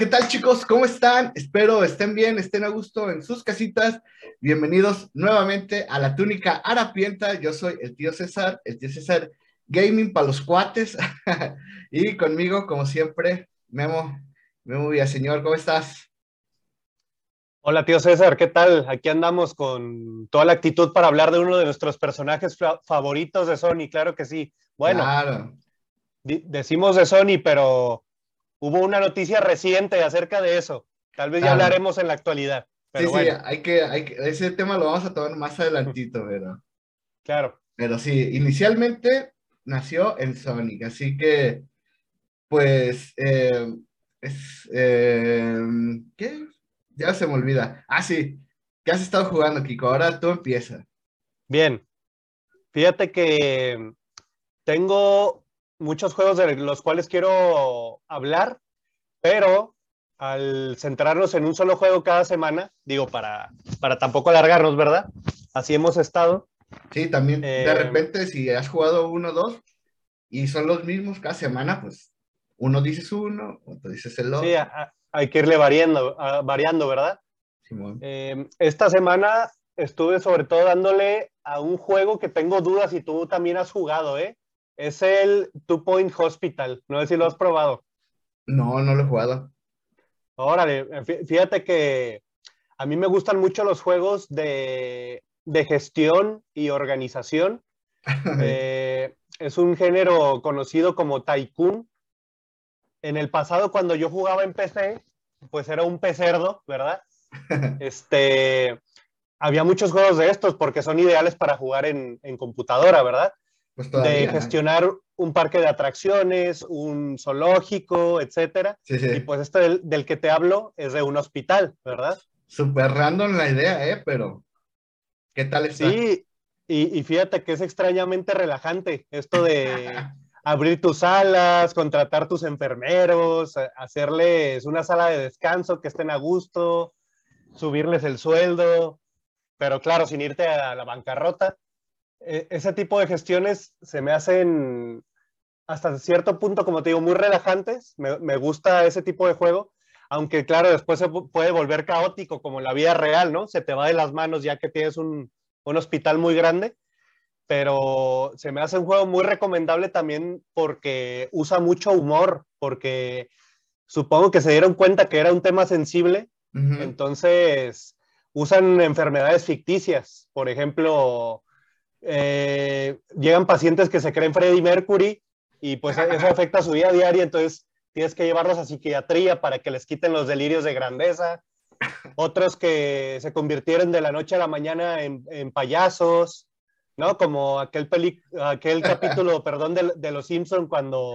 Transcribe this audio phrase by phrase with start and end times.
[0.00, 0.64] ¿qué tal chicos?
[0.64, 1.30] ¿Cómo están?
[1.34, 4.00] Espero estén bien, estén a gusto en sus casitas.
[4.40, 7.38] Bienvenidos nuevamente a la túnica harapienta.
[7.38, 9.30] Yo soy el tío César, el tío César
[9.66, 10.96] Gaming para los cuates.
[11.90, 14.18] y conmigo, como siempre, Memo,
[14.64, 16.10] Memo Villaseñor, ¿cómo estás?
[17.60, 18.86] Hola tío César, ¿qué tal?
[18.88, 23.58] Aquí andamos con toda la actitud para hablar de uno de nuestros personajes favoritos de
[23.58, 24.50] Sony, claro que sí.
[24.78, 25.58] Bueno, claro.
[26.22, 28.02] decimos de Sony, pero
[28.60, 30.86] hubo una noticia reciente acerca de eso.
[31.16, 32.66] Tal vez ya hablaremos en la actualidad.
[32.94, 36.56] sí, sí, hay que, hay que, ese tema lo vamos a tomar más adelantito, ¿verdad?
[37.24, 37.60] Claro.
[37.76, 39.32] Pero sí, inicialmente
[39.64, 41.64] nació en Sonic, así que,
[42.48, 43.74] pues, eh,
[44.20, 45.58] es, eh,
[46.16, 46.46] ¿qué?
[46.90, 47.84] Ya se me olvida.
[47.88, 48.38] Ah, sí,
[48.84, 49.88] ¿qué has estado jugando, Kiko?
[49.88, 50.86] Ahora tú empieza.
[51.48, 51.86] Bien,
[52.72, 53.92] fíjate que
[54.64, 55.46] tengo
[55.80, 58.60] muchos juegos de los cuales quiero hablar,
[59.20, 59.74] pero
[60.18, 63.50] al centrarnos en un solo juego cada semana, digo, para,
[63.80, 65.06] para tampoco alargarnos, ¿verdad?
[65.54, 66.48] Así hemos estado.
[66.92, 69.60] Sí, también de eh, repente si has jugado uno o dos
[70.28, 72.12] y son los mismos cada semana, pues
[72.58, 74.46] uno dices uno, otro dices el otro.
[74.46, 74.54] Sí,
[75.10, 77.18] hay que irle variando, variando ¿verdad?
[78.00, 83.26] Eh, esta semana estuve sobre todo dándole a un juego que tengo dudas y tú
[83.26, 84.36] también has jugado, ¿eh?
[84.80, 86.82] Es el Two Point Hospital.
[86.88, 87.84] No sé si lo has probado.
[88.46, 89.50] No, no lo he jugado.
[90.36, 92.22] Órale, fíjate que
[92.78, 95.22] a mí me gustan mucho los juegos de,
[95.68, 97.62] gestión y organización.
[98.42, 101.86] Eh, es un género conocido como Tycoon.
[103.02, 105.04] En el pasado, cuando yo jugaba en PC,
[105.50, 107.02] pues era un pecerdo, ¿verdad?
[107.80, 108.80] Este,
[109.38, 113.34] había muchos juegos de estos porque son ideales para jugar en, en computadora, ¿verdad?
[113.88, 118.78] Pues de gestionar un parque de atracciones, un zoológico, etcétera.
[118.86, 122.18] Y pues este del, que te hablo es de un hospital, ¿verdad?
[122.46, 124.02] Súper random la idea, ¿eh?
[124.04, 124.44] Pero,
[125.34, 125.88] ¿qué tal está?
[125.88, 126.26] Sí,
[126.68, 129.90] y, y fíjate que es extrañamente relajante esto de
[130.44, 136.92] abrir tus salas, contratar tus enfermeros, hacerles una sala de descanso que estén a gusto,
[137.54, 139.00] subirles el sueldo,
[139.56, 141.56] pero claro, sin irte a la bancarrota.
[142.20, 145.02] E, ese tipo de gestiones se me hacen
[145.66, 147.94] hasta cierto punto, como te digo, muy relajantes.
[147.96, 149.72] Me, gusta ese tipo de juego,
[150.08, 153.46] aunque claro, después se puede volver caótico como en la vida real, ¿no?
[153.46, 155.30] Se te va de las manos ya que tienes un,
[155.64, 156.74] hospital muy grande,
[157.46, 163.28] pero se me hace un juego muy recomendable también porque usa mucho humor, porque
[163.86, 167.96] supongo que se dieron cuenta que era un tema sensible, entonces
[168.32, 171.44] usan enfermedades ficticias, por ejemplo,
[172.02, 175.22] eh, llegan pacientes que se creen Freddie Mercury
[175.60, 179.70] y pues eso afecta su vida diaria, entonces tienes que llevarlos a psiquiatría para que
[179.70, 181.42] les quiten los delirios de grandeza.
[182.14, 186.48] Otros que se convirtieron de la noche a la mañana en, payasos,
[186.96, 187.16] ¿no?
[187.16, 187.88] Como aquel,
[188.40, 191.14] aquel capítulo, perdón, de, Los Simpson cuando,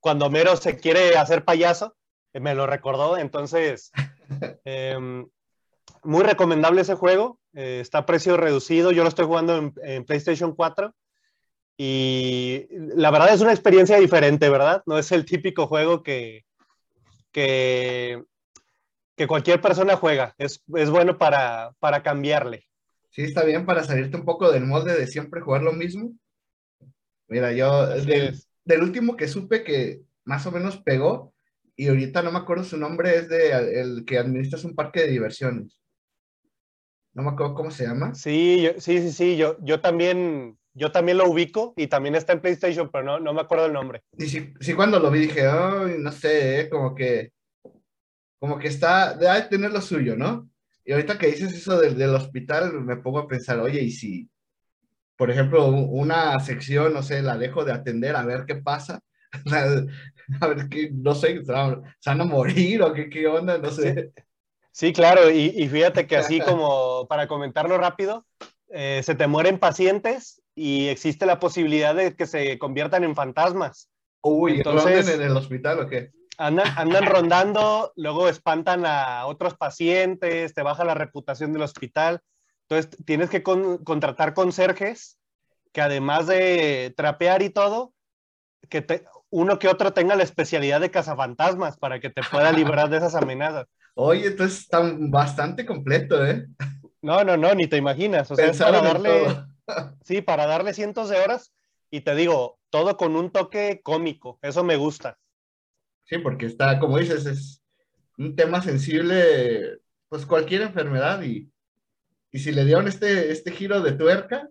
[0.00, 1.94] cuando Mero se quiere hacer payaso,
[2.32, 3.92] me lo recordó, entonces,
[4.64, 5.28] em,
[6.02, 7.38] muy recomendable ese juego.
[7.54, 8.92] Eh, está a precio reducido.
[8.92, 10.94] Yo lo estoy jugando en, PlayStation 4.
[11.76, 14.82] Y la verdad es una experiencia diferente, ¿verdad?
[14.86, 16.44] No es el típico juego que,
[17.32, 18.22] que,
[19.16, 20.34] que cualquier persona juega.
[20.38, 22.66] Es, es bueno para, para cambiarle.
[23.10, 26.12] Sí, está bien para salirte un poco del molde de siempre jugar lo mismo.
[27.28, 31.34] Mira, yo del, del, último que supe que más o menos pegó,
[31.76, 35.08] y ahorita no me acuerdo su nombre, es de el que administras un parque de
[35.08, 35.81] diversiones
[37.14, 38.14] no me acuerdo cómo se llama.
[38.14, 42.40] Sí, sí, sí, sí, yo, yo también, yo también lo ubico y también está en
[42.40, 44.02] PlayStation, pero no, no me acuerdo el nombre.
[44.16, 47.32] Y sí, sí cuando lo vi dije, ay, no sé, eh, como que,
[48.38, 50.48] como que está, debe tener lo suyo, ¿no?
[50.84, 54.28] Y ahorita que dices eso del, del hospital, me pongo a pensar, oye, y si,
[55.16, 59.00] por ejemplo, una sección, no sé, la dejo de atender a ver qué pasa,
[60.40, 64.12] a ver qué, no sé, se van a morir o qué, qué onda, no sé.
[64.14, 64.22] Sí,
[64.94, 68.24] claro, y, fíjate que así como para comentarlo rápido,
[68.70, 73.88] eh, se te mueren pacientes y existe la posibilidad de que se conviertan en fantasmas.
[74.22, 76.10] Uy, entonces en el hospital o qué?
[76.38, 82.20] Andan, andan rondando, luego espantan a otros pacientes, te baja la reputación del hospital.
[82.68, 85.18] Entonces tienes que contratar conserjes
[85.72, 87.92] que además de trapear y todo,
[88.68, 92.90] que te, uno que otro tenga la especialidad de cazafantasmas para que te pueda librar
[92.90, 93.66] de esas amenazas.
[93.94, 96.46] Oye, entonces está bastante completo, ¿eh?
[97.02, 98.30] No, no, no, ni te imaginas.
[98.30, 99.26] O sea, para darle,
[100.02, 101.52] sí, para darle cientos de horas
[101.90, 104.38] y te digo, todo con un toque cómico.
[104.40, 105.18] Eso me gusta.
[106.04, 107.62] Sí, porque está, como dices, es
[108.18, 111.50] un tema sensible, pues cualquier enfermedad y,
[112.30, 114.48] y si le dieron este, este giro de tuerca,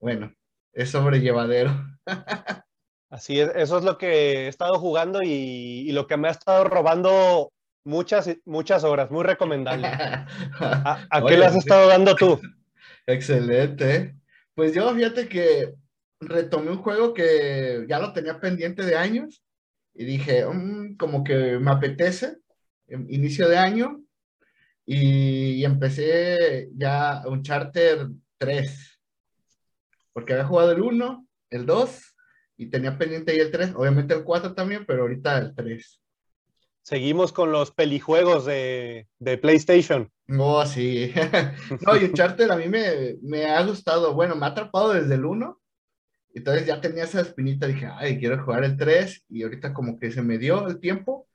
[0.00, 0.34] bueno,
[0.72, 1.72] es sobrellevadero.
[3.10, 6.64] Así es, eso es lo que he estado jugando y, lo que me ha estado
[6.64, 7.52] robando
[7.84, 9.86] muchas, muchas horas, muy recomendable.
[10.60, 12.40] ¿A, qué le has estado dando tú?
[13.06, 14.16] Excelente.
[14.54, 15.74] Pues yo fíjate que
[16.20, 19.42] retomé un juego que ya lo tenía pendiente de años
[19.94, 22.38] y dije, mm, como que me apetece,
[22.88, 24.04] inicio de año,
[24.86, 28.06] y, empecé ya un Charter
[28.38, 29.00] 3,
[30.12, 32.14] porque había jugado el 1, el 2
[32.58, 36.03] y tenía pendiente ahí el 3, obviamente el 4 también, pero ahorita el 3.
[36.84, 40.12] Seguimos con los pelijuegos de, de PlayStation.
[40.38, 41.14] Oh, sí.
[41.80, 44.12] no, y Uncharted a mí me, me, ha gustado.
[44.12, 45.58] Bueno, me ha atrapado desde el 1.
[46.34, 47.66] Entonces ya tenía esa espinita.
[47.66, 49.24] Dije, ay, quiero jugar el 3.
[49.30, 51.26] Y ahorita como que se me dio el tiempo.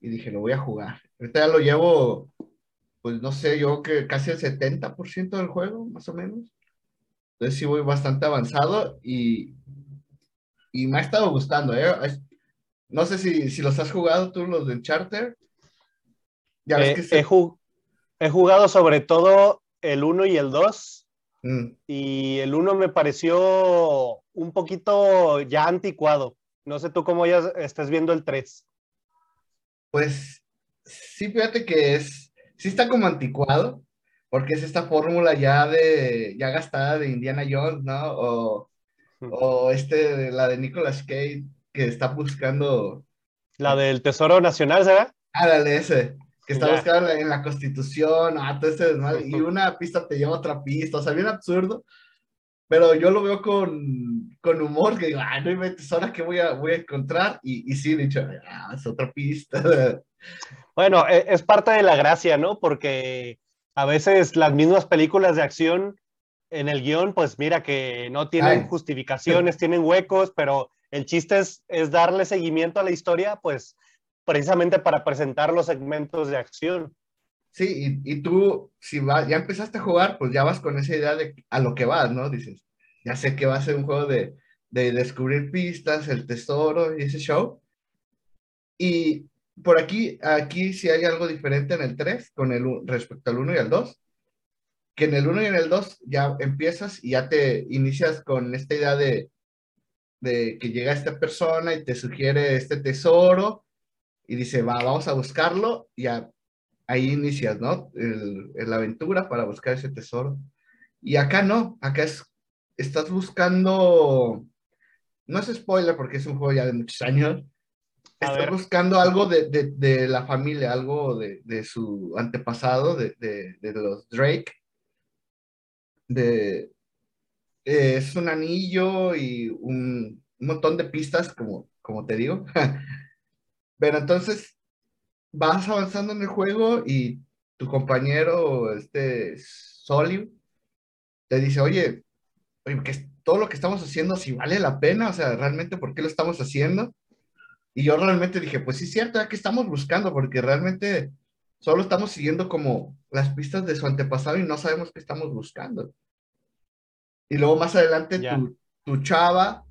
[0.00, 1.00] Y dije, lo voy a jugar.
[1.18, 2.30] Ahorita ya lo llevo,
[3.02, 6.54] pues no sé, yo que casi el 70% del juego, más o menos.
[7.32, 9.00] Entonces sí voy bastante avanzado.
[9.02, 9.56] Y,
[10.70, 11.84] y me ha estado gustando, ¿eh?
[12.88, 15.36] No sé si, si, los has jugado tú, los de Charter.
[16.64, 21.08] Ya ves que he, jugado sobre todo el 1 y el 2.
[21.42, 21.66] Mm.
[21.86, 26.36] Y el 1 me pareció un poquito ya anticuado.
[26.64, 28.66] No sé tú cómo ya estás viendo el 3.
[29.90, 30.42] Pues
[30.84, 33.82] sí, fíjate que es, sí está como anticuado,
[34.28, 38.12] porque es esta fórmula ya de, ya gastada de Indiana Jones, ¿no?
[38.12, 38.70] O,
[39.20, 41.44] o este, la de Nicolas Cage,
[41.74, 43.04] que está buscando.
[43.58, 45.12] La del Tesoro Nacional, ¿sabes?
[45.34, 46.16] Ah, dale, ese.
[46.46, 48.94] Que está buscando en la Constitución, ah, todo ese
[49.26, 50.98] Y una pista te lleva a otra pista.
[50.98, 51.84] O sea, bien absurdo.
[52.68, 56.38] Pero yo lo veo con, con humor, que digo, ah, no inventes, ahora que voy
[56.38, 57.38] a, voy a encontrar.
[57.42, 59.62] Y, y sí, dicho, ah, es otra pista.
[60.74, 62.58] Bueno, e, es parte de la gracia, ¿no?
[62.58, 63.38] Porque
[63.76, 66.00] a veces las mismas películas de acción
[66.48, 71.90] en el guion, pues mira que no tienen justificaciones, tienen huecos, pero el chiste es,
[71.90, 73.76] darle seguimiento a la historia, pues
[74.24, 76.94] precisamente para presentar los segmentos de acción.
[77.50, 81.16] Sí, y, tú, si va, ya empezaste a jugar, pues ya vas con esa idea
[81.16, 82.30] de a lo que vas, ¿no?
[82.30, 82.64] Dices,
[83.04, 84.36] ya sé que va a ser un juego de,
[84.70, 87.60] de descubrir pistas, el tesoro y ese show.
[88.78, 89.26] Y
[89.64, 93.54] por aquí, aquí sí hay algo diferente en el 3 con el, respecto al 1
[93.54, 94.00] y al 2
[94.94, 98.54] que en el 1 y en el 2 ya empiezas y ya te inicias con
[98.54, 99.28] esta idea de,
[100.24, 103.64] de que llega esta persona y te sugiere este tesoro
[104.26, 107.92] y dice, va, vamos a buscarlo y ahí inicias, ¿no?
[107.94, 110.38] El, la aventura para buscar ese tesoro.
[111.02, 112.24] Y acá no, acá es,
[112.78, 114.44] estás buscando,
[115.26, 117.44] no es spoiler porque es un juego ya de muchos años,
[118.18, 124.08] estás buscando algo de, de, de, la familia, algo de, de su antepasado, de, los
[124.08, 124.52] Drake,
[126.08, 126.70] de,
[127.64, 132.44] eh, es un anillo y un, montón de pistas, como, como te digo.
[133.78, 134.56] Pero entonces
[135.32, 137.20] vas avanzando en el juego y
[137.56, 140.32] tu compañero, este Soliu,
[141.28, 142.04] te dice, oye,
[142.64, 145.94] oye, que todo lo que estamos haciendo, si vale la pena, o sea, realmente, ¿por
[145.94, 146.94] qué lo estamos haciendo?
[147.74, 150.12] Y yo realmente dije, pues sí, cierto, ¿qué estamos buscando?
[150.12, 151.10] Porque realmente
[151.58, 155.92] solo estamos siguiendo como las pistas de su antepasado y no sabemos qué estamos buscando.
[157.34, 159.66] Y luego más adelante tu, tu, chava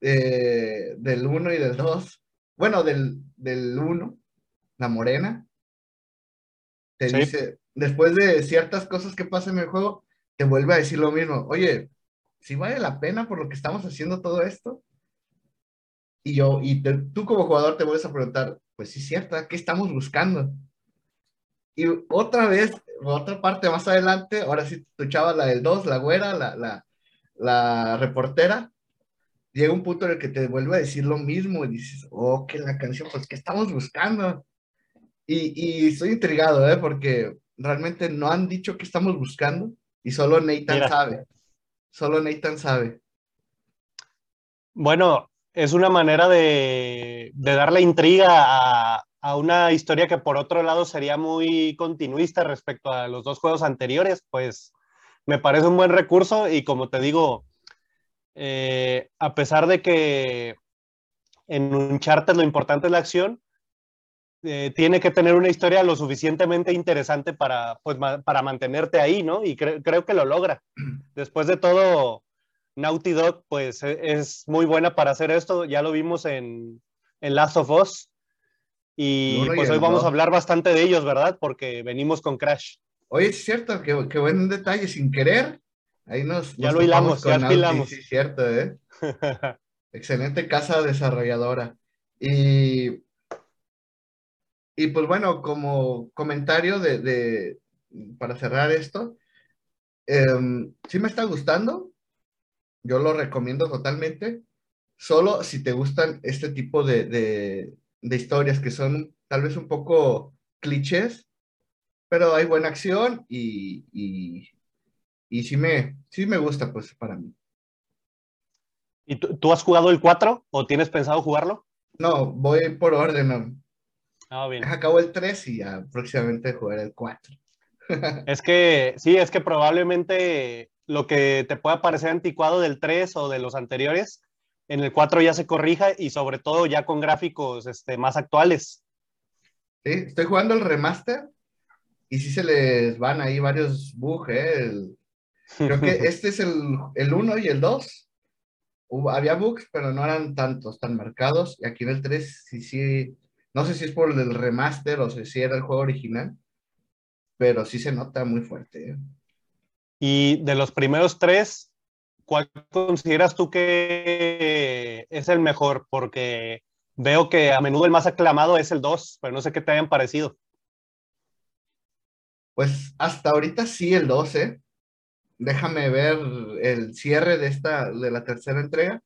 [0.00, 2.22] eh, del 1 y del 2,
[2.56, 3.24] bueno, del
[3.76, 4.18] 1,
[4.78, 5.44] la morena,
[6.96, 10.04] te dice, después de ciertas cosas que pasan en el juego,
[10.36, 11.90] te vuelve a decir lo mismo, oye,
[12.38, 14.80] si vale la pena por lo que estamos haciendo todo esto.
[16.22, 19.92] Y yo, y tú como jugador te vuelves a preguntar, pues sí, cierto, ¿qué estamos
[19.92, 20.52] buscando?
[21.74, 22.70] Y otra vez,
[23.04, 26.86] otra parte más adelante, ahora sí tu chava, la del 2, la güera, la, la,
[27.36, 28.70] la reportera,
[29.52, 32.46] llega un punto en el que te vuelve a decir lo mismo y dices, oh,
[32.46, 34.44] que la canción, pues, ¿qué estamos buscando?
[35.26, 36.76] Y, y estoy intrigado, ¿eh?
[36.76, 39.72] Porque realmente no han dicho qué estamos buscando
[40.02, 41.24] y solo Nathan sabe.
[41.90, 43.00] Solo Nathan sabe.
[44.74, 50.62] Bueno, es una manera de, de darle intriga a, a una historia que por otro
[50.62, 54.72] lado sería muy continuista respecto a los dos juegos anteriores, pues
[55.26, 57.44] me parece un buen recurso y como te digo,
[58.36, 60.54] eh, a pesar de que
[61.48, 63.42] en un charter lo importante es la acción,
[64.44, 69.44] eh, tiene que tener una historia lo suficientemente interesante para, pues, para mantenerte ahí, ¿no?
[69.44, 70.62] Y creo que lo logra.
[71.16, 72.22] Después de todo,
[72.76, 75.64] Naughty Dog, pues e-, es muy buena para hacer esto.
[75.64, 76.80] Ya lo vimos en,
[77.20, 78.08] en Last of Us,
[78.96, 81.36] Y pues hoy vamos a hablar bastante de ellos, ¿verdad?
[81.38, 82.76] Porque venimos con Crash.
[83.08, 85.60] Oye, es cierto, qué, buen detalle, sin querer.
[86.06, 86.56] Ahí nos.
[86.56, 87.90] Ya lo hilamos, ya hilamos.
[87.90, 88.78] Sí, cierto, ¿eh?
[89.92, 91.76] Excelente casa desarrolladora.
[92.18, 93.02] Y,
[94.76, 97.58] y pues bueno, como comentario de,
[98.18, 99.18] para cerrar esto,
[100.06, 101.90] em, sí me está gustando.
[102.82, 104.42] Yo lo recomiendo totalmente.
[104.96, 107.74] Solo si te gustan este tipo de, de
[108.14, 111.26] historias que son tal vez un poco clichés,
[112.08, 114.48] pero hay buena acción y, y,
[115.28, 117.34] y sí, me, sí me gusta, pues, para mí.
[119.06, 121.64] ¿Y tú, has jugado el 4 o tienes pensado jugarlo?
[121.98, 123.62] No, voy por orden.
[124.30, 124.64] Ah, bien.
[124.64, 127.34] Acabo el 3 y ya próximamente jugaré el 4.
[128.26, 133.28] es que, sí, es que probablemente lo que te pueda parecer anticuado del 3 o
[133.28, 134.22] de los anteriores
[134.68, 138.84] en el 4 ya se corrija y sobre todo ya con gráficos este, más actuales.
[139.84, 141.28] Sí, estoy jugando el remaster
[142.08, 144.72] y sí se les van ahí varios bugs, ¿eh?
[145.58, 146.54] creo que este es el,
[146.94, 148.10] el 1 y el 2.
[149.10, 151.56] había bugs, pero no eran tantos, tan marcados.
[151.60, 153.16] Y aquí en el 3 sí, sí,
[153.54, 156.36] no sé si es por el remaster o si era el juego original,
[157.36, 158.90] pero sí se nota muy fuerte.
[158.90, 158.96] ¿eh?
[159.98, 161.65] Y de los primeros tres,
[162.26, 165.86] ¿cuál consideras tú que es el mejor?
[165.88, 166.62] Porque
[166.96, 169.72] veo que a menudo el más aclamado es el 2, pero no sé qué te
[169.72, 170.36] hayan parecido.
[172.54, 174.60] Pues hasta ahorita sí el 2, ¿eh?
[175.38, 176.18] Déjame ver
[176.62, 179.02] el cierre de esta, de la tercera entrega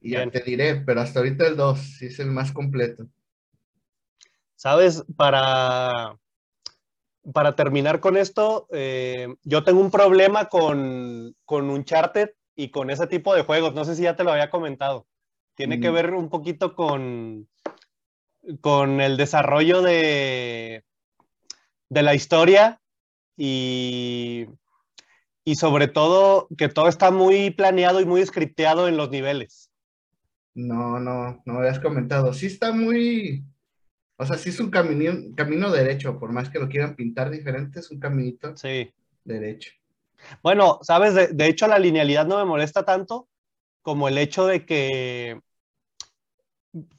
[0.00, 3.08] y ya te diré, pero hasta ahorita el 2 sí es el más completo.
[4.54, 6.16] Sabes, para,
[7.32, 13.06] para terminar con esto, eh, yo tengo un problema con, con Uncharted y con ese
[13.06, 13.74] tipo de juegos.
[13.74, 15.06] No sé si ya te lo había comentado.
[15.54, 15.94] Tiene que mm.
[15.94, 17.48] ver un poquito con,
[18.60, 20.84] con el desarrollo de,
[21.88, 22.80] de la historia
[23.36, 24.46] y,
[25.44, 29.70] y sobre todo que todo está muy planeado y muy scripteado en los niveles.
[30.54, 32.32] No, no, no habías comentado.
[32.32, 33.44] Sí está muy,
[34.16, 37.80] o sea, sí es un camino, camino derecho, por más que lo quieran pintar diferente,
[37.80, 38.90] es un caminito sí.
[39.24, 39.72] derecho.
[40.42, 43.28] Bueno, sabes, de, hecho la linealidad no me molesta tanto
[43.82, 45.40] como el hecho de que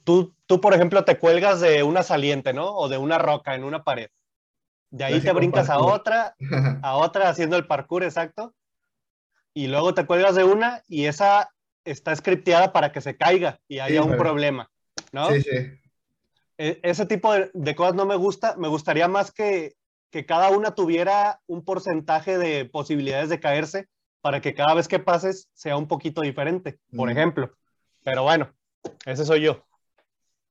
[0.04, 2.74] tú, tú, por ejemplo, te cuelgas de una saliente, ¿no?
[2.74, 4.10] O de una roca en una pared.
[4.90, 6.34] De ahí te brincas a otra,
[6.82, 8.54] a otra haciendo el parkour exacto.
[9.52, 11.50] Y luego te cuelgas de una y esa
[11.84, 14.70] está scripteada para que se caiga y haya un problema,
[15.12, 15.30] ¿no?
[15.30, 15.50] Sí, sí.
[16.58, 18.56] E, ese tipo de, de, cosas no me gusta.
[18.56, 19.77] Me gustaría más que
[20.10, 23.88] que cada una tuviera un porcentaje de posibilidades de caerse
[24.20, 27.56] para que cada vez que pases sea un poquito diferente, por ejemplo.
[28.04, 28.52] Pero bueno,
[29.04, 29.64] ese soy yo.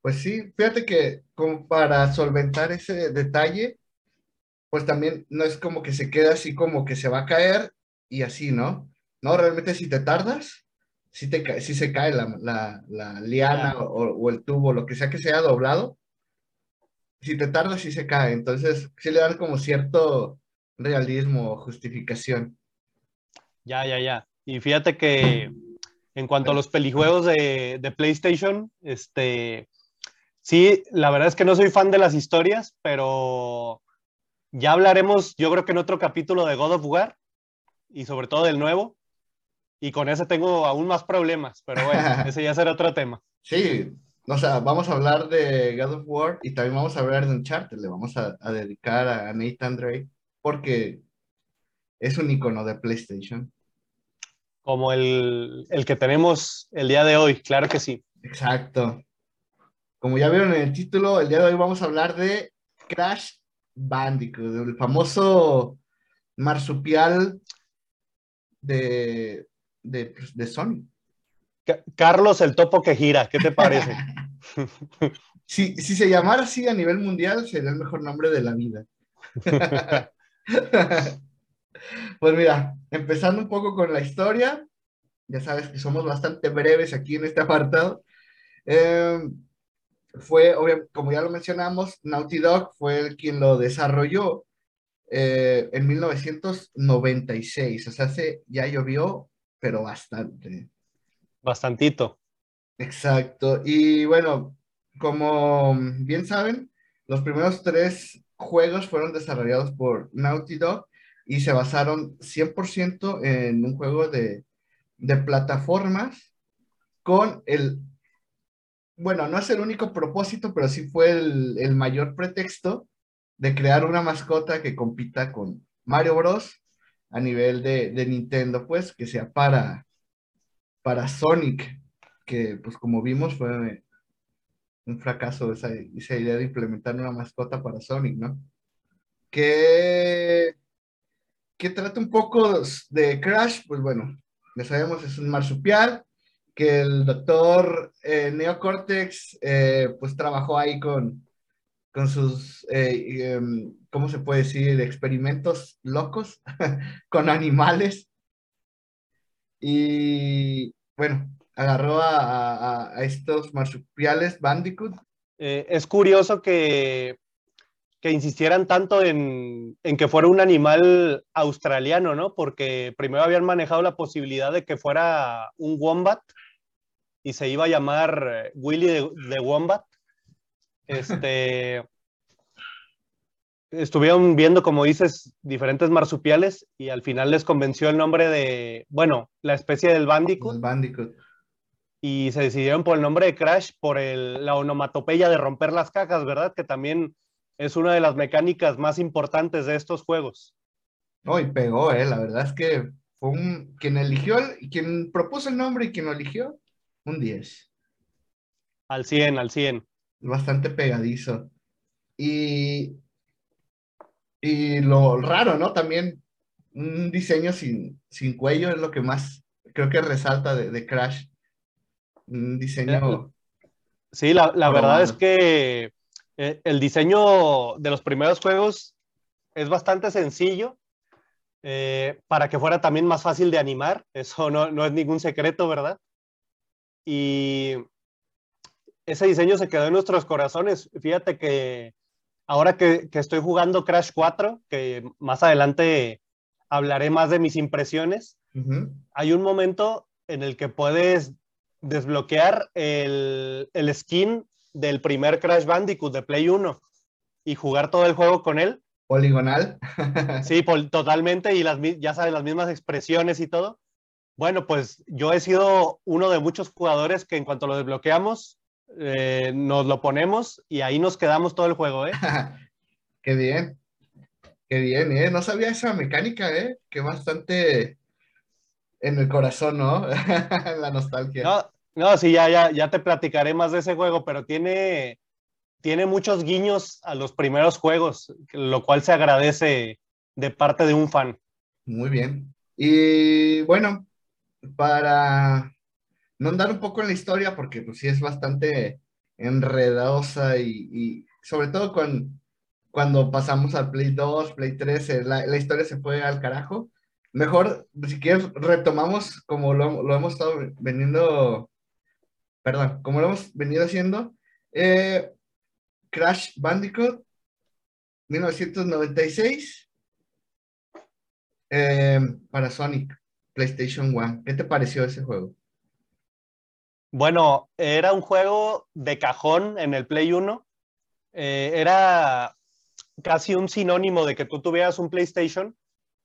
[0.01, 3.79] Pues sí, fíjate que como para solventar ese detalle,
[4.69, 7.73] pues también no es como que se queda así como que se va a caer
[8.09, 8.89] y así, ¿no?
[9.21, 10.65] No, realmente si te tardas,
[11.11, 12.37] si, te, si se cae la,
[12.87, 15.97] la, liana o, o, el tubo, lo que sea que sea doblado,
[17.21, 18.33] si te tardas, sí se cae.
[18.33, 20.39] Entonces, sí le dan como cierto
[20.77, 22.57] realismo o justificación.
[23.63, 24.27] Ya, ya, ya.
[24.45, 25.51] Y fíjate que
[26.15, 29.67] en cuanto a los pelijuegos de, de, PlayStation, este,
[30.41, 33.81] sí, la verdad es que no soy fan de las historias, pero
[34.51, 37.17] ya hablaremos, yo creo que en otro capítulo de God of War
[37.89, 38.95] y sobre todo del nuevo.
[39.79, 43.21] Y con ese tengo aún más problemas, pero bueno, ese ya será otro tema.
[43.41, 43.93] Sí,
[44.29, 47.33] o sea, vamos a hablar de God of War y también vamos a hablar de
[47.33, 47.77] Uncharted.
[47.77, 50.09] Le vamos a, dedicar a Nathan Drake
[50.41, 51.01] porque
[51.99, 53.51] es un icono de PlayStation.
[54.63, 58.03] Como el, que tenemos el día de hoy, claro que sí.
[58.21, 59.01] Exacto.
[59.97, 62.51] Como ya vieron en el título, el día de hoy vamos a hablar de
[62.89, 63.31] Crash
[63.75, 65.79] Bandicoot, el famoso
[66.35, 67.39] marsupial
[68.59, 69.47] de,
[69.83, 70.83] de, de Sony.
[71.95, 73.95] Carlos el topo que gira, ¿qué te parece?
[75.45, 78.85] si, si se llamara así a nivel mundial, sería el mejor nombre de la vida.
[82.19, 84.65] pues mira, empezando un poco con la historia,
[85.27, 88.03] ya sabes que somos bastante breves aquí en este apartado.
[88.65, 89.33] Em,
[90.19, 90.55] fue,
[90.91, 94.45] como ya lo mencionamos, Naughty Dog fue el quien lo desarrolló
[95.09, 100.69] eh, en 1996, o sea, hace, ya llovió, pero bastante.
[101.41, 102.19] Bastantito.
[102.77, 103.61] Exacto.
[103.65, 104.55] Y bueno,
[104.99, 106.71] como bien saben,
[107.07, 110.87] los primeros tres juegos fueron desarrollados por Naughty Dog
[111.25, 114.43] y se basaron 100% en un juego de,
[115.25, 116.33] plataformas
[117.03, 117.79] con el
[118.99, 122.87] bueno, no es el único propósito, pero sí fue el, el mayor pretexto
[123.37, 126.61] de crear una mascota que compita con Mario Bros.
[127.11, 129.86] a nivel de, de Nintendo, pues, que sea para,
[130.87, 131.81] para Sonic,
[132.25, 133.83] que pues como vimos fue
[134.85, 138.39] un fracaso esa, esa idea de implementar una mascota para Sonic, ¿no?
[139.29, 140.55] Que,
[141.57, 144.17] que trata un poco de Crash, pues bueno,
[144.55, 146.05] ya sabemos, es un marsupial,
[146.55, 151.27] que el doctor eh, Neocortex eh, pues trabajó ahí con,
[151.91, 154.79] con sus, eh, em, ¿cómo se puede decir?
[154.79, 156.41] Experimentos locos
[157.09, 158.09] con animales.
[159.59, 164.95] Y bueno, agarró a, a, estos marsupiales Bandicoot.
[165.37, 167.19] es curioso que,
[168.01, 172.33] que insistieran tanto en, en, que fuera un animal australiano, ¿no?
[172.35, 176.21] Porque primero habían manejado la posibilidad de que fuera un wombat
[177.23, 179.83] y se iba a llamar Willy de, de Wombat
[180.87, 181.85] este,
[183.81, 189.29] estuvieron viendo, como dices, diferentes marsupiales y al final les convenció el nombre de, bueno,
[189.41, 190.55] la especie del Bandicoot.
[190.55, 191.15] El Bandicoot.
[192.01, 195.91] Y se decidieron por el nombre de Crash por el, la onomatopeya de romper las
[195.91, 196.53] cajas, ¿verdad?
[196.55, 197.15] Que también
[197.57, 200.55] es una de las mecánicas más importantes de estos juegos.
[201.23, 202.05] No, y pegó, ¿eh?
[202.05, 204.37] La verdad es que fue un, quien eligió,
[204.71, 206.59] quien propuso el nombre y quien lo eligió,
[207.05, 207.71] un 10.
[208.89, 209.87] Al 100, al 100
[210.19, 211.49] bastante pegadizo.
[212.17, 212.97] Y,
[214.41, 215.73] y lo raro, ¿no?
[215.73, 216.21] También
[216.73, 221.25] un diseño sin, sin cuello es lo que más creo que resalta de, Crash.
[222.27, 223.33] Un diseño...
[224.11, 225.93] Sí, la, la verdad es que
[226.37, 228.95] eh, el diseño de los primeros juegos
[229.55, 230.77] es bastante sencillo.
[231.63, 235.67] Eh, para que fuera también más fácil de animar, eso no, no es ningún secreto,
[235.67, 235.97] ¿verdad?
[237.05, 237.75] Y
[239.05, 240.89] ese diseño se quedó en nuestros corazones.
[240.99, 241.93] Fíjate que
[242.47, 246.21] ahora que, estoy jugando Crash 4, que más adelante
[246.69, 248.37] hablaré más de mis impresiones,
[249.13, 251.33] hay un momento en el que puedes
[251.81, 256.81] desbloquear el, skin del primer Crash Bandicoot de Play 1
[257.45, 258.81] y jugar todo el juego con él.
[259.05, 259.77] Poligonal.
[260.43, 263.79] sí, totalmente, y las, ya sabes, las mismas expresiones y todo.
[264.35, 268.59] Bueno, pues yo he sido uno de muchos jugadores que en cuanto lo desbloqueamos,
[268.99, 272.11] eh, nos lo ponemos y ahí nos quedamos todo el juego, ¿eh?
[273.21, 273.77] Qué bien.
[274.69, 275.31] Qué bien, ¿eh?
[275.31, 276.77] No sabía esa mecánica, ¿eh?
[276.89, 277.97] Que bastante
[278.99, 280.07] en el corazón, ¿no?
[280.79, 281.43] La nostalgia.
[281.43, 285.19] No, no, sí, ya, ya, ya te platicaré más de ese juego, pero tiene,
[285.81, 289.99] tiene muchos guiños a los primeros juegos, lo cual se agradece
[290.35, 291.39] de parte de un fan.
[291.85, 292.53] Muy bien.
[292.75, 294.05] Y bueno,
[294.75, 295.73] para
[296.39, 299.01] no andar un poco en la historia porque pues sí es bastante
[299.37, 302.41] enredosa y, sobre todo con,
[302.91, 306.91] cuando pasamos al Play 2, Play 3, eh, la, la historia se fue al carajo.
[307.33, 311.69] Mejor, si quieres, retomamos como lo, lo hemos estado veniendo,
[312.63, 314.35] perdón, como lo hemos venido haciendo.
[314.71, 315.31] Eh,
[316.09, 317.23] Crash Bandicoot,
[318.29, 319.89] 1996,
[321.69, 322.19] eh,
[322.49, 323.13] para Sonic,
[323.53, 324.43] PlayStation 1.
[324.45, 325.56] ¿Qué te pareció ese juego?
[327.11, 330.67] Bueno, era un juego de cajón en el Play 1.
[331.33, 332.57] Eh, era
[333.23, 335.77] casi un sinónimo de que tú tuvieras un PlayStation,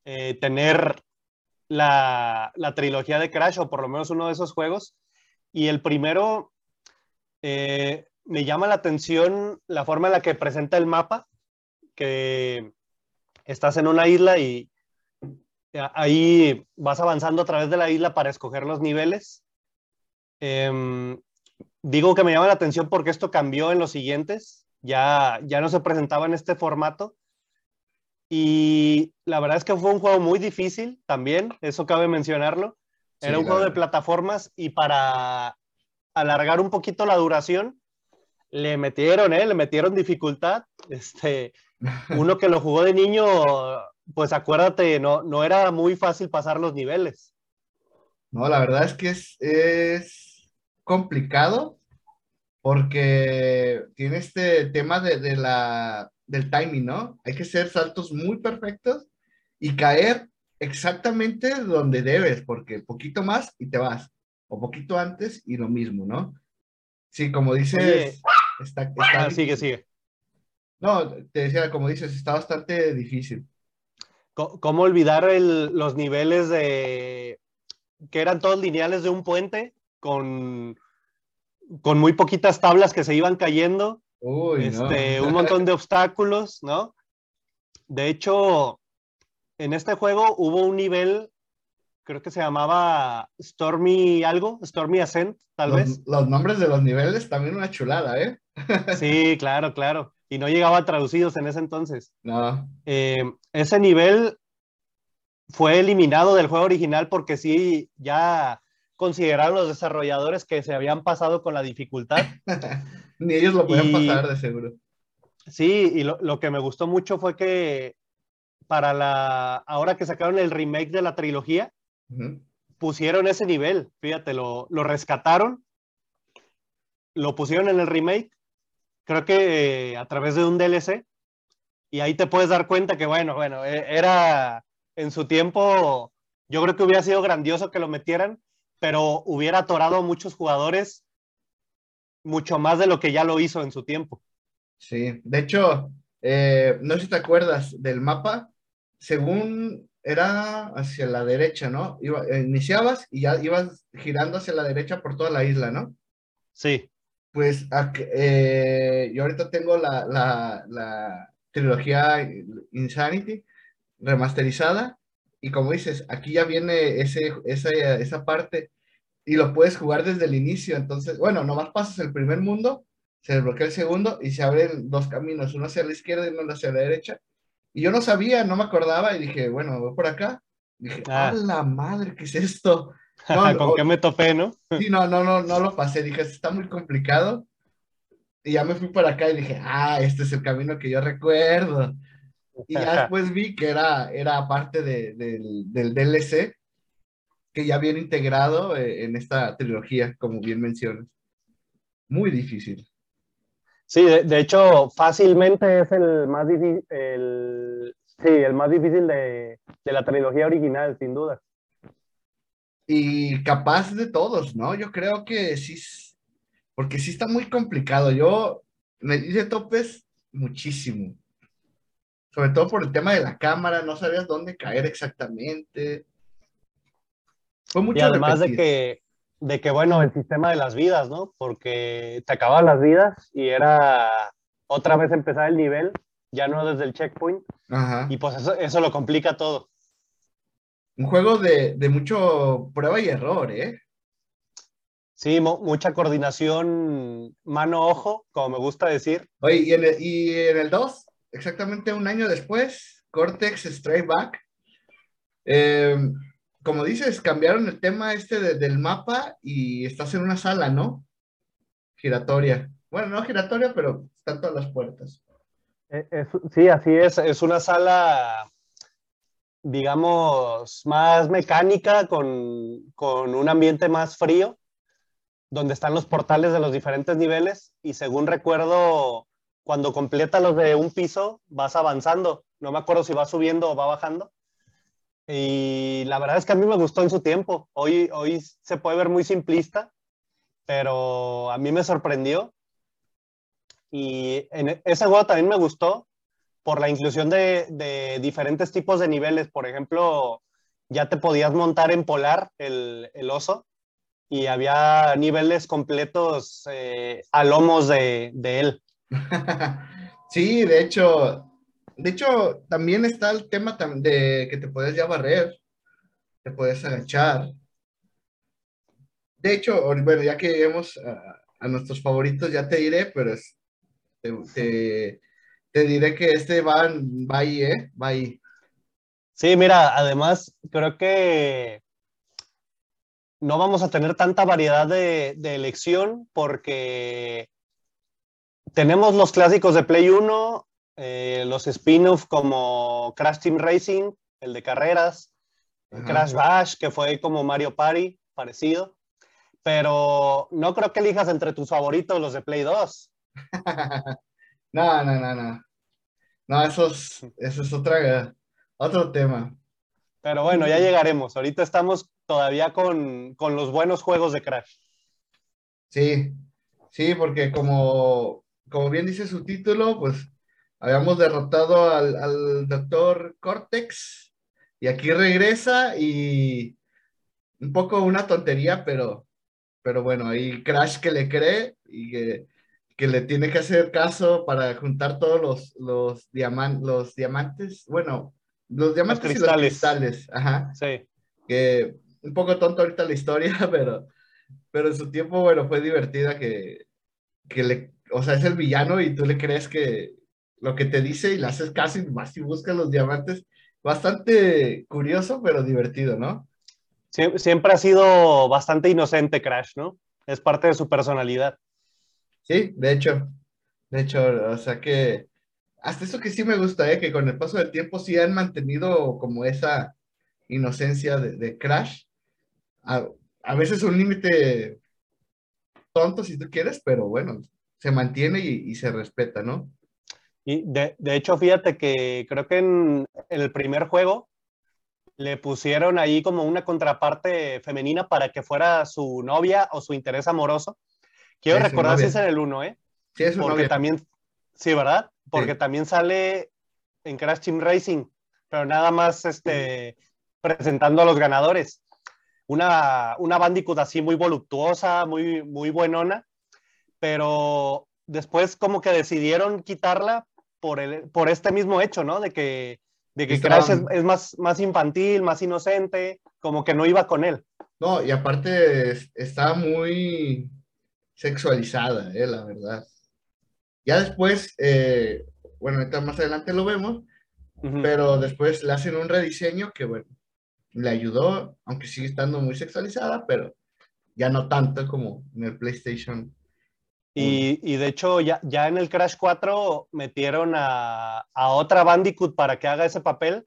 [0.05, 1.03] eh, tener
[1.69, 4.97] la, trilogía de Crash o por lo menos uno de esos juegos.
[5.53, 6.53] Y el primero
[7.43, 11.29] eh, me llama la atención la forma en la que presenta el mapa,
[11.95, 12.73] que
[13.45, 14.69] estás en una isla y
[15.73, 19.42] ahí vas avanzando a través de la isla para escoger los niveles
[20.45, 21.21] Em,
[21.83, 25.69] digo que me llama la atención porque esto cambió en los siguientes, ya, ya no
[25.69, 27.15] se presentaba en este formato.
[28.29, 32.77] Y la verdad es que fue un juego muy difícil también, eso cabe mencionarlo.
[33.21, 35.57] Era un juego de plataformas y para
[36.13, 37.81] alargar un poquito la duración,
[38.51, 39.47] le metieron, ¿eh?
[39.47, 40.65] Le metieron dificultad.
[40.89, 41.53] Este,
[42.09, 43.25] uno que lo jugó de niño,
[44.13, 47.33] pues acuérdate, no, no era muy fácil pasar los niveles.
[48.33, 50.32] No, la verdad es que es, es
[50.85, 51.79] complicado
[52.61, 57.19] porque tiene este tema de, la, del timing, ¿no?
[57.25, 59.07] Hay que hacer saltos muy perfectos
[59.59, 60.29] y caer
[60.61, 64.11] exactamente donde debes, porque poquito más y te vas,
[64.49, 66.35] o poquito antes y lo mismo, ¿no?
[67.11, 68.23] Sí, como dices,
[68.61, 69.87] está, ah, sigue, sigue.
[70.79, 73.47] No, te decía, como dices, está bastante difícil.
[74.35, 77.39] ¿Cómo olvidar los niveles de
[78.11, 80.77] que eran todos lineales de un puente con
[81.81, 85.29] con muy poquitas tablas que se iban cayendo, Uy, este, no.
[85.29, 86.95] un montón de obstáculos, ¿no?
[87.89, 88.81] De hecho,
[89.59, 91.31] en este juego hubo un nivel,
[92.05, 96.01] creo que se llamaba Stormy algo, Stormy Ascent, tal los, vez.
[96.05, 98.39] los nombres de los niveles también una chulada, ¿eh?
[98.99, 100.15] Sí, claro, claro.
[100.29, 102.13] Y no llegaba traducidos en ese entonces.
[102.23, 102.69] No.
[102.87, 104.39] Eh, ese nivel
[105.51, 108.63] fue eliminado del juego original porque sí, ya
[109.03, 112.25] consideraron los desarrolladores que se habían pasado con la dificultad.
[113.19, 114.75] Ni ellos lo podían Y- pasar, de seguro.
[115.45, 117.97] Sí, y lo, lo que me gustó mucho fue que
[118.69, 121.73] para la, ahora que sacaron el remake de la trilogía,
[122.11, 122.43] Ujú.
[122.79, 125.65] pusieron ese nivel, fíjate, lo, lo rescataron,
[127.15, 128.31] lo pusieron en el remake,
[129.03, 131.05] creo que eh, a través de un DLC,
[131.91, 136.13] y ahí te puedes dar cuenta que, bueno, bueno, eh, era en su tiempo,
[136.49, 138.41] yo creo que hubiera sido grandioso que lo metieran,
[138.83, 141.05] pero hubiera atorado a muchos jugadores
[142.25, 144.23] mucho más de lo que ya lo hizo en su tiempo.
[144.79, 148.51] Sí, de hecho, eh, no sé si te acuerdas del mapa,
[148.99, 151.99] según era hacia la derecha, ¿no?
[152.03, 155.95] Iba- iniciabas y ya ibas girando hacia la derecha por toda la isla, ¿no?
[156.53, 156.91] Sí,
[157.33, 157.67] Pues
[158.15, 162.29] eh, yo ahorita tengo la, la, la trilogía
[162.73, 163.43] Insanity
[164.01, 164.99] remasterizada
[165.45, 168.71] y como dices, aquí ya viene ese, esa, esa parte
[169.25, 170.77] y lo puedes jugar desde el inicio.
[170.77, 172.87] Entonces, bueno, nomás pasas el primer mundo,
[173.21, 176.53] se desbloquea el segundo y se abren dos caminos, uno hacia la izquierda y uno
[176.53, 177.19] hacia la derecha.
[177.75, 180.41] Y yo no sabía, no me acordaba y dije, bueno, voy por acá.
[180.79, 181.31] Dije, Ah.
[181.31, 182.15] ¡a la madre!
[182.15, 182.93] ¿Qué es esto?
[183.29, 184.53] No, con qué me topé, ¿no?
[184.79, 186.03] Sí, no, no, no, no lo pasé.
[186.03, 187.47] Dije, está muy complicado.
[188.43, 191.01] Y ya me fui para acá y dije, ah, este es el camino que yo
[191.01, 191.95] recuerdo.
[192.67, 196.55] Y ya después vi que era, era parte de- del, del DLC
[197.53, 201.07] que ya viene integrado eh, en esta trilogía, como bien mencionas.
[202.09, 202.87] Muy difícil.
[203.87, 209.59] Sí, de, de hecho, fácilmente es el más difícil, el, sí, el más difícil de,
[209.85, 211.41] de la trilogía original, sin duda.
[212.87, 214.75] Y capaz de todos, ¿no?
[214.75, 215.77] Yo creo que sí,
[216.75, 218.11] porque sí está muy complicado.
[218.11, 218.63] Yo
[219.01, 221.15] me hice topes muchísimo.
[222.35, 226.07] Sobre todo por el tema de la cámara, no sabías dónde caer exactamente.
[227.67, 229.03] Fue mucho Y además de que,
[229.41, 231.35] de que, bueno, el sistema de las vidas, ¿no?
[231.37, 234.11] Porque te acababan las vidas y era
[234.67, 235.93] otra vez empezar el nivel,
[236.31, 238.07] ya no desde el checkpoint, Ajá.
[238.09, 239.69] y pues eso, eso lo complica todo.
[240.97, 243.79] Un juego de, de mucho prueba y error, ¿eh?
[245.15, 249.29] Sí, mu- mucha coordinación mano-ojo, como me gusta decir.
[249.41, 254.41] Oye, y en el, y en el 2, exactamente un año después, Cortex Strike Back,
[255.45, 255.97] eh,
[256.63, 261.05] como dices, cambiaron el tema este de- del mapa y estás en una sala, ¿no?
[261.97, 262.71] Giratoria.
[262.91, 265.23] Bueno, no giratoria, pero están todas las puertas.
[265.91, 267.19] Eh, es- sí, así es.
[267.19, 268.51] Es una sala,
[269.63, 274.59] digamos, más mecánica, con, con un ambiente más frío,
[275.51, 277.75] donde están los portales de los diferentes niveles.
[277.83, 279.27] Y según recuerdo,
[279.65, 282.45] cuando completa los de un piso, vas avanzando.
[282.61, 284.33] No me acuerdo si va subiendo o va bajando.
[285.27, 287.69] Y la verdad es que a mí me gustó en su tiempo.
[287.73, 289.93] Hoy, hoy se puede ver muy simplista,
[290.65, 292.53] pero a mí me sorprendió.
[293.91, 296.09] Y en e- ese juego también me gustó
[296.63, 299.51] por la inclusión de, de diferentes tipos de niveles.
[299.51, 300.43] Por ejemplo,
[300.89, 303.67] ya te podías montar en Polar, el, el oso,
[304.29, 308.83] y había niveles completos eh, a lomos de, de él.
[310.31, 311.45] Sí, de hecho,
[311.97, 315.59] de hecho, también está el tema de que te puedes ya barrer,
[316.43, 317.53] te puedes agachar.
[319.37, 320.99] De hecho, bueno, ya que lleguemos
[321.61, 323.35] a, nuestros favoritos, ya te diré, pero
[324.55, 325.21] te,
[325.71, 327.93] te- diré que este va, va ahí, ¿eh?
[328.01, 328.41] Va ahí.
[329.35, 331.83] Sí, mira, además creo que
[333.41, 337.51] no vamos a tener tanta variedad de elección porque
[338.75, 344.63] tenemos los clásicos de Play 1, eh, los spin-off como Crash Team Racing, el de
[344.63, 345.33] carreras,
[345.91, 346.05] Ajá.
[346.05, 348.97] Crash Bash, que fue como Mario Party, parecido,
[349.63, 353.11] pero no creo que elijas entre tus favoritos los de Play 2.
[354.75, 355.63] No, no, no, no.
[356.49, 358.35] No, eso es, eso es otra,
[358.79, 359.55] otro tema.
[360.23, 361.37] Pero bueno, ya llegaremos.
[361.37, 364.77] Ahorita estamos todavía con, con los buenos juegos de Crash.
[365.91, 366.33] Sí,
[366.91, 368.42] sí, porque como,
[368.73, 370.17] como bien dice su título, pues
[370.81, 374.35] habíamos derrotado al, al doctor Cortex
[374.81, 376.77] y aquí regresa y
[377.61, 379.29] un poco una tontería, pero
[379.83, 382.47] pero bueno, ahí Crash que le cree y que,
[382.97, 388.35] que le tiene que hacer caso para juntar todos los, los, los diamantes, bueno,
[388.69, 390.73] los diamantes y los cristales, ajá.
[390.75, 391.07] Sí.
[391.49, 394.07] Que un poco tonto ahorita la historia, pero,
[394.71, 396.87] pero en su tiempo, bueno, fue divertida que,
[397.49, 400.13] que le, o sea, es el villano y tú le crees que
[400.61, 403.45] lo que te dice y le haces caso y más si buscas los diamantes.
[403.83, 406.49] Bastante curioso, pero divertido, ¿no?
[407.37, 409.99] siempre ha sido bastante inocente Crash, ¿no?
[410.27, 411.59] Es parte de su personalidad.
[412.43, 413.29] Sí, de hecho.
[413.91, 415.27] De hecho, o sea que
[415.83, 416.99] hasta eso que sí me gusta, ¿eh?
[416.99, 419.95] que con el paso del tiempo sí han mantenido como esa
[420.49, 422.05] inocencia de, Crash.
[422.85, 423.07] A,
[423.43, 424.81] a, veces un límite
[425.93, 427.43] tonto si tú quieres, pero bueno,
[427.83, 429.69] se mantiene y, se respeta, ¿no?
[430.45, 434.29] Y de, de, hecho, fíjate que creo que en, en el primer juego
[435.17, 440.29] le pusieron ahí como una contraparte femenina para que fuera su novia o su interés
[440.29, 440.79] amoroso.
[441.41, 442.79] Quiero recordar si es en el 1, ¿eh?
[443.17, 444.07] Sí, es Porque también,
[444.55, 445.11] sí, ¿verdad?
[445.29, 446.53] Porque también sale
[447.03, 448.05] en Crash Team Racing,
[448.49, 449.97] pero nada más este,
[450.41, 451.83] presentando a los ganadores.
[452.47, 456.29] Una, una Bandicoot así muy voluptuosa, muy, muy buenona,
[457.03, 460.25] pero después como que decidieron quitarla
[460.61, 462.21] por, el, por este mismo hecho, ¿no?
[462.21, 462.79] De que
[463.17, 467.45] de que Crash es, más, más infantil, más inocente, como que no iba con él.
[467.81, 470.49] No, y aparte está muy
[471.13, 472.87] sexualizada, eh, la verdad.
[473.85, 475.25] Ya después, eh,
[475.59, 477.03] bueno, más adelante lo vemos,
[477.83, 480.07] pero después le hacen un rediseño que, bueno,
[480.71, 483.57] le ayudó, aunque sigue estando muy sexualizada, pero
[484.15, 486.33] ya no tanto como en el PlayStation
[487.15, 492.69] y, de hecho, ya, ya en el Crash 4 metieron a, otra Bandicoot para que
[492.69, 493.47] haga ese papel,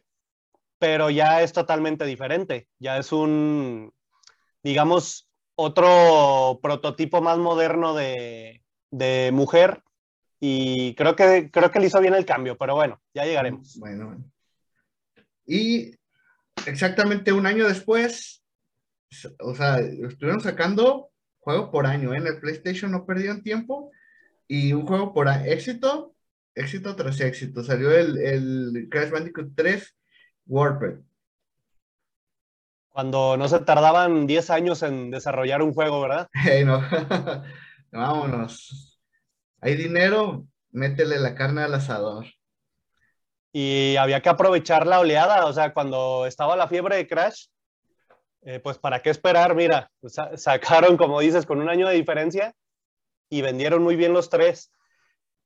[0.78, 2.67] pero ya es totalmente diferente.
[2.80, 3.91] Ya es un,
[4.62, 8.62] digamos, otro prototipo más moderno de,
[9.34, 9.82] mujer.
[10.39, 13.80] Y creo que, creo que le hizo bien el cambio, pero bueno, ya llegaremos.
[13.80, 14.23] Bueno,
[15.47, 15.91] Y
[16.67, 18.43] exactamente un año después,
[19.39, 21.10] o sea, estuvieron sacando
[21.46, 22.14] juego por año.
[22.14, 22.18] ¿eh?
[22.18, 23.92] En el PlayStation no perdieron tiempo
[24.48, 26.16] y un juego por éxito,
[26.56, 27.64] éxito tras éxito.
[27.64, 29.96] Salió el, el Crash Bandicoot 3
[30.48, 31.00] Warped.
[32.90, 36.30] Cuando no se tardaban 10 años en desarrollar un juego, ¿verdad?
[36.66, 36.82] no.
[37.92, 39.00] Vámonos.
[39.62, 42.26] Hay dinero, métele la carne al asador.
[43.54, 47.46] Y había que aprovechar la oleada, o sea, cuando estaba la fiebre de Crash,
[48.46, 49.92] eh, pues para qué esperar, mira,
[50.36, 52.54] sacaron, como dices, con un año de diferencia
[53.28, 54.72] y vendieron muy bien los tres.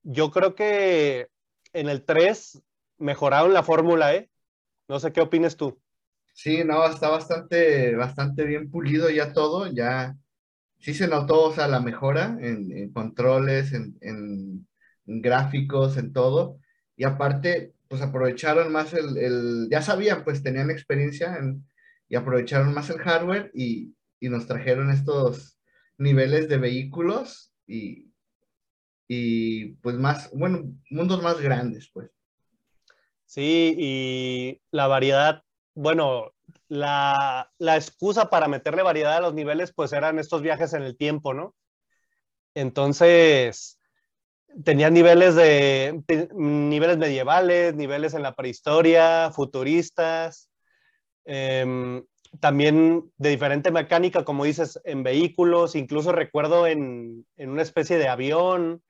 [0.03, 1.29] Yo creo que
[1.71, 2.61] en el 3
[2.97, 4.29] mejoraron la fórmula, ¿eh?
[4.89, 5.79] No sé qué opines tú.
[6.33, 10.17] Sí, no, está bastante, bastante bien pulido ya todo, ya
[10.79, 14.67] sí se notó, o sea, la mejora en, controles, en, en,
[15.05, 16.59] gráficos, en todo.
[16.97, 21.68] Y aparte, pues aprovecharon más el, el, ya sabían, pues tenían experiencia en,
[22.09, 25.57] y aprovecharon más el hardware y, nos trajeron estos
[25.97, 28.11] niveles de vehículos y,
[29.07, 32.11] y pues más, bueno, mundos más grandes, pues.
[33.25, 35.43] Sí, y la variedad,
[35.73, 36.33] bueno,
[36.67, 40.97] la, la, excusa para meterle variedad a los niveles, pues eran estos viajes en el
[40.97, 41.55] tiempo, ¿no?
[42.55, 43.79] Entonces,
[44.63, 50.48] tenían niveles de, niveles medievales, niveles en la prehistoria, futuristas,
[51.31, 52.03] Em,
[52.39, 58.81] también de diferente mecánica, como dices, en vehículos, incluso recuerdo en, una especie de avión,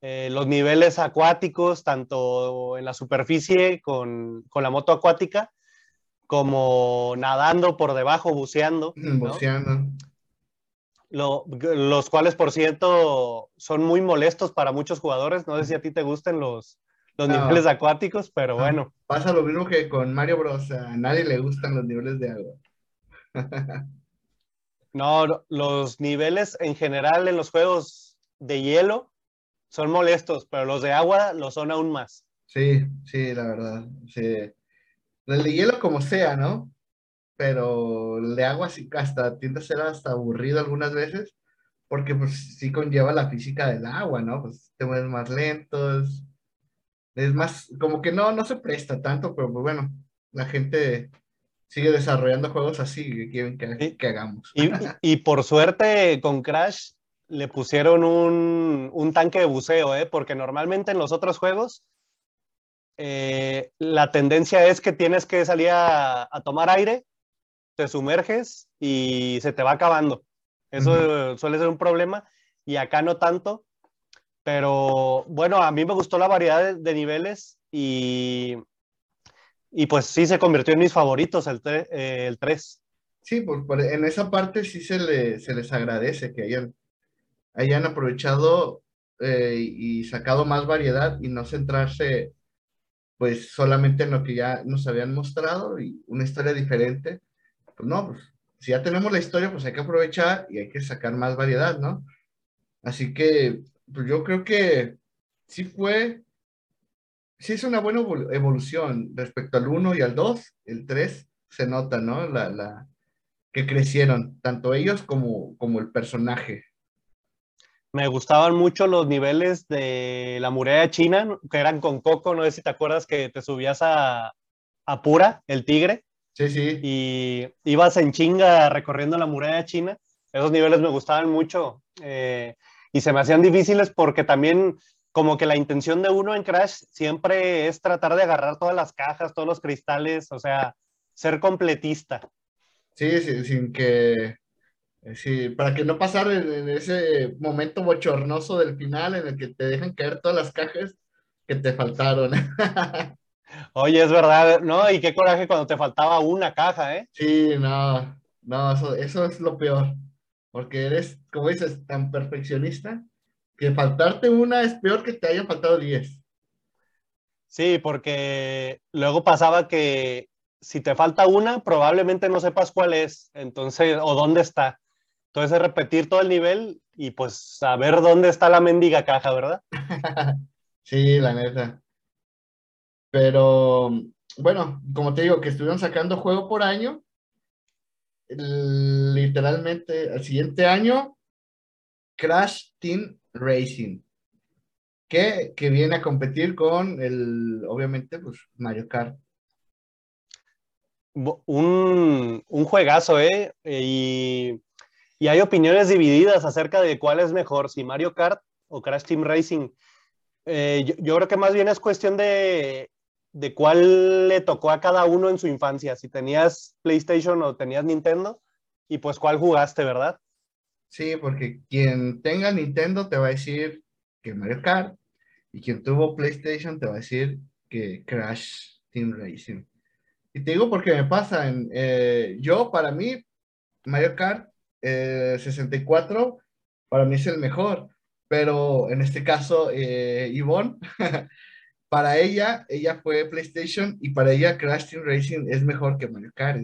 [0.00, 5.52] eh, los niveles acuáticos, tanto en la superficie con, la moto acuática,
[6.26, 8.94] como nadando por debajo, buceando.
[8.96, 9.84] Buceando.
[11.10, 15.46] los cuales, por cierto, son muy molestos para muchos jugadores.
[15.46, 16.78] No sé si a ti te gusten los,
[17.20, 18.94] los niveles acuáticos, pero bueno.
[19.06, 20.70] Pasa lo mismo que con Mario Bros.
[20.70, 22.54] A nadie le gustan los niveles de agua.
[24.92, 29.12] no, los niveles en general en los juegos de hielo
[29.68, 32.24] son molestos, pero los de agua lo son aún más.
[32.46, 33.84] Sí, sí, la verdad.
[34.08, 34.50] Sí.
[35.26, 36.72] El de hielo como sea, ¿no?
[37.36, 41.36] Pero el de agua sí hasta tiende a ser hasta aburrido algunas veces,
[41.86, 44.42] porque pues sí conlleva la física del agua, ¿no?
[44.42, 46.24] Pues te mueves más lentos,
[47.14, 49.90] es más, como que no, no se presta tanto, pero pues bueno,
[50.32, 51.10] la gente
[51.68, 54.52] sigue desarrollando juegos así que quieren que, hagamos.
[55.02, 56.92] Y, por suerte con Crash
[57.28, 60.06] le pusieron un, tanque de buceo, ¿eh?
[60.06, 61.84] porque normalmente en los otros juegos
[62.98, 67.04] eh, la tendencia es que tienes que salir a, tomar aire,
[67.76, 70.24] te sumerges y se te va acabando.
[70.70, 72.28] Eso suele ser un problema
[72.66, 73.64] y acá no tanto.
[74.42, 78.56] Pero bueno, a mí me gustó la variedad de, niveles y,
[79.70, 82.82] y pues sí se convirtió en mis favoritos el, eh, el 3.
[83.22, 86.74] Sí, pues en esa parte sí se, le, se les agradece que hayan,
[87.54, 88.82] hayan aprovechado
[89.20, 92.32] eh, y sacado más variedad y no centrarse
[93.18, 97.20] pues solamente en lo que ya nos habían mostrado y una historia diferente.
[97.76, 98.22] Pues no, pues
[98.58, 101.78] si ya tenemos la historia, pues hay que aprovechar y hay que sacar más variedad,
[101.78, 102.02] ¿no?
[102.82, 103.60] Así que
[103.92, 104.96] pues yo creo que
[105.46, 106.22] sí fue,
[107.38, 108.00] sí es una buena
[108.32, 112.28] evolución respecto al 1 y al 2, el 3 se nota, ¿no?
[112.28, 112.88] La, la,
[113.52, 116.64] que crecieron, tanto ellos como, como el personaje
[117.92, 122.52] me gustaban mucho los niveles de la muralla china, que eran con Coco, no sé
[122.52, 124.32] si te acuerdas que te subías a,
[124.86, 126.04] a Pura, el tigre.
[126.32, 126.78] Sí, sí.
[126.82, 129.98] Y ibas en chinga recorriendo la muralla china.
[130.32, 132.54] Esos niveles me gustaban mucho eh,
[132.92, 134.78] y se me hacían difíciles porque también
[135.12, 138.92] como que la intención de uno en Crash siempre es tratar de agarrar todas las
[138.92, 140.74] cajas, todos los cristales, o sea,
[141.14, 142.20] ser completista.
[142.94, 144.36] Sí, sí sin que
[145.02, 149.48] eh, sí, para que no pasara en, ese momento bochornoso del final en el que
[149.48, 150.94] te dejan caer todas las cajas
[151.46, 152.32] que te faltaron.
[153.72, 154.90] Oye, es verdad, ¿no?
[154.90, 157.08] Y qué coraje cuando te faltaba una caja, ¿eh?
[157.12, 159.94] Sí, no, no, eso, eso es lo peor.
[160.50, 163.04] Porque eres, como dices, tan perfeccionista
[163.56, 166.20] que faltarte una es peor que te hayan faltado diez.
[167.46, 170.28] Sí, porque luego pasaba que
[170.60, 174.80] si te falta una, probablemente no sepas cuál es, entonces, o dónde está.
[175.26, 179.62] Entonces es repetir todo el nivel y pues saber dónde está la mendiga caja, ¿verdad?
[180.82, 181.82] sí, la neta.
[183.10, 183.90] Pero
[184.36, 187.02] bueno, como te digo, que estuvieron sacando juego por año.
[188.36, 191.16] Literalmente, el siguiente año,
[192.16, 194.00] Crash Team Racing.
[195.08, 199.18] Que, que viene a competir con el, obviamente, pues Mario Kart.
[201.14, 203.52] Un, un juegazo, ¿eh?
[203.64, 204.60] Y
[205.22, 209.22] y hay opiniones divididas acerca de cuál es mejor, si Mario Kart o Crash Team
[209.22, 209.68] Racing.
[210.46, 212.90] Eh, yo, creo que más bien es cuestión de,
[213.32, 217.84] de cuál le tocó a cada uno en su infancia, si tenías PlayStation o tenías
[217.84, 218.42] Nintendo,
[218.88, 220.18] y pues cuál jugaste, ¿verdad?
[220.88, 223.82] Sí, porque quien tenga Nintendo te va a decir
[224.22, 224.96] que Mario Kart,
[225.52, 227.38] y quien tuvo PlayStation te va a decir
[227.68, 229.64] que Crash Team Racing.
[230.32, 233.24] Y te digo porque me pasa, en, eh, yo para mí,
[233.84, 234.48] Mario Kart
[234.82, 236.42] 64 eh,
[236.88, 237.88] para mí es el mejor,
[238.28, 240.76] pero en este caso, eh, Yvonne,
[241.90, 246.30] para ella, ella fue PlayStation y para ella Crash Team Racing es mejor que Mario
[246.32, 246.62] Kart.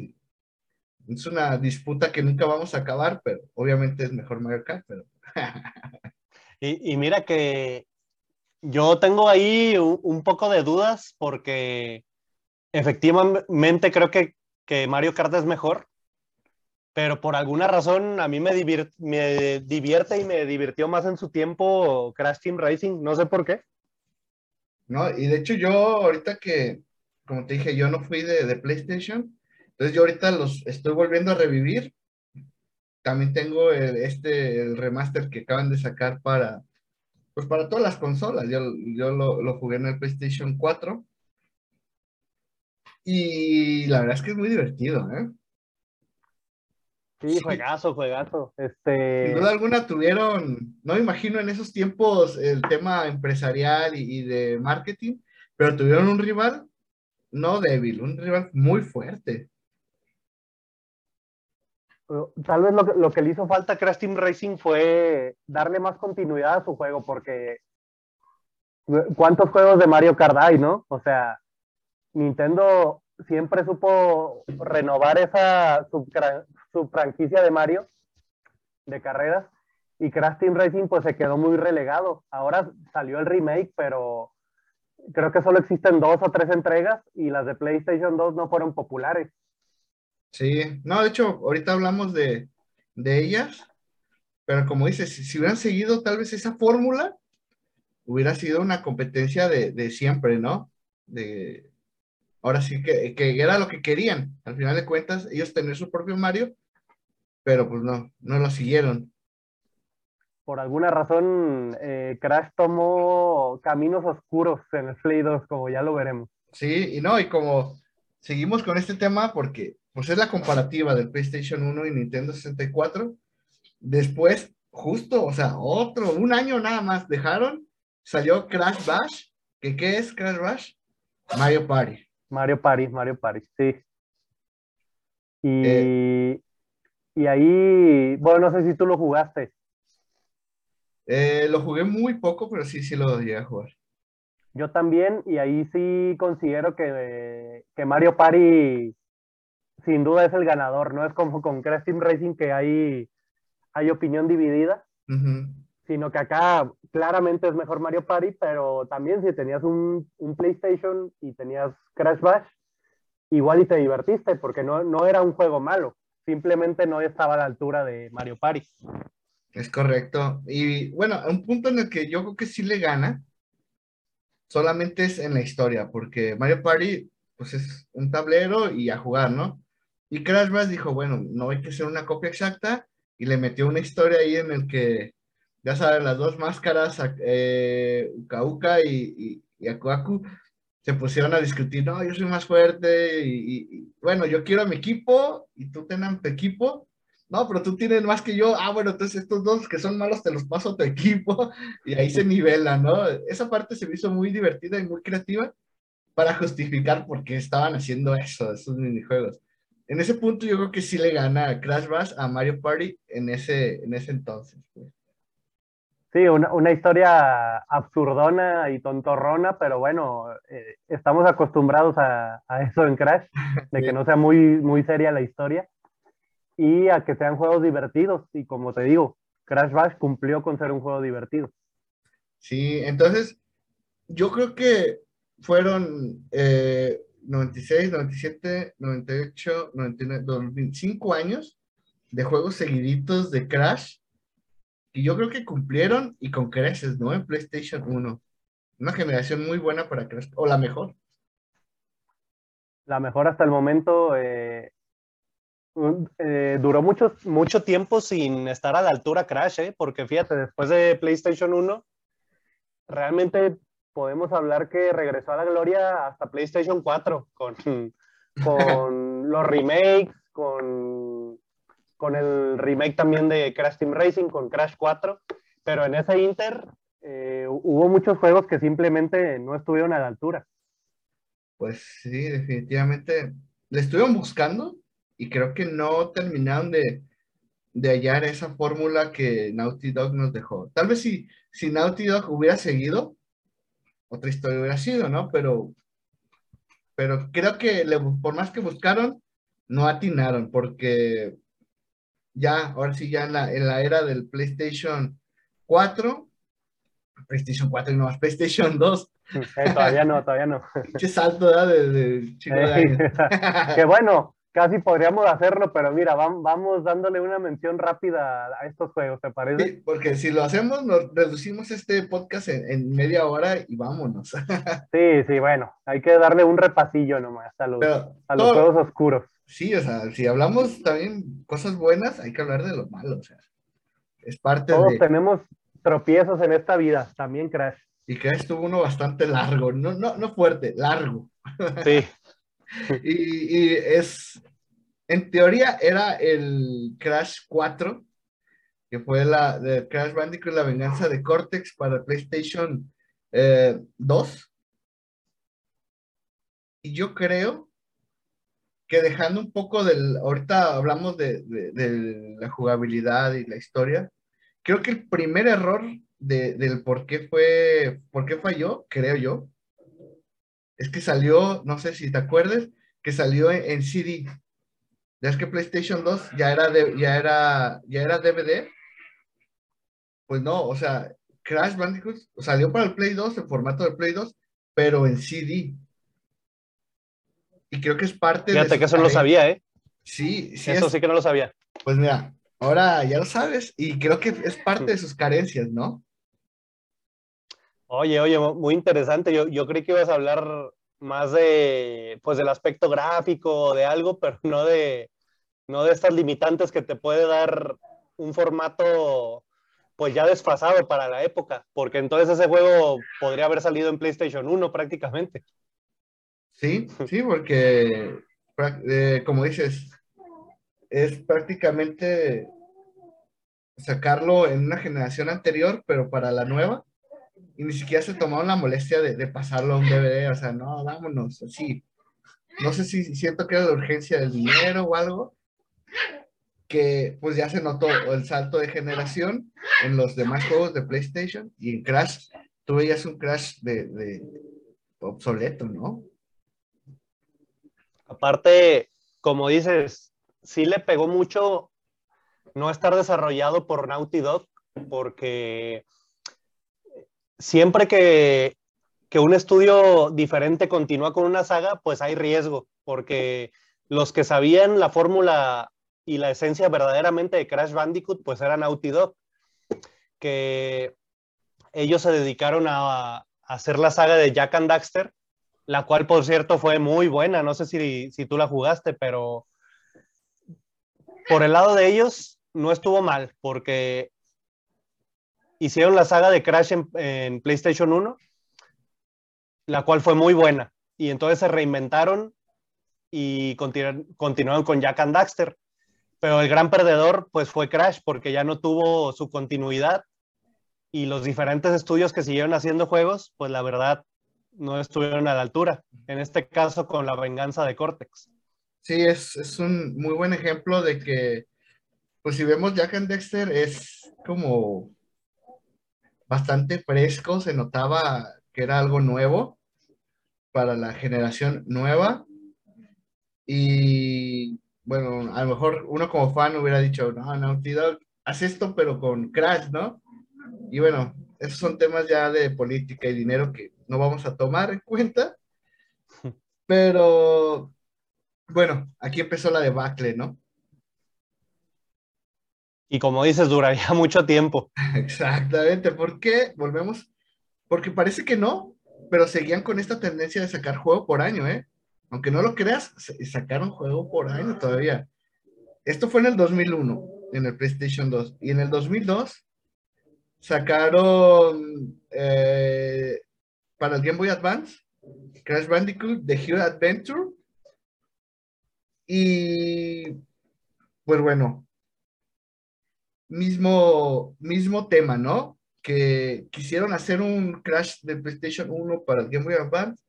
[1.08, 5.04] Es una disputa que nunca vamos a acabar, pero obviamente es mejor Mario Kart, pero...
[6.60, 7.86] y, mira que
[8.62, 12.04] yo tengo ahí un, poco de dudas porque
[12.72, 14.36] efectivamente creo que,
[14.86, 15.88] Mario Kart es mejor,
[16.92, 22.14] pero por alguna razón a mí me divierte y me divirtió más en su tiempo
[22.14, 23.62] Crash Team Racing, no sé por qué.
[24.88, 26.82] No, y de hecho yo ahorita que,
[27.26, 29.36] como te dije, yo no fui de, PlayStation,
[29.70, 31.94] entonces yo ahorita los estoy volviendo a revivir.
[33.02, 36.62] También tengo este, el remaster que acaban de sacar para,
[37.34, 38.48] pues para todas las consolas.
[38.48, 38.60] Yo,
[38.96, 41.04] yo lo, lo jugué en el PlayStation 4.
[43.04, 45.30] Y la verdad es que es muy divertido, ¿eh?
[47.20, 48.52] Sí, juegazo, juegazo.
[48.56, 49.28] Este...
[49.28, 54.58] Sin duda alguna tuvieron, no me imagino en esos tiempos el tema empresarial y, de
[54.60, 55.18] marketing,
[55.56, 56.68] pero tuvieron un rival
[57.32, 59.48] no débil, un rival muy fuerte.
[62.44, 66.58] Tal vez lo que, le hizo falta a Crash Team Racing fue darle más continuidad
[66.58, 67.58] a su juego, porque
[69.16, 70.84] ¿cuántos juegos de Mario Kart hay, no?
[70.88, 71.40] O sea,
[72.12, 75.86] Nintendo siempre supo renovar esa
[76.76, 77.88] su franquicia de Mario
[78.84, 79.46] de carreras
[79.98, 82.24] y Crash Team Racing pues se quedó muy relegado.
[82.30, 84.32] Ahora salió el remake, pero
[85.14, 88.74] creo que solo existen dos o tres entregas y las de PlayStation 2 no fueron
[88.74, 89.32] populares.
[90.32, 92.50] Sí, no, de hecho, ahorita hablamos de,
[92.94, 93.66] de ellas,
[94.44, 97.16] pero como dices, si, hubieran seguido tal vez esa fórmula,
[98.04, 100.70] hubiera sido una competencia de, de siempre, ¿no?
[101.06, 101.70] De,
[102.42, 104.38] ahora sí que, que, era lo que querían.
[104.44, 106.54] Al final de cuentas, ellos tener su propio Mario
[107.46, 109.12] pero pues no, no lo siguieron.
[110.44, 115.94] Por alguna razón, eh, Crash tomó caminos oscuros en el Play 2, como ya lo
[115.94, 116.28] veremos.
[116.50, 117.76] Sí, y no, y como
[118.18, 123.14] seguimos con este tema, porque pues es la comparativa del PlayStation 1 y Nintendo 64,
[123.78, 127.68] Después, justo, o sea, otro, un año nada más dejaron,
[128.02, 129.26] salió Crash Bash.
[129.60, 130.72] ¿Que ¿Qué es Crash Bash?
[131.38, 132.04] Mario Party.
[132.28, 133.76] Mario Party, Mario Party, sí.
[135.42, 136.40] Y, eh.
[137.16, 139.50] Y ahí, bueno, no sé si tú lo jugaste.
[141.06, 143.70] Eh, lo jugué muy poco, pero sí, sí lo llegué a jugar.
[144.52, 148.94] Yo también, y ahí sí considero que, que Mario Party
[149.84, 153.08] sin duda es el ganador, no es como con Crash Team Racing que hay,
[153.72, 154.84] hay opinión dividida,
[155.86, 161.12] sino que acá claramente es mejor Mario Party, pero también si tenías un, un, PlayStation
[161.20, 162.46] y tenías Crash Bash,
[163.30, 165.96] igual y te divertiste, porque no, no era un juego malo,
[166.26, 168.62] simplemente no estaba a la altura de Mario Party.
[169.52, 170.42] Es correcto.
[170.46, 173.22] Y bueno, un punto en el que yo creo que sí le gana,
[174.48, 179.30] solamente es en la historia, porque Mario Party, pues es un tablero y a jugar,
[179.30, 179.62] ¿no?
[180.10, 182.86] Y Crash Bash dijo, bueno, no hay que ser una copia exacta,
[183.18, 185.14] y le metió una historia ahí en el que,
[185.62, 188.12] ya saben, las dos máscaras, eh,
[188.42, 190.22] Uka y, y, Akuaku,
[190.86, 194.76] se pusieron a discutir, no, yo soy más fuerte, y, bueno, yo quiero a mi
[194.76, 196.88] equipo, y tú tenés tu equipo,
[197.28, 200.22] no, pero tú tienes más que yo, ah, bueno, entonces estos dos que son malos
[200.22, 201.50] te los paso a tu equipo,
[201.84, 203.06] y ahí se nivela, ¿no?
[203.28, 205.52] Esa parte se me hizo muy divertida y muy creativa
[206.14, 209.40] para justificar por qué estaban haciendo eso, esos minijuegos
[209.88, 213.28] en ese punto yo creo que sí le gana Crash Bash a Mario Party en
[213.28, 214.58] ese, en ese entonces.
[214.72, 214.88] Pues.
[216.16, 222.86] Sí, una, una, historia absurdona y tontorrona, pero bueno, eh, estamos acostumbrados a, a, eso
[222.86, 223.26] en Crash,
[223.70, 225.68] de que no sea muy, muy seria la historia
[226.56, 228.22] y a que sean juegos divertidos.
[228.32, 231.50] Y como te digo, Crash Bash cumplió con ser un juego divertido.
[232.38, 233.38] Sí, entonces
[234.08, 235.00] yo creo que
[235.42, 241.58] fueron eh, 96, 97, 98, 99, 2005 años
[242.10, 243.98] de juegos seguiditos de Crash
[244.96, 247.12] y yo creo que cumplieron y con creces, ¿no?
[247.12, 248.20] En PlayStation 1.
[248.78, 250.94] Una generación muy buena para Crash, o la mejor.
[252.86, 254.16] La mejor hasta el momento.
[254.16, 254.72] Eh,
[256.18, 259.74] eh, duró mucho, mucho tiempo sin estar a la altura Crash, ¿eh?
[259.76, 261.84] porque fíjate, después de PlayStation 1,
[262.88, 263.58] realmente
[263.92, 267.54] podemos hablar que regresó a la gloria hasta PlayStation 4 con,
[268.42, 271.15] con los remakes, con,
[271.96, 275.20] con el remake también de Crash Team Racing, con Crash 4,
[275.64, 276.66] pero en ese Inter
[277.02, 280.46] eh, hubo muchos juegos que simplemente no estuvieron a la altura.
[281.56, 283.32] Pues sí, definitivamente
[283.70, 284.76] le estuvieron buscando
[285.16, 287.02] y creo que no terminaron de,
[287.72, 290.70] de hallar esa fórmula que Naughty Dog nos dejó.
[290.74, 293.16] Tal vez si, si Naughty Dog hubiera seguido,
[294.08, 295.30] otra historia hubiera sido, ¿no?
[295.30, 295.74] Pero,
[296.94, 297.84] pero creo que
[298.20, 299.22] por más que buscaron,
[299.68, 301.36] no atinaron, porque
[302.36, 305.18] ya, ahora sí, ya en la, en la era del PlayStation
[305.64, 306.28] 4,
[307.26, 309.12] PlayStation 4 y no más, PlayStation 2.
[309.34, 310.62] Eh, todavía no, todavía no.
[311.00, 311.66] Qué salto ¿verdad?
[311.66, 313.10] de, de chico de
[313.74, 319.20] que bueno, casi podríamos hacerlo, pero mira, vamos dándole una mención rápida a estos juegos,
[319.20, 319.64] ¿te parece?
[319.64, 324.30] Sí, porque si lo hacemos, nos reducimos este podcast en, media hora y vámonos.
[324.92, 327.82] Sí, sí, bueno, hay que darle un repasillo nomás a los,
[328.28, 329.24] a los juegos oscuros.
[329.46, 333.22] Sí, o sea, si hablamos también cosas buenas, hay que hablar de lo malo, o
[333.22, 333.38] sea,
[334.18, 335.40] es parte Todos tenemos
[335.82, 337.78] tropiezos en esta vida, también Crash.
[338.08, 341.30] Y Crash tuvo uno bastante largo, no, no, no fuerte, largo.
[341.84, 342.04] Sí.
[343.04, 344.42] y, es,
[345.06, 348.04] en teoría era el Crash 4,
[348.90, 352.92] que fue la de Crash Bandicoot, la venganza de Cortex para PlayStation
[353.30, 353.32] 2.
[353.32, 354.40] Eh,
[356.82, 357.65] y yo creo
[358.88, 361.44] que dejando un poco del, ahorita hablamos de,
[362.38, 364.10] la jugabilidad y la historia,
[364.62, 365.82] creo que el primer error
[366.18, 369.48] del por qué fue, por qué falló, creo yo,
[370.78, 372.68] es que salió, no sé si te acuerdas,
[373.02, 374.26] que salió en, CD.
[375.20, 378.68] Ya es que PlayStation 2 ya era, ya era, ya era DVD.
[380.26, 384.12] Pues no, o sea, Crash Bandicoot salió para el Play 2, el formato del Play
[384.12, 384.34] 2,
[384.74, 385.74] pero en CD.
[387.70, 389.62] Y creo que es parte Fíjate que eso no lo sabía, ¿eh?
[390.02, 390.70] Sí, sí.
[390.70, 391.52] Eso sí que no lo sabía.
[391.84, 396.04] Pues mira, ahora ya lo sabes y creo que es parte de sus carencias, ¿no?
[397.88, 399.32] Oye, oye, muy interesante.
[399.32, 404.18] Yo, yo creí que ibas a hablar más de, pues, del aspecto gráfico, de algo,
[404.20, 405.10] pero no de,
[405.68, 407.76] no de estas limitantes que te puede dar
[408.16, 409.44] un formato,
[409.96, 414.48] pues, ya desfasado para la época, porque entonces ese juego podría haber salido en PlayStation
[414.48, 415.44] 1 prácticamente.
[416.56, 418.18] Sí, sí, porque,
[418.88, 419.90] eh, como dices,
[420.88, 422.48] es prácticamente
[423.76, 426.84] sacarlo en una generación anterior, pero para la nueva.
[427.56, 430.30] Y ni siquiera se tomaron la molestia de, de pasarlo a un DVD.
[430.30, 431.84] O sea, no, vámonos, así.
[432.62, 435.36] No sé si siento que era la urgencia del dinero o algo,
[436.68, 439.52] que pues ya se notó el salto de generación
[439.84, 442.28] en los demás juegos de PlayStation y en Crash,
[442.64, 444.22] tú veías un Crash de, de
[444.98, 446.02] obsoleto, ¿no?
[448.16, 448.90] Aparte,
[449.20, 450.10] como dices,
[450.42, 451.70] sí le pegó mucho
[452.54, 454.46] no estar desarrollado por Naughty Dog,
[454.88, 455.84] porque
[457.38, 458.56] siempre que,
[459.10, 463.52] que un estudio diferente continúa con una saga, pues hay riesgo, porque
[463.88, 465.70] los que sabían la fórmula
[466.06, 469.14] y la esencia verdaderamente de Crash Bandicoot, pues eran Naughty Dog,
[470.18, 470.96] que
[471.74, 475.12] ellos se dedicaron a, a hacer la saga de Jack and Daxter,
[475.66, 479.46] la cual por cierto fue muy buena, no sé si, si tú la jugaste, pero
[481.28, 484.10] por el lado de ellos no estuvo mal, porque
[485.58, 488.16] hicieron la saga de Crash en, PlayStation 1,
[489.66, 492.32] la cual fue muy buena, y entonces se reinventaron
[493.10, 495.56] y continu continuaron con Jack and Daxter,
[496.20, 500.04] pero el gran perdedor pues fue Crash, porque ya no tuvo su continuidad,
[500.92, 504.04] y los diferentes estudios que siguieron haciendo juegos, pues la verdad
[504.58, 505.84] no estuvieron a la altura.
[506.06, 508.30] En este caso, con la venganza de Cortex.
[508.82, 511.46] Sí, es, es un muy buen ejemplo de que,
[512.22, 514.90] pues si vemos Jack and Dexter, es como
[516.28, 519.58] bastante fresco, se notaba que era algo nuevo
[520.52, 522.24] para la generación nueva.
[523.46, 528.74] Y bueno, a lo mejor uno como fan hubiera dicho, no, Naughty Dog, haz esto,
[528.74, 530.00] pero con Crash, ¿no?
[530.70, 534.70] Y bueno, esos son temas ya de política y dinero que no vamos a tomar
[534.70, 535.36] en cuenta.
[536.66, 537.72] Pero
[538.48, 540.38] bueno, aquí empezó la debacle, ¿no?
[542.88, 544.70] Y como dices, duraría mucho tiempo.
[544.94, 545.92] Exactamente.
[545.92, 546.52] ¿Por qué?
[546.56, 547.10] Volvemos.
[547.68, 548.76] Porque parece que no,
[549.10, 551.66] pero seguían con esta tendencia de sacar juego por año, ¿eh?
[552.10, 552.94] Aunque no lo creas,
[553.30, 555.08] sacaron juego por año todavía.
[555.84, 558.36] Esto fue en el 2001, en el PlayStation 2.
[558.40, 559.44] Y en el 2002
[560.38, 563.20] sacaron eh,
[563.78, 564.76] para el Game Boy Advance
[565.44, 567.30] Crash Bandicoot The Hero Adventure
[569.06, 570.12] y
[571.04, 571.66] pues bueno
[573.28, 579.44] mismo mismo tema no que quisieron hacer un Crash de PlayStation 1 para el Game
[579.44, 580.02] Boy Advance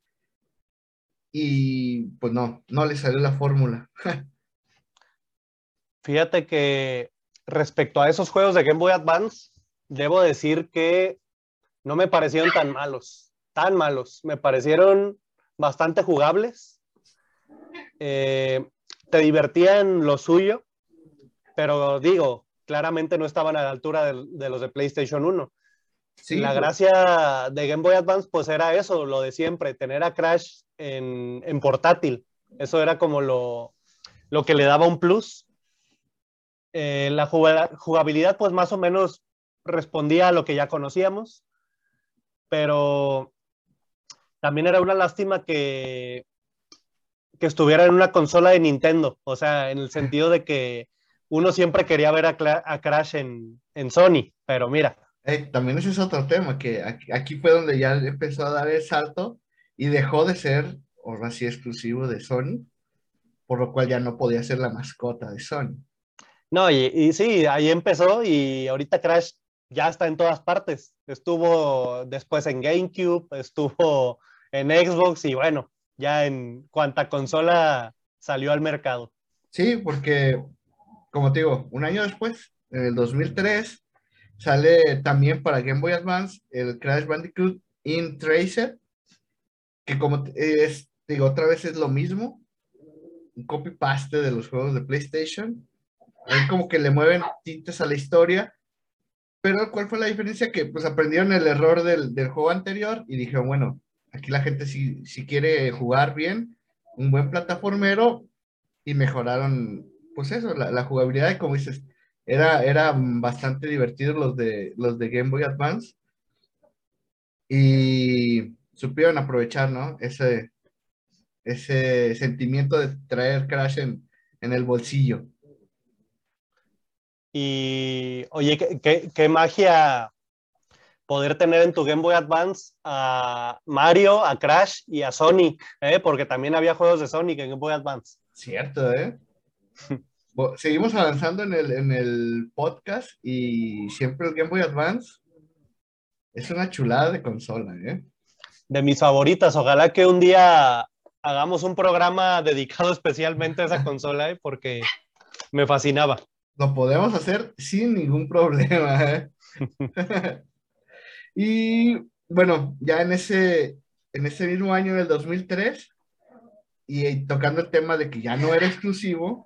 [1.31, 3.89] y pues no no le salió la fórmula.
[6.03, 7.11] Fíjate que
[7.45, 9.51] respecto a esos juegos de Game Boy Advance
[9.87, 11.19] debo decir que
[11.83, 13.26] no me parecieron tan malos,
[13.57, 14.19] tan malos.
[14.23, 15.17] Me parecieron
[15.57, 16.79] bastante jugables.
[17.99, 18.69] Eh,
[19.09, 20.63] te divertían lo suyo,
[21.55, 25.51] pero digo, claramente no estaban a la altura de, de los de PlayStation 1.
[26.17, 30.13] Sí, la gracia de Game Boy Advance pues era eso, lo de siempre, tener a
[30.13, 32.27] Crash en, en portátil.
[32.59, 33.73] Eso era como lo,
[34.29, 35.47] lo, que le daba un plus.
[36.73, 39.23] Eh, la jugabilidad pues más o menos
[39.65, 41.43] respondía a lo que ya conocíamos,
[42.49, 43.33] pero
[44.39, 46.25] también era una lástima que,
[47.39, 50.89] que estuviera en una consola de Nintendo, o sea, en el sentido de que
[51.29, 54.97] uno siempre quería ver a, a Crash en, en, Sony, pero mira.
[55.23, 58.69] Eh, también ese es otro tema, que aquí, aquí, fue donde ya empezó a dar
[58.69, 59.39] el salto
[59.75, 62.65] y dejó de ser, ahora sí, exclusivo de Sony,
[63.45, 65.75] por lo cual ya no podía ser la mascota de Sony.
[66.49, 69.31] No, y, y sí, ahí empezó y ahorita Crash
[69.69, 70.93] ya está en todas partes.
[71.07, 74.19] Estuvo después en GameCube, estuvo
[74.51, 79.11] en Xbox y bueno, ya en cuanta consola salió al mercado.
[79.49, 80.43] Sí, porque,
[81.11, 83.83] como te digo, un año después, en el 2003,
[84.37, 88.77] sale también para Game Boy Advance el Crash Bandicoot In Tracer,
[89.85, 92.41] que como es, digo, otra vez es lo mismo,
[93.35, 95.67] un copy-paste de los juegos de PlayStation.
[96.25, 98.53] Ahí como que le mueven tintes a la historia,
[99.41, 100.51] pero ¿cuál fue la diferencia?
[100.51, 103.81] Que pues aprendieron el error del, del juego anterior y dijeron, bueno,
[104.11, 106.57] aquí la gente si, si quiere jugar bien,
[106.97, 108.25] un buen plataformero
[108.83, 111.83] y mejoraron, pues eso, la, la, jugabilidad como dices,
[112.25, 115.95] era, era bastante divertido los de, los de Game Boy Advance
[117.49, 119.97] y supieron aprovechar, ¿no?
[119.99, 120.51] Ese,
[121.43, 124.09] ese sentimiento de traer Crash en,
[124.41, 125.25] en el bolsillo.
[127.39, 130.11] Y oye, ¿qué, qué, qué magia
[131.05, 135.99] poder tener en tu Game Boy Advance a Mario, a Crash y a Sonic, ¿eh?
[135.99, 138.17] porque también había juegos de Sonic en Game Boy Advance.
[138.33, 139.19] Cierto, ¿eh?
[140.57, 145.19] seguimos avanzando en el, en el podcast y siempre el Game Boy Advance
[146.33, 148.03] es una chulada de consola, ¿eh?
[148.67, 149.55] De mis favoritas.
[149.55, 150.89] Ojalá que un día
[151.21, 154.39] hagamos un programa dedicado especialmente a esa consola, ¿eh?
[154.41, 154.81] porque
[155.51, 156.17] me fascinaba.
[156.57, 159.03] Lo podemos hacer sin ningún problema.
[159.03, 159.29] ¿eh?
[161.35, 161.97] y
[162.27, 163.77] bueno, ya en ese,
[164.13, 165.89] en ese mismo año, en el 2003,
[166.87, 169.45] y tocando el tema de que ya no era exclusivo,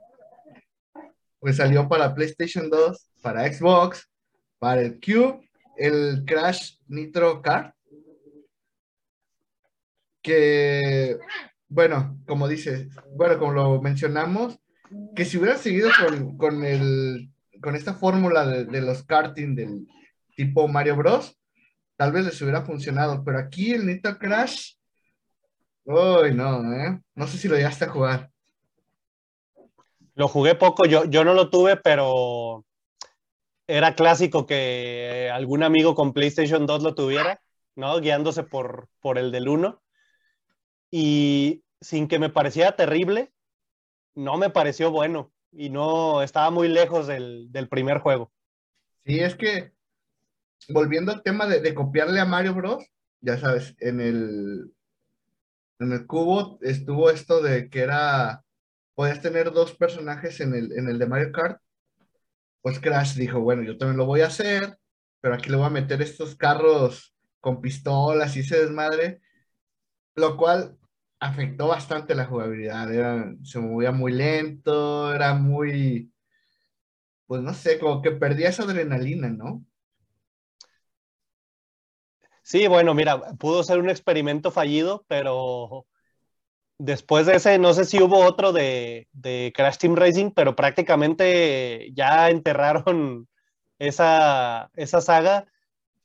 [1.39, 4.09] pues salió para PlayStation 2, para Xbox,
[4.59, 7.75] para el Cube, el Crash Nitro Kart,
[10.21, 11.17] que,
[11.67, 14.60] bueno, como dices, bueno, como lo mencionamos,
[15.15, 17.29] que si hubiera seguido con, con, el,
[17.61, 19.87] con esta fórmula de, de, los karting del
[20.35, 21.37] tipo Mario Bros,
[21.95, 24.73] tal vez les hubiera funcionado, pero aquí el Nitro Crash,
[25.83, 26.99] uy, no, ¿eh?
[27.15, 28.31] No sé si lo llegaste a jugar.
[30.15, 32.65] Lo jugué poco, yo, yo no lo tuve, pero
[33.67, 37.41] era clásico que algún amigo con PlayStation 2 lo tuviera,
[37.75, 37.99] ¿no?
[37.99, 39.81] Guiándose por, por el del 1.
[40.91, 43.31] Y sin que me pareciera terrible,
[44.15, 48.31] no me pareció bueno y no estaba muy lejos del, del primer juego.
[49.05, 49.71] Sí, es que
[50.69, 52.85] volviendo al tema de, de, copiarle a Mario Bros,
[53.19, 54.73] ya sabes, en el,
[55.79, 58.43] en el cubo estuvo esto de que era
[58.95, 61.59] podías tener dos personajes en el, en el de Mario Kart,
[62.61, 64.77] pues Crash dijo, bueno, yo también lo voy a hacer,
[65.19, 69.21] pero aquí le voy a meter estos carros con pistolas y ese desmadre,
[70.15, 70.77] lo cual
[71.21, 76.11] afectó bastante la jugabilidad, era, se movía muy lento, era muy,
[77.27, 79.63] pues no sé, como que perdía esa adrenalina, ¿no?
[82.43, 85.85] Sí, bueno, mira, pudo ser un experimento fallido, pero
[86.79, 89.07] después de ese, no sé si hubo otro de,
[89.55, 93.27] Crash Team Racing, pero prácticamente ya enterraron
[93.79, 95.45] esa, esa saga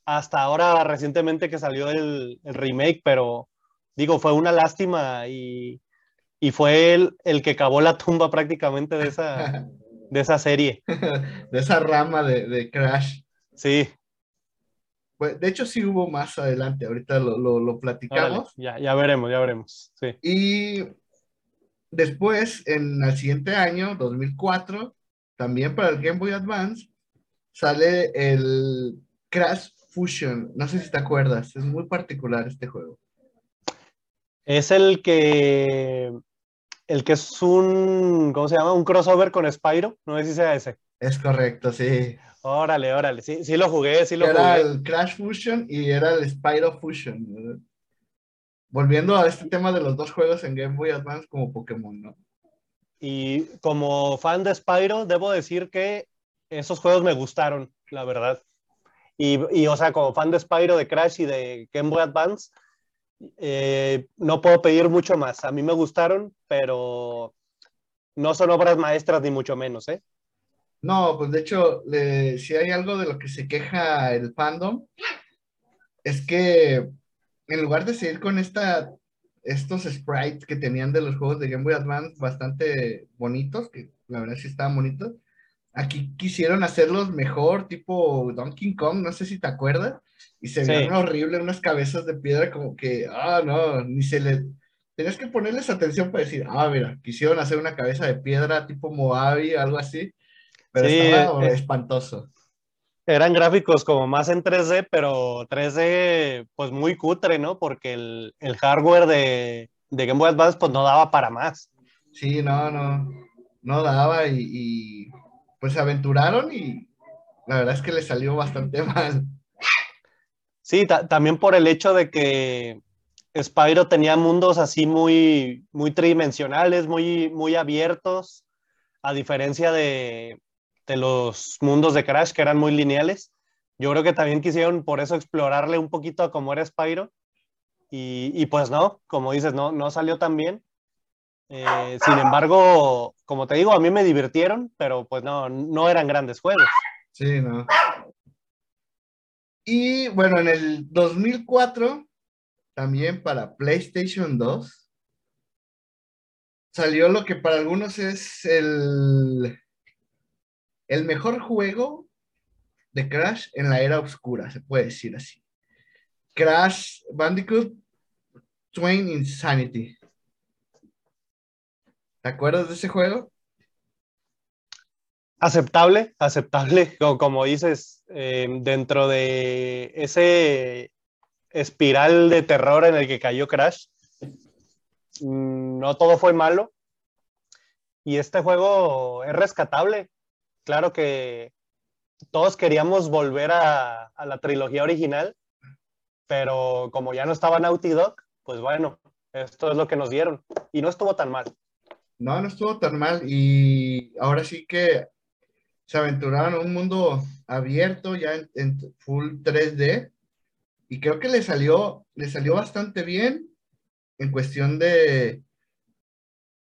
[0.05, 3.49] hasta ahora recientemente que salió el, remake, pero
[3.97, 5.81] digo, fue una lástima y,
[6.53, 9.67] fue el, el, que cavó la tumba prácticamente de esa,
[10.11, 10.83] de esa serie.
[11.51, 13.23] De esa rama de, de Crash.
[13.55, 13.89] Sí.
[15.17, 18.53] Pues, de hecho, sí hubo más adelante, ahorita lo, lo, platicamos.
[18.57, 19.91] ya, ya veremos, ya veremos.
[19.95, 20.15] Sí.
[20.23, 20.85] Y
[21.91, 24.95] después, en el siguiente año, 2004,
[25.37, 26.91] también para el Game Boy Advance,
[27.53, 30.53] sale el Crash Fusion.
[30.55, 32.99] No sé si te acuerdas, es muy particular este juego.
[34.47, 36.13] Es el que.
[36.87, 38.33] El que es un.
[38.33, 38.73] ¿Cómo se llama?
[38.73, 39.99] Un crossover con Spyro.
[40.07, 40.79] No sé si sea ese.
[41.01, 42.17] Es correcto, sí.
[42.43, 43.23] Órale, órale.
[43.23, 44.61] Sí, sí lo jugué, sí lo era jugué.
[44.61, 47.67] Era el Crash Fusion y era el Spyro Fusion.
[48.69, 52.17] Volviendo a este tema de los dos juegos en Game Boy Advance como Pokémon, ¿no?
[53.01, 56.07] Y como fan de Spyro, debo decir que
[56.49, 58.41] esos juegos me gustaron, la verdad.
[59.19, 62.51] Y, y o sea, como fan de Spyro, de Crash y de Game Boy Advance,
[63.37, 65.45] eh, no puedo pedir mucho más.
[65.45, 67.35] A mí me gustaron, pero
[68.15, 70.03] no son obras maestras ni mucho menos, ¿eh?
[70.83, 71.83] No, pues de hecho,
[72.39, 74.87] si hay algo de lo que se queja el fandom,
[76.05, 76.89] es que
[77.49, 78.93] en lugar de seguir con esta,
[79.43, 84.21] estos sprites que tenían de los juegos de Game Boy Advance bastante bonitos, que la
[84.21, 85.15] verdad sí estaban bonitos,
[85.73, 90.01] aquí quisieron hacerlos mejor, tipo Donkey Kong, no sé si te acuerdas,
[90.47, 94.45] y se veían horrible unas cabezas de piedra como que, ah, no, ni se le...
[94.95, 98.93] Tenías que ponerles atención para decir, ah, mira, quisieron hacer una cabeza de piedra tipo
[98.93, 100.15] Moabi, algo así,
[100.71, 102.31] pero estaba eh, espantoso.
[103.07, 107.59] Eran gráficos como más en 3D, pero 3D pues muy cutre, ¿no?
[107.59, 111.73] Porque el, hardware de, de, Game Boy Advance pues no daba para más.
[112.13, 113.11] Sí, no, no,
[113.63, 115.11] no daba y,
[115.61, 116.89] pues se aventuraron y
[117.49, 119.27] la verdad es que le salió bastante mal.
[120.67, 122.81] Sí, también por el hecho de que
[123.41, 128.45] Spyro tenía mundos así muy, muy tridimensionales, muy, muy abiertos,
[129.01, 130.41] a diferencia de,
[130.89, 133.31] de los mundos de Crash que eran muy lineales.
[133.79, 137.13] Yo creo que también quisieron por eso explorarle un poquito a cómo era Spyro.
[137.89, 140.65] Y, y pues no, como dices, no, no salió tan bien.
[141.49, 146.09] Eh, sin embargo, como te digo, a mí me divirtieron, pero pues no, no eran
[146.09, 146.67] grandes juegos.
[147.13, 147.69] Sí, no.
[149.69, 152.07] Y bueno, en el 2004,
[152.73, 154.93] también para PlayStation 2,
[156.73, 159.59] salió lo que para algunos es el
[160.89, 162.09] el mejor juego
[162.93, 165.43] de Crash en la era oscura, se puede decir así.
[166.33, 167.75] Crash Bandicoot
[168.71, 169.99] Twain Insanity.
[172.23, 173.33] ¿Te acuerdas de ese juego?
[175.39, 180.93] Aceptable, aceptable, como, dices, eh, dentro de ese
[181.51, 183.87] espiral de terror en el que cayó Crash.
[185.21, 186.73] Mm, no todo fue malo.
[188.05, 190.11] Y este juego es rescatable.
[190.65, 191.53] Claro que
[192.31, 195.35] todos queríamos volver a, la trilogía original,
[196.27, 199.01] pero como ya no estaba Naughty Dog, pues bueno,
[199.33, 200.45] esto es lo que nos dieron.
[200.73, 201.53] Y no estuvo tan mal.
[202.19, 203.23] No, no estuvo tan mal.
[203.27, 205.09] Y ahora sí que
[205.87, 210.13] se aventuraron a un mundo abierto, ya en, full 3D.
[210.89, 213.49] Y creo que le salió, le salió bastante bien
[214.19, 215.43] en cuestión de,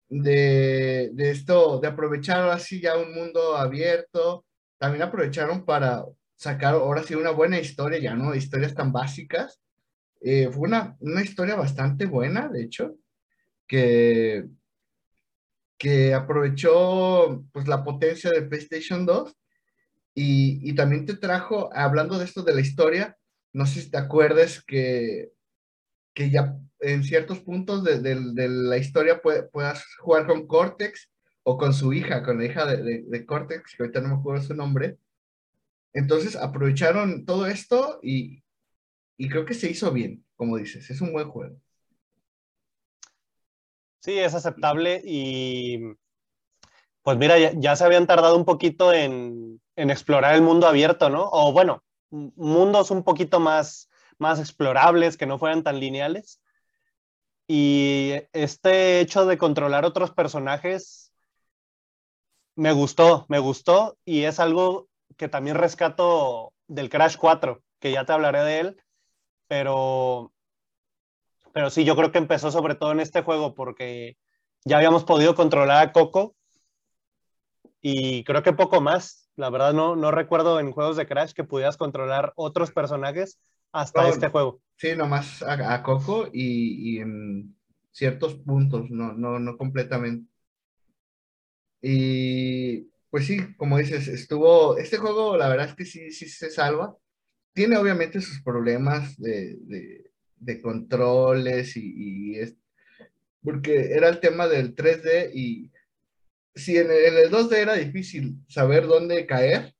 [0.10, 4.46] de, de esto, de aprovechar así ya un mundo abierto
[4.80, 6.06] también aprovecharon para
[6.36, 9.60] sacar ahora sí una buena historia, ya no historias tan básicas.
[10.22, 12.96] Eh, fue una, una, historia bastante buena, de hecho,
[13.68, 14.46] que,
[15.80, 19.36] que aprovechó pues, la potencia de PlayStation 2
[20.14, 23.18] y, y, también te trajo, hablando de esto de la historia,
[23.54, 25.32] no sé si te acuerdas que,
[26.14, 31.10] que ya en ciertos puntos de, de, la historia puedas jugar con Cortex
[31.44, 34.44] o con su hija, con la hija de, de, Cortex, que ahorita no me acuerdo
[34.44, 34.98] su nombre.
[35.94, 38.44] Entonces aprovecharon todo esto y,
[39.18, 41.58] y creo que se hizo bien, como dices, es un buen juego.
[44.00, 45.80] Sí, es aceptable y
[47.02, 51.30] pues mira, ya, se habían tardado un poquito en, explorar el mundo abierto, ¿no?
[51.32, 56.42] O bueno, mundos un poquito más, más explorables, que no fueran tan lineales.
[57.48, 61.12] Y este hecho de controlar otros personajes
[62.56, 64.88] me gustó, me gustó y es algo
[65.18, 68.84] que también rescato del Crash 4, que ya te hablaré de él,
[69.48, 70.32] pero,
[71.60, 74.16] pero sí, yo creo que empezó sobre todo en este juego porque
[74.64, 76.34] ya habíamos podido controlar a Coco
[77.82, 79.30] y creo que poco más.
[79.36, 83.42] La verdad no, no recuerdo en juegos de Crash que pudieras controlar otros personajes
[83.74, 84.62] hasta este juego.
[84.78, 87.58] Sí, nomás a, a Coco y, y, en
[87.92, 90.32] ciertos puntos, no, no, no completamente.
[91.82, 96.52] Y pues sí, como dices, estuvo, este juego la verdad es que sí, sí se
[96.52, 96.96] salva.
[97.52, 100.09] Tiene obviamente sus problemas de, de,
[100.62, 102.56] controles y, es,
[103.42, 105.72] porque era el tema del 3D y
[106.56, 109.74] si en el, en el 2D era difícil saber dónde caer,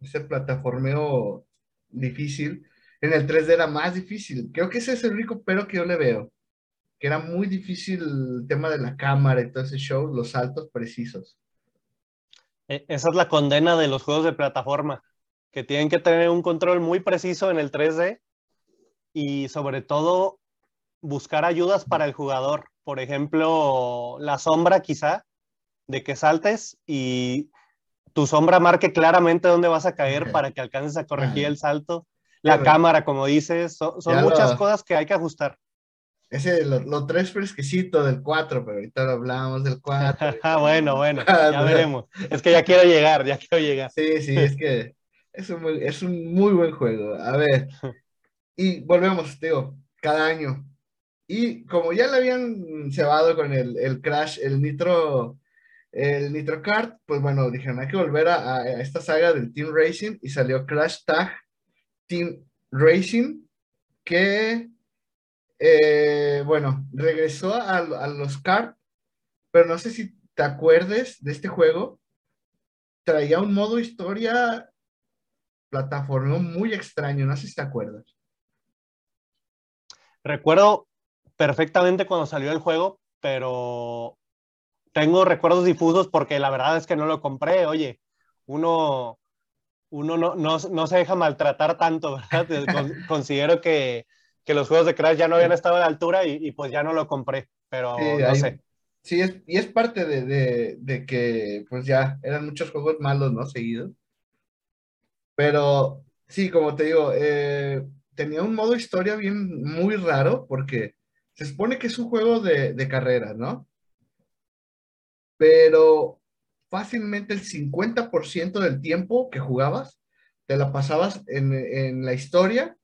[0.00, 1.46] ese plataformeo
[1.88, 2.66] difícil,
[3.00, 4.50] en el 3D era más difícil.
[4.52, 6.32] Creo que ese es el único pero que yo le veo
[7.00, 10.68] que era muy difícil el tema de la cámara y todo ese show, los saltos
[10.70, 11.38] precisos.
[12.68, 15.02] E, esa es la condena de los juegos de plataforma,
[15.50, 18.20] que tienen que tener un control muy preciso en el 3D
[19.12, 20.38] y sobre todo
[21.00, 22.64] buscar ayudas para el jugador.
[22.84, 25.24] Por ejemplo, la sombra quizá
[25.86, 27.50] de que saltes y
[28.12, 32.06] tu sombra marque claramente dónde vas a caer para que alcances a corregir el salto.
[32.42, 35.58] La cámara, como dices, son, muchas cosas que hay que ajustar.
[36.30, 40.38] Ese, lo, tres fresquecito del 4, pero ahorita lo hablábamos del 4.
[40.42, 42.04] ah, bueno, bueno, ya veremos.
[42.30, 43.90] Es que ya quiero llegar, ya quiero llegar.
[43.90, 44.94] Sí, sí, es que
[45.32, 47.14] es un, muy, es un muy buen juego.
[47.16, 47.68] A ver,
[48.60, 50.66] y volvemos, digo, cada año.
[51.26, 55.38] Y como ya le habían cebado con el, el Crash, el Nitro,
[55.92, 59.70] el Nitro Kart, pues bueno, dijeron, hay que volver a, a esta saga del Team
[59.72, 61.32] Racing y salió Crash Tag
[62.06, 63.46] Team Racing,
[64.04, 64.68] que
[65.58, 68.76] eh, bueno, regresó a, los cards,
[69.50, 72.00] pero no sé si te acuerdes de este juego.
[73.04, 74.70] Traía un modo historia
[75.70, 78.04] plataforma muy extraño, no sé si te acuerdas.
[80.24, 80.86] Recuerdo
[81.36, 84.18] perfectamente cuando salió el juego, pero
[84.92, 87.66] tengo recuerdos difusos porque la verdad es que no lo compré.
[87.66, 88.00] Oye,
[88.46, 89.18] uno,
[89.90, 92.46] uno no, no se deja maltratar tanto, ¿verdad?
[93.08, 94.06] Considero que
[94.44, 96.82] que los juegos de Crash ya no habían estado a la altura y, pues ya
[96.82, 98.60] no lo compré, pero no sé.
[99.02, 103.46] Sí, es, y es parte de, de, que pues ya eran muchos juegos malos, ¿no?
[103.46, 103.92] Seguidos.
[105.34, 107.86] Pero sí, como te digo, eh,
[108.20, 110.94] tenía un modo historia bien muy raro porque
[111.32, 113.66] se supone que es un juego de, de carreras, ¿no?
[115.38, 116.20] Pero
[116.68, 120.02] fácilmente el 50% del tiempo que jugabas
[120.44, 122.76] te la pasabas en, en la historia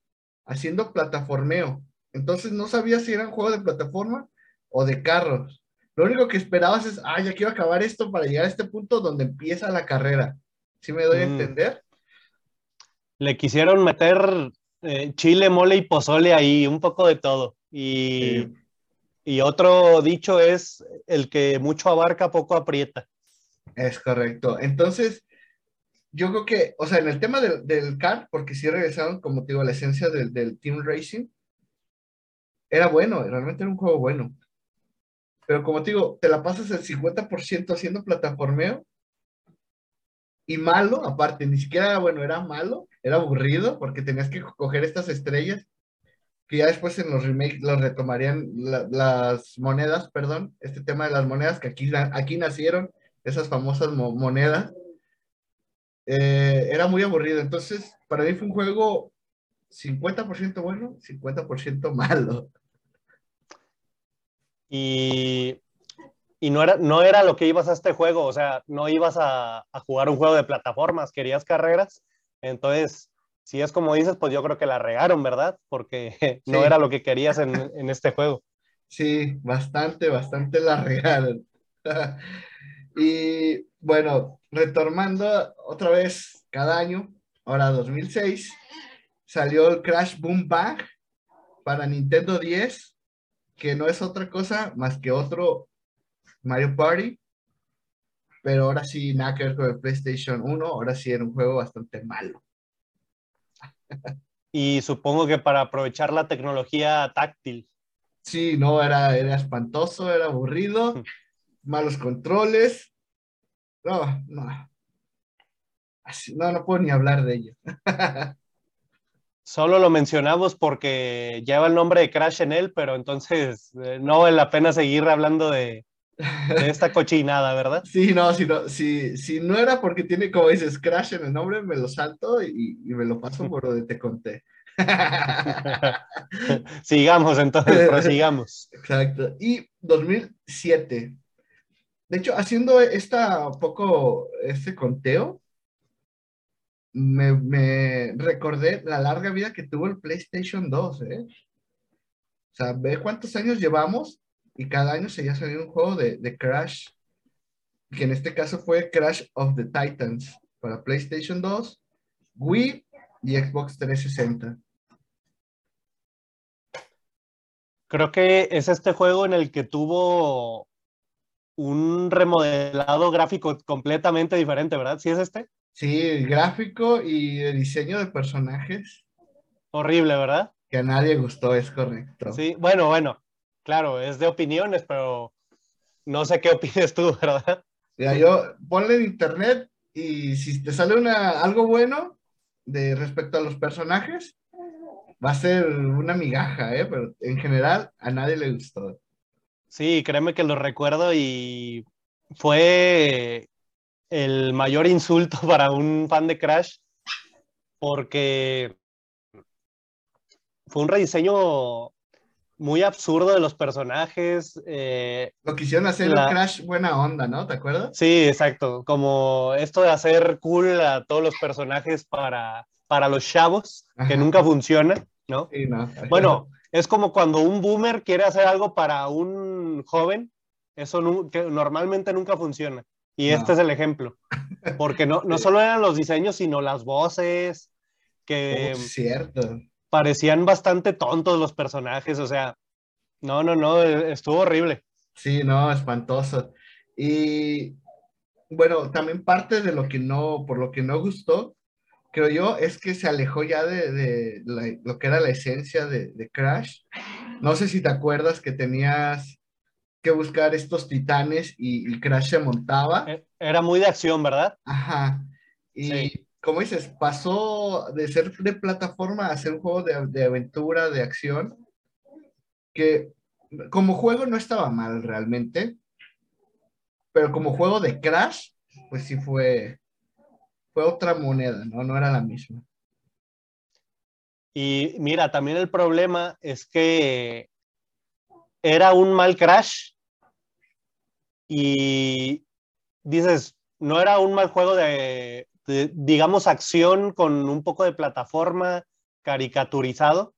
[0.47, 1.82] haciendo plataformeo.
[2.14, 4.26] Entonces no sabía si era un juego de plataforma
[4.70, 5.62] o de carros.
[5.97, 9.03] Lo único que esperabas es, ah, ya quiero acabar esto para llegar a este punto
[9.03, 10.34] donde empieza la carrera.
[10.80, 11.30] ¿Sí me doy a mm.
[11.32, 11.82] entender?
[13.18, 14.51] Le quisieron meter
[14.87, 17.57] eh, chile, mole y pozole ahí, un poco de todo.
[17.70, 18.49] Y,
[19.24, 23.09] y otro dicho es, el que mucho abarca, poco aprieta.
[23.74, 24.59] Es correcto.
[24.59, 25.24] Entonces,
[26.12, 29.45] yo creo que, o sea, en el tema del, del kart, porque sí regresaron, como
[29.45, 31.26] te digo, a la esencia del, del Team Racing,
[32.70, 34.34] era bueno, realmente era un juego bueno.
[35.47, 38.84] Pero como te digo, te la pasas el 50% haciendo plataformeo
[40.47, 45.09] y malo, aparte, ni siquiera, bueno, era malo, era aburrido porque tenías que coger estas
[45.09, 45.67] estrellas
[46.49, 51.27] que ya después en los remakes los retomarían las monedas, perdón, este tema de las
[51.27, 52.91] monedas que aquí, aquí nacieron,
[53.25, 54.73] esas famosas monedas.
[56.07, 59.13] Eh, era muy aburrido, entonces para mí fue un juego
[59.71, 62.49] 50% bueno, 50% malo.
[64.69, 65.61] Y,
[66.41, 69.16] y, no, era, no era lo que ibas a este juego, o sea, no ibas
[69.16, 72.03] a, a, jugar un juego de plataformas, querías carreras.
[72.43, 73.11] Entonces,
[73.43, 75.59] si es como dices, pues yo creo que la regaron, ¿verdad?
[75.68, 78.43] Porque no era lo que querías en, en, este juego.
[78.89, 81.47] Sí, bastante, bastante la regaron.
[82.97, 87.14] y bueno, retomando otra vez cada año,
[87.45, 88.53] ahora 2006,
[89.24, 90.82] salió el Crash Boom Bang
[91.64, 92.97] para Nintendo 10
[93.57, 95.68] que no es otra cosa más que otro
[96.47, 97.19] Mario Party,
[98.43, 101.57] pero ahora sí, nada que ver con el PlayStation 1, ahora sí era un juego
[101.57, 102.43] bastante malo.
[104.53, 107.69] Y supongo que para aprovechar la tecnología táctil.
[108.23, 111.03] Sí, no, era, era espantoso, era aburrido,
[111.63, 112.91] malos controles.
[113.85, 114.47] No, no.
[116.37, 117.53] no, no puedo ni hablar de ello.
[119.43, 124.21] Solo lo mencionamos porque lleva el nombre de Crash en él, pero entonces eh, no
[124.21, 125.85] vale la pena seguir hablando de,
[126.17, 127.83] de esta cochinada, ¿verdad?
[127.85, 131.33] Sí, no, si no, si, si no era porque tiene, como dices, Crash en el
[131.33, 134.45] nombre, me lo salto y, y me lo paso por donde te conté.
[136.83, 138.69] Sigamos entonces, prosigamos.
[138.73, 139.37] Exacto.
[139.41, 141.17] Y 2007.
[142.09, 145.41] De hecho, haciendo esta poco, este conteo,
[146.93, 151.27] me, recordé la larga vida que tuvo el PlayStation 2, ¿eh?
[151.27, 154.21] O sea, ve cuántos años llevamos
[154.57, 156.89] y cada año se ya salido un juego de, de, Crash,
[157.91, 161.81] que en este caso fue Crash of the Titans para PlayStation 2,
[162.37, 162.87] Wii
[163.23, 164.59] y Xbox 360.
[167.89, 170.67] Creo que es este juego en el que tuvo
[171.57, 174.99] un remodelado gráfico completamente diferente, ¿verdad?
[174.99, 175.49] ¿Sí es este?
[175.73, 179.05] Sí, gráfico y el diseño de personajes.
[179.71, 180.53] Horrible, ¿verdad?
[180.69, 182.33] Que a nadie gustó, es correcto.
[182.33, 183.23] Sí, bueno, bueno,
[183.67, 185.35] claro, es de opiniones, pero
[186.07, 187.64] no sé qué opinas tú, ¿verdad?
[187.99, 192.17] Ya, yo ponle en internet y si te sale una, algo bueno
[192.64, 194.37] de respecto a los personajes,
[195.25, 196.87] va a ser una migaja, ¿eh?
[196.87, 199.01] Pero en general a nadie le gustó.
[199.69, 201.85] Sí, créeme que lo recuerdo y
[202.37, 203.49] fue
[204.11, 206.77] el mayor insulto para un fan de Crash
[207.79, 208.77] porque
[210.69, 211.96] fue un rediseño
[212.59, 214.61] muy absurdo de los personajes.
[214.67, 216.29] Eh, Lo quisieron hacer la...
[216.29, 217.47] Crash buena onda, ¿no?
[217.47, 217.91] ¿Te acuerdas?
[217.97, 218.85] Sí, exacto.
[218.85, 224.09] Como esto de hacer cool a todos los personajes para, para los chavos, Ajá.
[224.09, 225.49] que nunca funciona, ¿no?
[225.53, 225.91] Sí, no.
[226.09, 230.31] Bueno, es como cuando un boomer quiere hacer algo para un joven,
[230.77, 232.83] eso que normalmente nunca funciona.
[233.17, 233.37] Y no.
[233.37, 234.19] este es el ejemplo.
[234.77, 237.71] Porque no, no solo eran los diseños, sino las voces,
[238.25, 239.61] que oh, cierto.
[239.91, 242.18] Parecían bastante tontos los personajes.
[242.18, 242.57] O sea,
[243.20, 244.84] no, no, no, estuvo horrible.
[245.14, 246.53] Sí, no, espantoso.
[246.97, 247.76] Y
[248.51, 251.57] bueno, también parte de lo que no, por lo que no gustó,
[252.12, 255.87] creo yo, es que se alejó ya de, de la, lo que era la esencia
[255.87, 256.80] de, de Crash.
[257.41, 259.39] No sé si te acuerdas que tenías
[260.03, 263.07] que buscar estos titanes y, y, Crash se montaba.
[263.39, 264.57] Era muy de acción, ¿verdad?
[264.64, 265.22] Ajá.
[265.74, 266.26] Y sí.
[266.47, 271.59] Como dices, pasó de ser de plataforma a ser un juego de, aventura, de acción,
[272.73, 273.13] que
[273.69, 275.77] como juego no estaba mal realmente,
[277.11, 278.51] pero como juego de Crash,
[278.91, 279.81] pues sí fue,
[280.73, 281.83] fue otra moneda, ¿no?
[281.83, 282.63] No era la misma.
[284.55, 287.51] Y mira, también el problema es que
[288.63, 289.95] era un mal Crash
[291.49, 292.47] y
[293.03, 298.85] dices, no era un mal juego de, de, digamos, acción con un poco de plataforma
[299.23, 300.35] caricaturizado,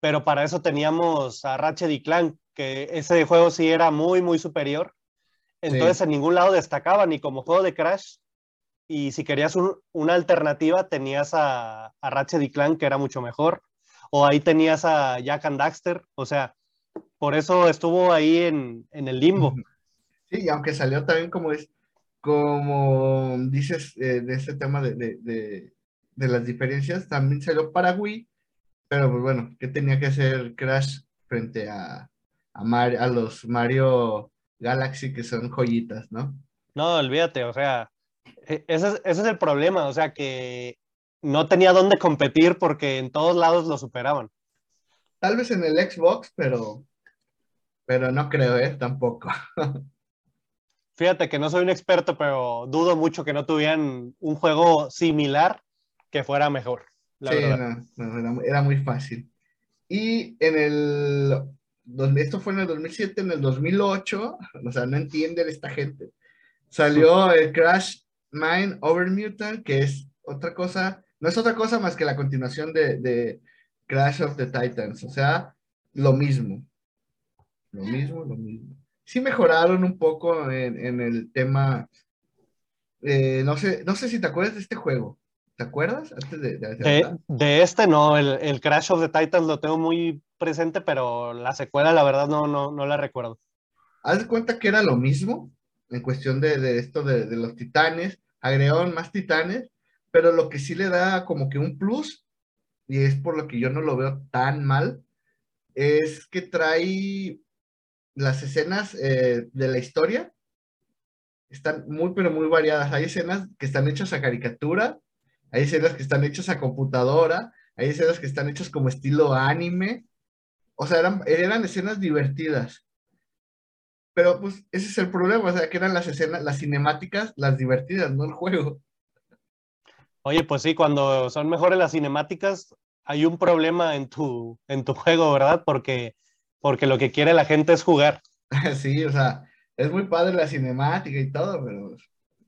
[0.00, 4.38] pero para eso teníamos a Ratchet y Clank, que ese juego sí era muy, muy
[4.38, 4.94] superior.
[5.62, 6.04] Entonces sí.
[6.04, 8.16] en ningún lado destacaba, ni como juego de Crash,
[8.88, 13.20] y si querías un, una alternativa tenías a, a, Ratchet y Clank, que era mucho
[13.20, 13.62] mejor,
[14.10, 16.54] o ahí tenías a Jack and Daxter, o sea,
[17.18, 19.54] por eso estuvo ahí en, en el limbo.
[20.26, 21.68] Sí, y aunque salió también como es,
[22.26, 25.72] como dices eh, de este tema de, de, de,
[26.16, 28.28] de, las diferencias, también salió para Wii,
[28.88, 32.10] pero pues bueno, ¿qué tenía que hacer Crash frente a,
[32.52, 36.36] a, Mario, a los Mario Galaxy que son joyitas, ¿no?
[36.74, 37.92] No, olvídate, o sea,
[38.48, 40.80] e, ese es, ese es el problema, o sea, que
[41.22, 44.30] no tenía dónde competir porque en todos lados lo superaban.
[45.20, 46.84] Tal vez en el Xbox, pero,
[47.84, 48.70] pero no creo, ¿eh?
[48.70, 49.28] Tampoco.
[50.96, 55.62] Fíjate que no soy un experto, pero dudo mucho que no tuvieran un juego similar
[56.10, 56.86] que fuera mejor.
[57.18, 57.78] La sí, verdad.
[57.96, 59.30] No, no, era, muy fácil.
[59.88, 61.42] Y en el,
[62.16, 66.12] esto fue en el 2007, en el 2008, o sea, no entienden esta gente,
[66.68, 67.98] salió el Crash
[68.32, 72.72] Mine Over Mutant, que es otra cosa, no es otra cosa más que la continuación
[72.72, 73.40] de, de
[73.86, 75.54] Crash of the Titans, o sea,
[75.92, 76.66] lo mismo,
[77.70, 78.76] lo mismo, lo mismo.
[79.06, 81.88] Sí mejoraron un poco en, en el tema,
[83.02, 85.16] eh, no, sé, no sé si te acuerdas de este juego,
[85.56, 86.12] ¿te acuerdas?
[86.12, 89.78] Antes de, de, de, de este no, el, el, Crash of the Titans lo tengo
[89.78, 93.38] muy presente, pero la secuela la verdad no, no, no la recuerdo.
[94.02, 95.52] Haz de cuenta que era lo mismo
[95.88, 99.70] en cuestión de, de esto de, de, los titanes, agregaron más titanes,
[100.10, 102.26] pero lo que sí le da como que un plus,
[102.88, 105.04] y es por lo que yo no lo veo tan mal,
[105.76, 107.38] es que trae
[108.16, 110.32] las escenas eh, de la historia,
[111.48, 112.92] están muy, pero muy variadas.
[112.92, 114.98] Hay escenas que están hechas a caricatura,
[115.52, 120.06] hay escenas que están hechas a computadora, hay escenas que están hechas como estilo anime,
[120.74, 122.84] o sea, eran, eran escenas divertidas.
[124.14, 127.56] Pero pues ese es el problema, o sea, que eran las escenas, las cinemáticas, las
[127.58, 128.80] divertidas, no el juego.
[130.22, 134.94] Oye, pues sí, cuando son mejores las cinemáticas, hay un problema en tu, en tu
[134.94, 135.62] juego, ¿verdad?
[135.64, 136.16] Porque,
[136.66, 138.22] porque lo que quiere la gente es jugar.
[138.74, 139.44] Sí, o sea,
[139.76, 141.96] es muy padre la cinemática y todo, pero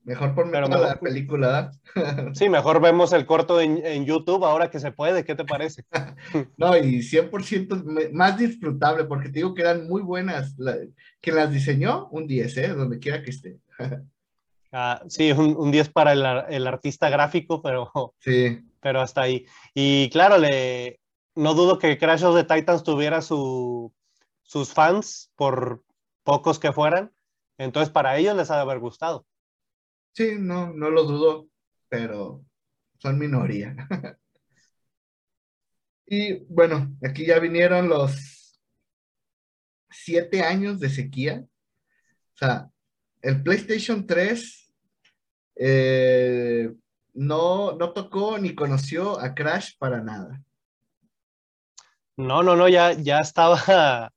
[0.03, 1.71] mejor por mejor, la película.
[2.33, 5.85] Sí, mejor vemos el corto en, en, YouTube ahora que se puede, ¿qué te parece?
[6.57, 10.53] no, y 100% más disfrutable, porque te digo que eran muy buenas.
[10.57, 10.75] La,
[11.21, 12.67] quien las diseñó, un 10, ¿eh?
[12.73, 13.59] Donde quiera que esté.
[14.73, 17.89] Ah, sí, un, un 10 para el, el, artista gráfico, pero,
[18.19, 18.65] sí.
[18.81, 19.45] pero hasta ahí.
[19.73, 20.99] Y claro, le,
[21.35, 23.93] no dudo que Crash of the Titans tuviera su,
[24.49, 25.83] sus fans, por
[26.23, 27.13] pocos que fueran,
[27.59, 29.27] entonces para ellos les ha de haber gustado.
[30.11, 31.49] Sí, no, no lo dudo,
[31.87, 32.43] pero
[32.97, 33.75] son minoría.
[36.07, 38.59] y bueno, aquí ya vinieron los
[39.91, 41.45] siete años de sequía.
[42.33, 42.71] O sea,
[43.21, 44.73] el PlayStation 3
[45.57, 46.73] eh,
[47.13, 50.41] no, no tocó ni conoció a Crash para nada.
[52.17, 54.11] No, no, no, ya, ya estaba,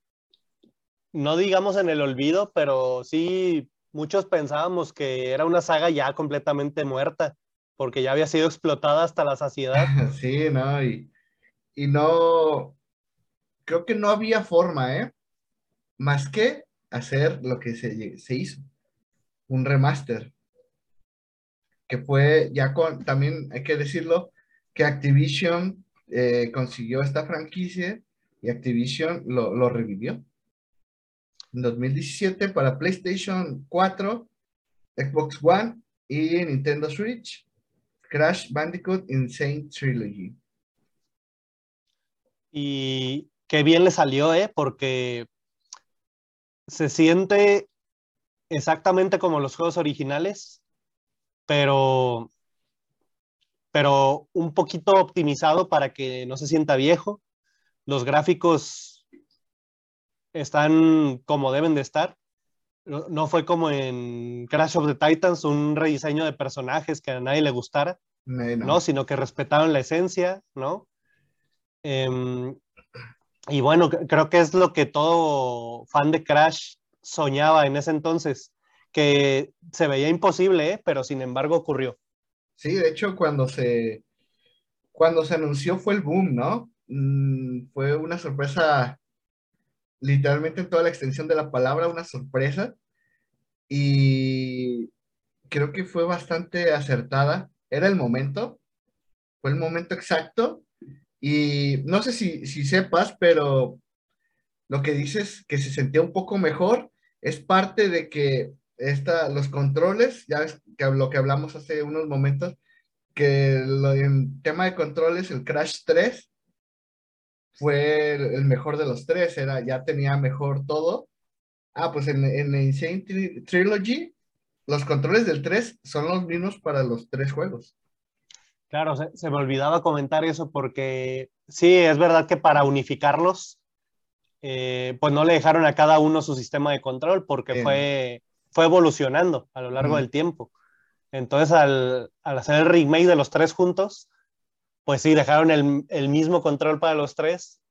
[1.13, 6.83] no digamos en el olvido, pero sí muchos pensábamos que era una saga ya completamente
[6.83, 7.37] muerta,
[7.77, 9.85] porque ya había sido explotada hasta la saciedad.
[10.19, 11.09] Sí, no, y,
[11.75, 12.75] y no,
[13.63, 15.11] creo que no había forma, ¿eh?
[15.97, 18.61] Más que hacer lo que se, se hizo,
[19.47, 20.33] un remaster,
[21.87, 24.31] que fue ya con, también hay que decirlo,
[24.73, 28.01] que Activision eh, consiguió esta franquicia
[28.41, 30.23] y Activision lo, lo revivió
[31.53, 34.27] en 2017 para PlayStation 4,
[34.95, 37.45] Xbox One y Nintendo Switch,
[38.01, 40.35] Crash Bandicoot Insane Trilogy.
[42.51, 44.51] Y qué bien le salió, ¿eh?
[44.53, 45.25] Porque
[46.67, 47.69] se siente
[48.49, 50.61] exactamente como los juegos originales,
[51.45, 52.31] pero,
[53.71, 57.21] pero un poquito optimizado para que no se sienta viejo.
[57.85, 58.92] Los gráficos
[60.33, 62.17] están como deben de estar.
[62.85, 67.41] No fue como en Crash of the Titans, un rediseño de personajes que a nadie
[67.41, 70.87] le gustara, no, no sino que respetaron la esencia, ¿no?
[71.83, 72.53] Eh,
[73.49, 78.53] y bueno, creo que es lo que todo fan de Crash soñaba en ese entonces,
[78.91, 80.81] que se veía imposible, ¿eh?
[80.83, 81.97] pero sin embargo ocurrió.
[82.55, 84.03] Sí, de hecho, cuando se,
[84.91, 86.71] cuando se anunció fue el boom, ¿no?
[86.87, 88.99] Mm, fue una sorpresa
[90.03, 92.75] literalmente en toda la extensión de la palabra, una sorpresa.
[93.69, 94.91] Y
[95.49, 97.49] creo que fue bastante acertada.
[97.69, 98.59] Era el momento,
[99.41, 100.63] fue el momento exacto.
[101.21, 103.79] Y no sé si, si sepas, pero
[104.67, 106.91] lo que dices que se sentía un poco mejor
[107.21, 112.07] es parte de que esta, los controles, ya ves que lo que hablamos hace unos
[112.07, 112.55] momentos,
[113.13, 116.29] que lo, en tema de controles, el Crash 3
[117.53, 121.07] fue el, mejor de los tres, era, ya tenía mejor todo.
[121.73, 123.03] Ah, pues en, en Insane
[123.45, 124.13] Trilogy
[124.65, 127.75] los controles del 3 son los mismos para los tres juegos.
[128.69, 133.59] Claro, se, me olvidaba comentar eso porque sí, es verdad que para unificarlos,
[134.41, 138.65] eh, pues no le dejaron a cada uno su sistema de control porque fue, fue
[138.65, 140.51] evolucionando a lo largo del tiempo.
[141.11, 144.09] Entonces, al, hacer el remake de los tres juntos,
[144.83, 147.61] pues sí, dejaron el, el, mismo control para los tres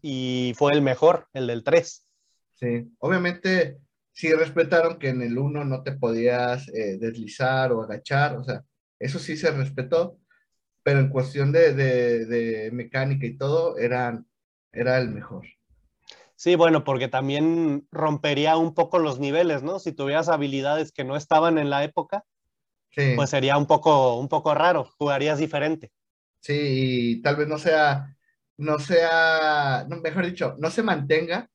[0.00, 2.06] y fue el mejor, el del 3.
[2.54, 3.78] Sí, obviamente
[4.12, 8.64] sí respetaron que en el 1 no te podías eh, deslizar o agachar, o sea,
[8.98, 10.18] eso sí se respetó,
[10.82, 14.26] pero en cuestión de, mecánica y todo, eran,
[14.72, 15.46] era el mejor.
[16.36, 19.78] Sí, bueno, porque también rompería un poco los niveles, ¿no?
[19.78, 22.24] Si tuvieras habilidades que no estaban en la época,
[23.16, 25.92] pues sería un poco, un poco raro, jugarías diferente.
[26.42, 28.16] Sí, y tal vez no sea,
[28.56, 31.48] no sea, no, mejor dicho, no se mantenga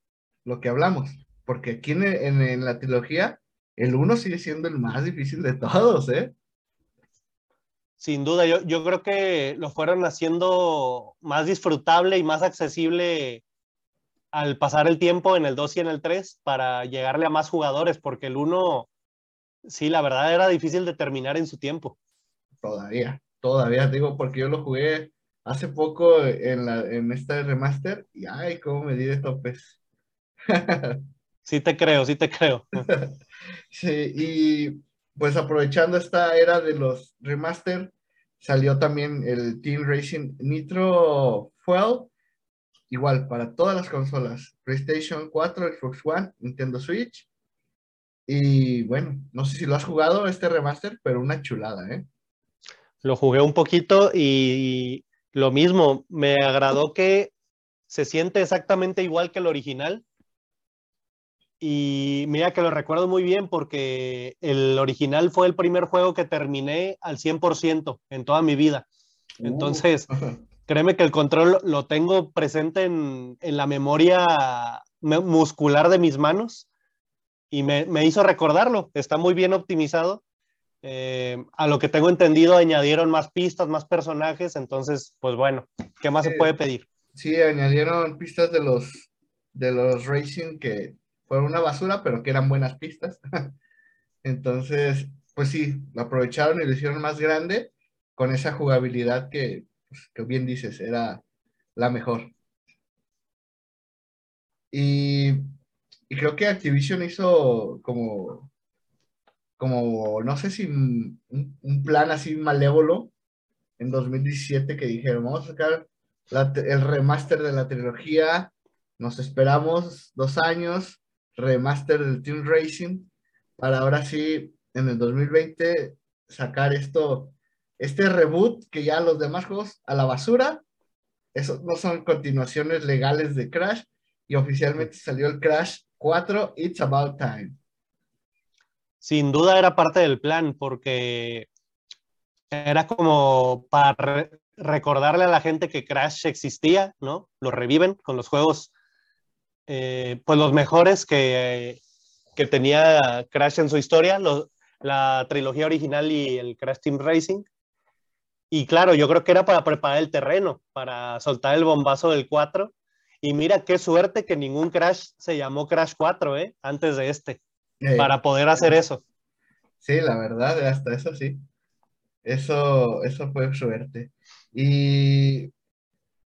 [0.45, 1.09] lo que hablamos,
[1.43, 3.41] porque aquí en, en la trilogía,
[3.75, 6.33] el uno sigue siendo el más difícil de todos, ¿eh?
[7.97, 13.43] Sin duda, yo, yo creo que lo fueron haciendo más disfrutable y más accesible
[14.31, 17.49] al pasar el tiempo en el 2 y en el 3 para llegarle a más
[17.49, 18.87] jugadores, porque el 1,
[19.67, 21.97] sí, la verdad era difícil de terminar en su tiempo.
[22.61, 25.11] Todavía, todavía digo, porque yo lo jugué
[25.43, 29.81] hace poco en, la, en esta remaster y ay, cómo me di de topes.
[31.43, 32.67] sí te creo, sí te creo.
[33.69, 34.83] sí, y
[35.17, 37.91] pues aprovechando esta era de los remaster,
[38.39, 42.07] salió también el Team Racing Nitro Fuel,
[42.89, 47.27] igual para todas las consolas, PlayStation 4, Xbox One, Nintendo Switch.
[48.25, 52.05] Y bueno, no sé si lo has jugado este remaster, pero una chulada, ¿eh?
[53.01, 57.31] Lo jugué un poquito y lo mismo, me agradó que
[57.85, 60.05] se siente exactamente igual que el original,
[61.59, 66.25] y mira que lo recuerdo muy bien porque el original fue el primer juego que
[66.25, 68.87] terminé al 100% en toda mi vida.
[69.39, 69.47] Uh.
[69.47, 70.07] Entonces,
[70.65, 74.25] créeme que el control lo tengo presente en, la memoria
[75.01, 76.67] muscular de mis manos
[77.49, 78.91] y me, hizo recordarlo.
[78.93, 80.23] Está muy bien optimizado.
[80.81, 84.55] Eh, a lo que tengo entendido, añadieron más pistas, más personajes.
[84.55, 85.67] Entonces, pues bueno,
[86.01, 86.87] ¿qué más se puede pedir?
[87.13, 89.09] Sí, añadieron pistas de los,
[89.53, 93.19] de los Racing que fueron una basura, pero que eran buenas pistas.
[94.23, 97.71] Entonces, pues sí, lo aprovecharon y lo hicieron más grande
[98.15, 101.21] con esa jugabilidad que, pues, que bien dices, era
[101.75, 102.31] la mejor.
[104.71, 105.29] Y,
[106.09, 108.51] y, creo que Activision hizo como,
[109.57, 111.19] como no sé si un,
[111.83, 113.11] plan así malévolo
[113.79, 115.87] en 2017 que dijeron, vamos a sacar
[116.55, 118.51] el remaster de la trilogía,
[118.99, 121.01] nos esperamos dos años,
[121.35, 123.07] remaster del Team Racing
[123.55, 125.95] para ahora sí en el 2020
[126.27, 127.33] sacar esto,
[127.79, 130.61] este reboot que ya los demás juegos a la basura.
[131.33, 133.83] Eso no son continuaciones legales de Crash
[134.27, 137.55] y oficialmente salió el Crash 4 It's About Time.
[138.99, 141.49] Sin duda era parte del plan porque
[142.49, 147.29] era como para recordarle a la gente que Crash existía, ¿no?
[147.39, 148.71] Lo reviven con los juegos
[149.67, 151.81] eh, pues los mejores que,
[152.35, 154.17] que, tenía Crash en su historia,
[154.79, 157.43] la trilogía original y el Crash Team Racing.
[158.49, 162.29] Y claro, yo creo que era para preparar el terreno, para soltar el bombazo del
[162.29, 162.73] 4.
[163.19, 166.55] Y mira qué suerte que ningún Crash se llamó Crash 4, ¿eh?
[166.61, 167.41] Antes de este,
[167.79, 169.03] eh, para poder hacer eso.
[169.77, 171.37] Sí, la verdad, hasta eso sí.
[172.23, 174.11] Eso, eso fue suerte.
[174.51, 175.53] Y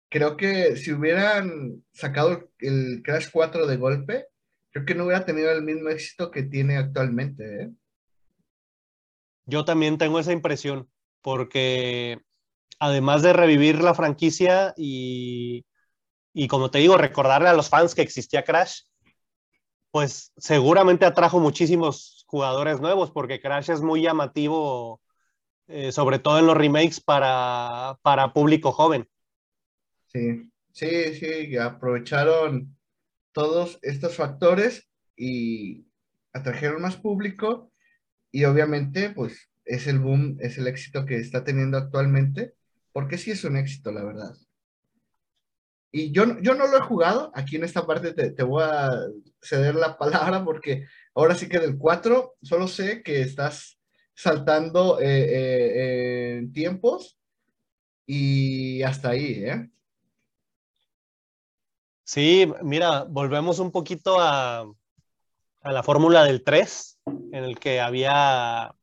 [0.09, 4.27] creo que si hubieran sacado el Crash 4 de golpe,
[4.71, 7.63] creo que no hubiera tenido el mismo éxito que tiene actualmente.
[7.63, 7.71] ¿eh?
[9.47, 10.89] Yo también tengo esa impresión,
[11.21, 12.19] porque
[12.79, 15.67] además de revivir la franquicia y,
[16.33, 18.83] y como te digo, recordarle a los fans que existía Crash,
[19.93, 25.03] pues seguramente atrajo muchísimos jugadores nuevos, porque Crash es muy llamativo,
[25.69, 29.07] eh, sobre todo en los remakes para, para público joven.
[30.07, 32.75] Sí, sí, sí, aprovecharon
[33.33, 35.87] todos estos factores y
[36.33, 37.71] atrajeron más público
[38.31, 42.55] y obviamente pues es el boom, es el éxito que está teniendo actualmente,
[42.93, 44.35] porque sí es un éxito, la verdad.
[45.95, 48.91] Y yo, yo no lo he jugado, aquí en esta parte te, voy a
[49.43, 53.79] ceder la palabra porque ahora sí que del 4 solo sé que estás
[54.15, 57.19] saltando eh, eh, en tiempos
[58.07, 59.69] y hasta ahí, ¿eh?
[62.05, 64.67] Sí, mira, volvemos un poquito a,
[65.63, 67.01] la fórmula del 3.
[67.33, 68.75] en el que había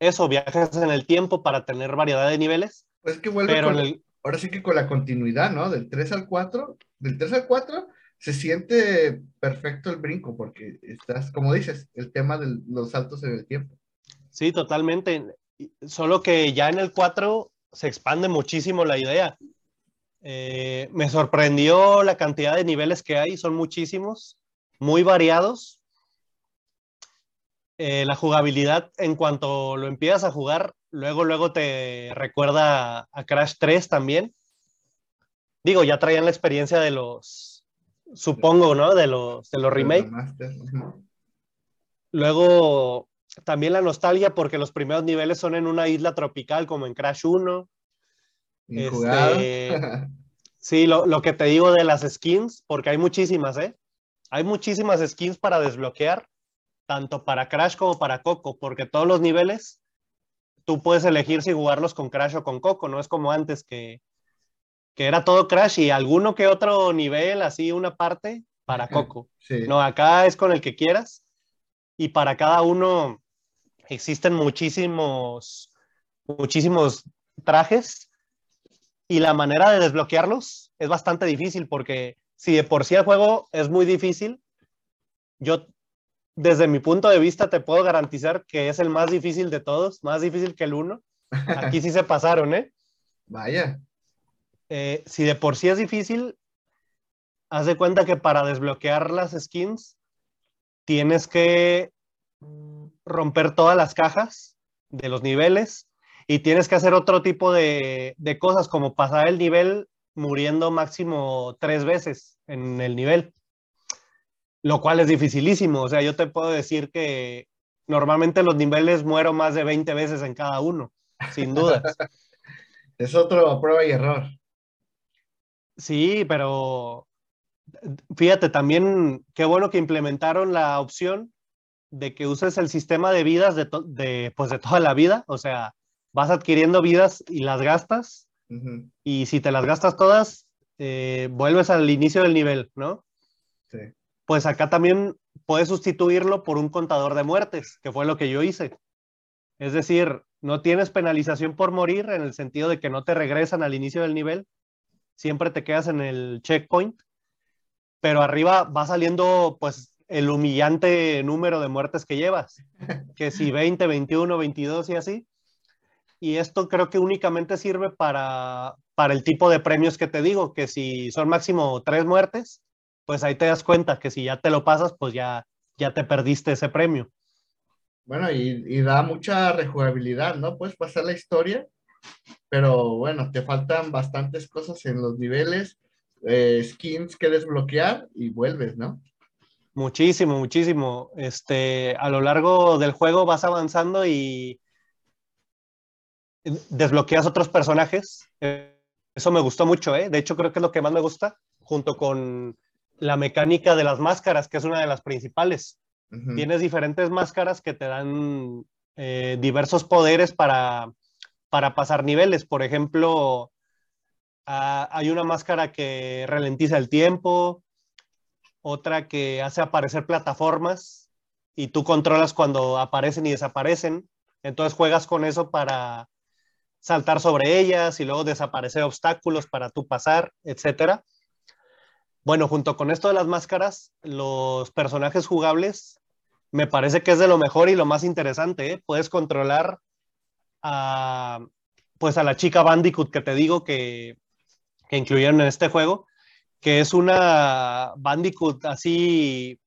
[0.00, 2.86] eso, viajes en el tiempo para tener variedad de niveles.
[3.02, 5.70] Pues que vuelve con, ahora sí que con la continuidad, ¿no?
[5.70, 7.86] Del 3 al 4, del 3 al 4
[8.18, 13.34] se siente perfecto el brinco porque estás, como dices, el tema de los saltos en
[13.34, 13.78] el tiempo.
[14.30, 15.36] Sí, totalmente.
[15.86, 19.38] Solo que ya en el 4 se expande muchísimo la idea.
[20.22, 24.38] Eh, me sorprendió la cantidad de niveles que hay, son muchísimos,
[24.80, 25.75] muy variados.
[27.78, 33.54] Eh, la jugabilidad, en cuanto lo empiezas a jugar, luego, luego te recuerda a Crash
[33.58, 34.34] 3 también.
[35.62, 37.66] Digo, ya traían la experiencia de los,
[38.14, 38.94] supongo, ¿no?
[38.94, 40.10] De los, de los remakes.
[42.12, 43.08] Luego,
[43.44, 47.26] también la nostalgia porque los primeros niveles son en una isla tropical como en Crash
[47.26, 47.68] 1.
[48.68, 49.78] Este,
[50.58, 53.76] sí, lo, lo, que te digo de las skins, porque hay muchísimas, ¿eh?
[54.30, 56.26] Hay muchísimas skins para desbloquear,
[56.86, 59.80] tanto para Crash como para Coco, porque todos los niveles
[60.64, 64.02] tú puedes elegir si jugarlos con Crash o con Coco, no es como antes que,
[64.94, 69.28] que era todo Crash y alguno que otro nivel, así una parte para Coco.
[69.68, 71.22] No, acá es con el que quieras
[71.96, 73.22] y para cada uno
[73.88, 75.70] existen muchísimos,
[76.26, 77.04] muchísimos
[77.44, 78.10] trajes
[79.06, 83.48] y la manera de desbloquearlos es bastante difícil porque si de por sí el juego
[83.52, 84.42] es muy difícil,
[85.38, 85.66] yo
[86.36, 90.04] desde mi punto de vista te puedo garantizar que es el más difícil de todos,
[90.04, 91.02] más difícil que el uno.
[91.30, 92.72] Aquí sí se pasaron, ¿eh?
[93.26, 93.80] Vaya.
[94.68, 96.38] Eh, si de por sí es difícil,
[97.50, 99.96] haz de cuenta que para desbloquear las skins
[100.84, 101.90] tienes que
[103.04, 104.56] romper todas las cajas
[104.90, 105.88] de los niveles
[106.26, 111.56] y tienes que hacer otro tipo de, de cosas como pasar el nivel muriendo máximo
[111.60, 113.32] tres veces en el nivel,
[114.66, 115.82] lo cual es dificilísimo.
[115.82, 117.46] O sea, yo te puedo decir que
[117.86, 120.92] normalmente los niveles muero más de 20 veces en cada uno,
[121.32, 121.82] sin dudas.
[122.98, 124.24] es otro prueba y error.
[125.76, 127.06] Sí, pero
[128.16, 131.32] fíjate también qué bueno que implementaron la opción
[131.92, 135.38] de que uses el sistema de vidas de, de, pues de toda la vida, o
[135.38, 135.76] sea,
[136.12, 138.28] vas adquiriendo vidas y las gastas,
[139.04, 140.48] y si te las gastas todas,
[140.78, 143.04] eh, vuelves al inicio del nivel, ¿no?
[143.70, 143.78] Sí.
[144.26, 145.14] Pues acá también
[145.46, 148.76] puedes sustituirlo por un contador de muertes, que fue lo que yo hice.
[149.58, 153.62] Es decir, no tienes penalización por morir en el sentido de que no te regresan
[153.62, 154.46] al inicio del nivel,
[155.14, 157.00] siempre te quedas en el checkpoint,
[158.00, 162.62] pero arriba va saliendo pues el humillante número de muertes que llevas,
[163.16, 165.26] que si 20, 21, 22 y así.
[166.18, 170.54] Y esto creo que únicamente sirve para, para el tipo de premios que te digo,
[170.54, 172.62] que si son máximo tres muertes,
[173.06, 175.46] pues ahí te das cuenta que si ya te lo pasas, pues ya,
[175.78, 177.08] ya te perdiste ese premio.
[178.04, 180.58] Bueno, y, da mucha rejugabilidad, ¿no?
[180.58, 181.66] Puedes pasar la historia,
[182.48, 185.78] pero bueno, te faltan bastantes cosas en los niveles,
[186.26, 189.00] eh, skins que desbloquear y vuelves, ¿no?
[189.74, 191.10] Muchísimo, muchísimo.
[191.16, 194.60] Este, a lo largo del juego vas avanzando y
[196.44, 198.24] desbloqueas otros personajes.
[199.14, 200.10] Eso me gustó mucho, ¿eh?
[200.10, 202.56] De hecho, creo que es lo que más me gusta, junto con
[202.98, 205.78] la mecánica de las máscaras, que es una de las principales.
[206.36, 208.64] Tienes diferentes máscaras que te dan
[208.94, 210.92] eh, diversos poderes para,
[211.50, 212.46] para pasar niveles.
[212.46, 213.50] Por ejemplo,
[214.46, 217.62] ah, hay una máscara que ralentiza el tiempo,
[218.62, 221.10] otra que hace aparecer plataformas
[221.56, 224.08] y tú controlas cuando aparecen y desaparecen.
[224.42, 226.08] Entonces juegas con eso para
[226.80, 231.02] saltar sobre ellas y luego desaparecer obstáculos para tú pasar, etc.
[232.26, 236.00] Bueno, junto con esto de las máscaras, los personajes jugables
[236.50, 238.72] me parece que es de lo mejor y lo más interesante.
[238.72, 238.82] ¿eh?
[238.84, 239.78] Puedes controlar
[240.60, 241.38] a,
[241.98, 244.18] pues a la chica Bandicoot que te digo que,
[244.88, 246.06] que incluyeron en este juego
[246.60, 249.60] que es una Bandicoot así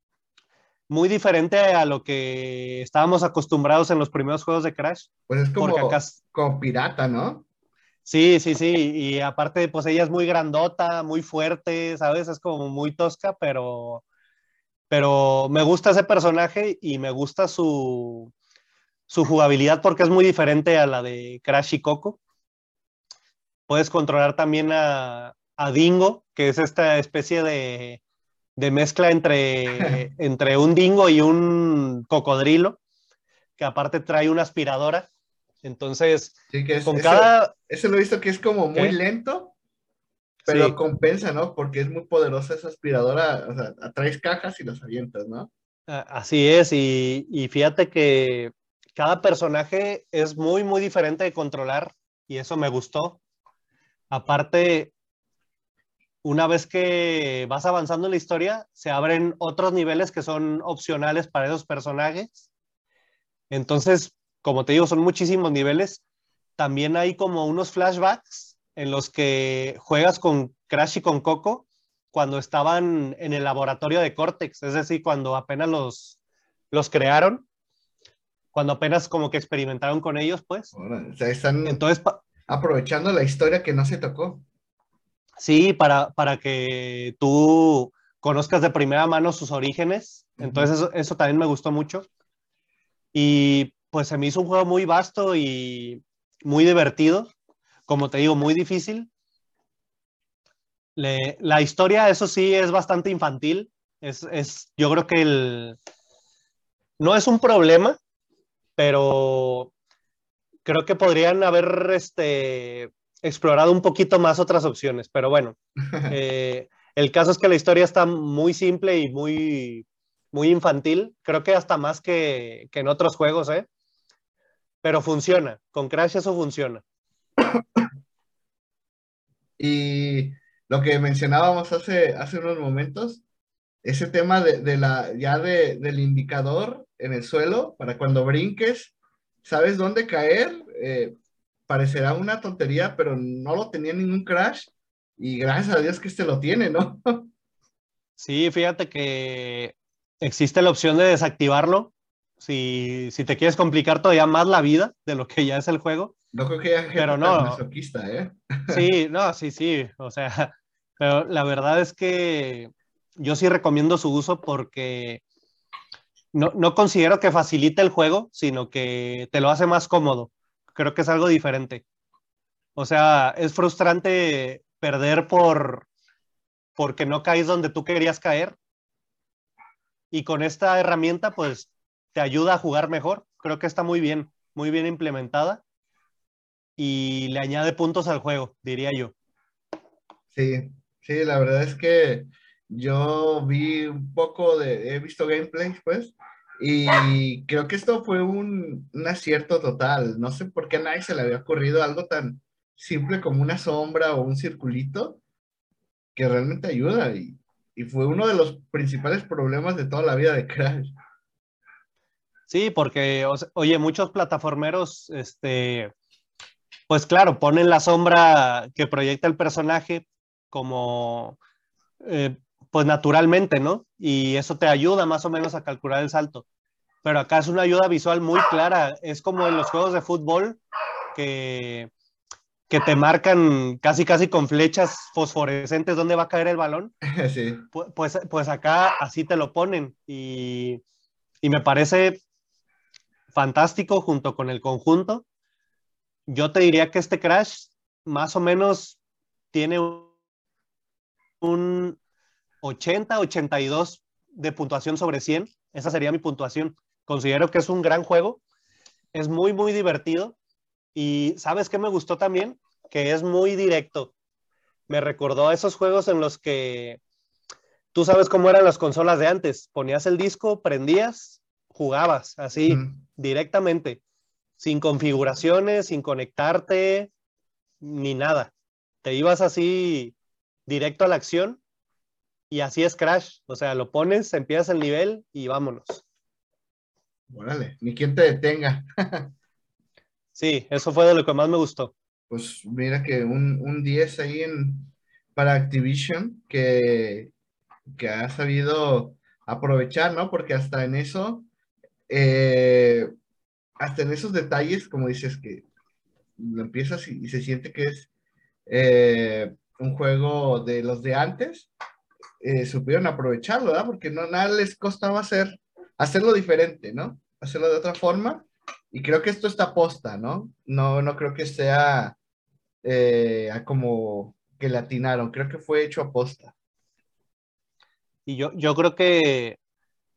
[0.89, 5.05] muy diferente a lo que estábamos acostumbrados en los primeros juegos de Crash.
[5.27, 5.49] Pues es
[6.31, 7.45] como, pirata, ¿no?
[8.09, 8.65] Sí, sí, sí,
[8.95, 12.27] y aparte, pues ella es muy grandota, muy fuerte, ¿sabes?
[12.27, 14.03] Es como muy tosca, pero,
[14.87, 18.33] pero me gusta ese personaje y me gusta su,
[19.05, 22.19] su jugabilidad porque es muy diferente a la de Crash y Coco.
[23.67, 28.01] Puedes controlar también a, a Dingo, que es esta especie de,
[28.71, 32.79] mezcla entre, entre un dingo y un cocodrilo,
[33.55, 35.11] que aparte trae una aspiradora.
[35.61, 36.35] Entonces,
[36.83, 37.55] con cada...
[37.67, 39.55] Ese lo he visto que es como muy lento,
[40.45, 41.53] pero compensa, ¿no?
[41.55, 45.51] Porque es muy poderosa esa aspiradora, o sea, atraes cajas y las avientas, ¿no?
[45.85, 48.51] Así es, y, y fíjate que
[48.93, 51.93] cada personaje es muy, muy diferente de controlar
[52.27, 53.21] y eso me gustó.
[54.09, 54.93] Aparte,
[56.21, 61.27] una vez que vas avanzando en la historia, se abren otros niveles que son opcionales
[61.27, 62.51] para esos personajes.
[63.49, 64.11] Entonces,
[64.41, 66.03] como te digo, son muchísimos niveles.
[66.55, 71.67] También hay como unos flashbacks en los que juegas con Crash y con Coco
[72.11, 76.19] cuando estaban en el laboratorio de Cortex, es decir, cuando apenas los,
[76.71, 77.47] los crearon,
[78.51, 80.73] cuando apenas como que experimentaron con ellos, pues.
[80.73, 82.03] o sea, están Entonces,
[82.47, 84.41] aprovechando la historia que no se tocó.
[85.37, 90.25] Sí, para, para que tú conozcas de primera mano sus orígenes.
[90.37, 92.01] Entonces eso, también me gustó mucho.
[93.13, 96.03] Y pues se me hizo un juego muy vasto y
[96.43, 97.27] muy divertido.
[97.85, 99.11] Como te digo, muy difícil.
[100.95, 103.71] la historia, eso sí, es bastante infantil.
[104.01, 105.77] Es, es, yo creo que el,
[106.99, 107.97] no es un problema,
[108.75, 109.73] pero
[110.63, 112.91] creo que podrían haber este,
[113.21, 115.55] explorado un poquito más otras opciones, pero bueno,
[116.11, 119.87] eh, el caso es que la historia está muy simple y muy,
[120.31, 123.65] muy infantil, creo que hasta más que, que en otros juegos, ¿eh?
[124.81, 126.83] Pero funciona, con Crash eso funciona.
[129.61, 130.31] Y
[130.69, 133.23] lo que mencionábamos hace, hace unos momentos,
[133.83, 138.95] ese tema de, de la, ya de, del indicador en el suelo, para cuando brinques,
[139.43, 141.15] sabes dónde caer, eh,
[141.65, 144.67] parecerá una tontería, pero no lo tenía ningún crash
[145.17, 147.01] y gracias a Dios que este lo tiene, ¿no?
[148.15, 149.75] Sí, fíjate que
[150.19, 151.93] existe la opción de desactivarlo
[152.39, 155.77] si, si te quieres complicar todavía más la vida de lo que ya es el
[155.77, 156.15] juego.
[156.31, 157.57] No creo que haya pero no.
[157.59, 158.31] ¿eh?
[158.73, 159.87] Sí, no, sí, sí.
[159.97, 160.55] O sea,
[160.97, 162.71] pero la verdad es que
[163.15, 165.21] yo sí recomiendo su uso porque
[166.31, 170.31] no, no considero que facilite el juego, sino que te lo hace más cómodo
[170.79, 171.85] creo que es algo diferente.
[172.73, 175.89] O sea, es frustrante perder por
[176.73, 178.55] porque no caes donde tú querías caer.
[180.09, 181.69] Y con esta herramienta, pues
[182.13, 183.25] te ayuda a jugar mejor.
[183.37, 185.63] Creo que está muy bien, muy bien implementada.
[186.75, 189.13] Y le añade puntos al juego, diría yo.
[190.29, 190.71] Sí,
[191.01, 192.25] sí, la verdad es que
[192.69, 196.13] yo vi un poco de, he visto gameplays, pues,
[196.59, 200.19] y creo que esto fue un, acierto total.
[200.19, 202.41] No sé por qué a nadie se le había ocurrido algo tan
[202.75, 205.21] simple como una sombra o un circulito
[206.15, 207.13] que realmente ayuda.
[207.15, 207.37] Y,
[207.89, 210.89] fue uno de los principales problemas de toda la vida de Crash.
[212.49, 215.93] Sí, porque, oye, muchos plataformeros, este,
[216.87, 220.07] pues claro, ponen la sombra que proyecta el personaje
[220.49, 221.37] como
[222.07, 222.35] eh,
[222.71, 223.85] pues naturalmente, ¿no?
[223.99, 226.47] Y eso te ayuda más o menos a calcular el salto.
[227.03, 228.95] Pero acá es una ayuda visual muy clara.
[229.03, 230.59] Es como en los juegos de fútbol
[231.15, 231.91] que,
[232.67, 236.95] que te marcan casi casi con flechas fosforescentes dónde va a caer el balón.
[237.31, 237.55] Sí.
[237.93, 239.95] Pues, pues acá así te lo ponen.
[240.07, 240.81] Y,
[241.41, 242.19] y me parece
[243.31, 245.25] fantástico junto con el conjunto.
[246.25, 247.67] Yo te diría que este Crash
[248.05, 248.99] más o menos
[249.51, 249.79] tiene
[251.39, 251.99] un
[252.61, 255.49] 80, 82 de puntuación sobre 100.
[255.73, 256.75] Esa sería mi puntuación.
[257.05, 258.41] Considero que es un gran juego.
[259.13, 260.37] Es muy, muy divertido.
[260.93, 262.59] Y ¿sabes qué me gustó también?
[262.89, 264.13] Que es muy directo.
[264.87, 267.01] Me recordó a esos juegos en los que
[267.91, 269.69] tú sabes cómo eran las consolas de antes.
[269.71, 271.38] Ponías el disco, prendías,
[271.79, 272.77] jugabas así
[273.15, 274.01] directamente,
[274.57, 277.13] sin configuraciones, sin conectarte,
[277.79, 278.53] ni nada.
[279.01, 280.13] Te ibas así
[280.65, 281.61] directo a la acción
[282.49, 283.37] y así es Crash.
[283.45, 286.05] O sea, lo pones, empiezas el nivel y vámonos.
[287.33, 288.83] Órale, ni quien te detenga.
[290.33, 291.95] sí, eso fue de lo que más me gustó.
[292.27, 294.75] Pues mira que un, un 10 ahí en,
[295.33, 297.31] para Activision que,
[297.97, 299.15] que ha sabido
[299.45, 300.29] aprovechar, ¿no?
[300.29, 301.45] Porque hasta en eso,
[302.09, 303.07] eh,
[303.75, 305.63] hasta en esos detalles, como dices, que
[306.37, 308.09] lo empiezas y, se siente que es
[308.65, 311.69] eh, un juego de los de antes,
[312.41, 313.85] eh, supieron aprovecharlo, ¿verdad?
[313.85, 315.59] Porque no nada les costaba hacer,
[315.97, 317.19] hacerlo diferente, ¿no?
[317.39, 318.43] Hacerlo de otra forma.
[318.91, 320.51] Y creo que esto está posta, ¿no?
[320.65, 322.17] No, no creo que sea
[322.83, 326.55] eh, como que latinaron, creo que fue hecho a posta.
[328.25, 329.59] Y yo, yo creo que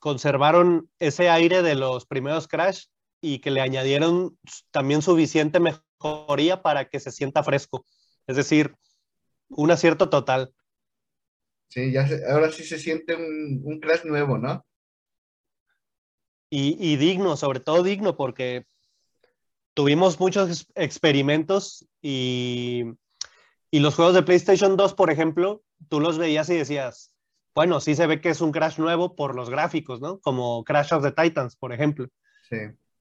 [0.02, 2.86] conservaron ese aire de los primeros Crash
[3.20, 4.36] y que le añadieron
[4.72, 7.86] también suficiente mejoría para que se sienta fresco.
[8.26, 8.74] Es decir,
[9.48, 10.52] un acierto total.
[11.68, 14.66] Sí, ya ahora sí se siente un, Crash nuevo, ¿no?
[16.50, 18.66] y, digno, sobre todo digno, porque
[19.72, 22.82] tuvimos muchos experimentos y,
[23.70, 27.11] y los juegos de PlayStation 2, por ejemplo, tú los veías y decías,
[27.54, 30.20] bueno, sí se ve que es un Crash nuevo por los gráficos, ¿no?
[30.20, 32.08] Como Crash of the Titans, por ejemplo.
[32.48, 32.56] Sí.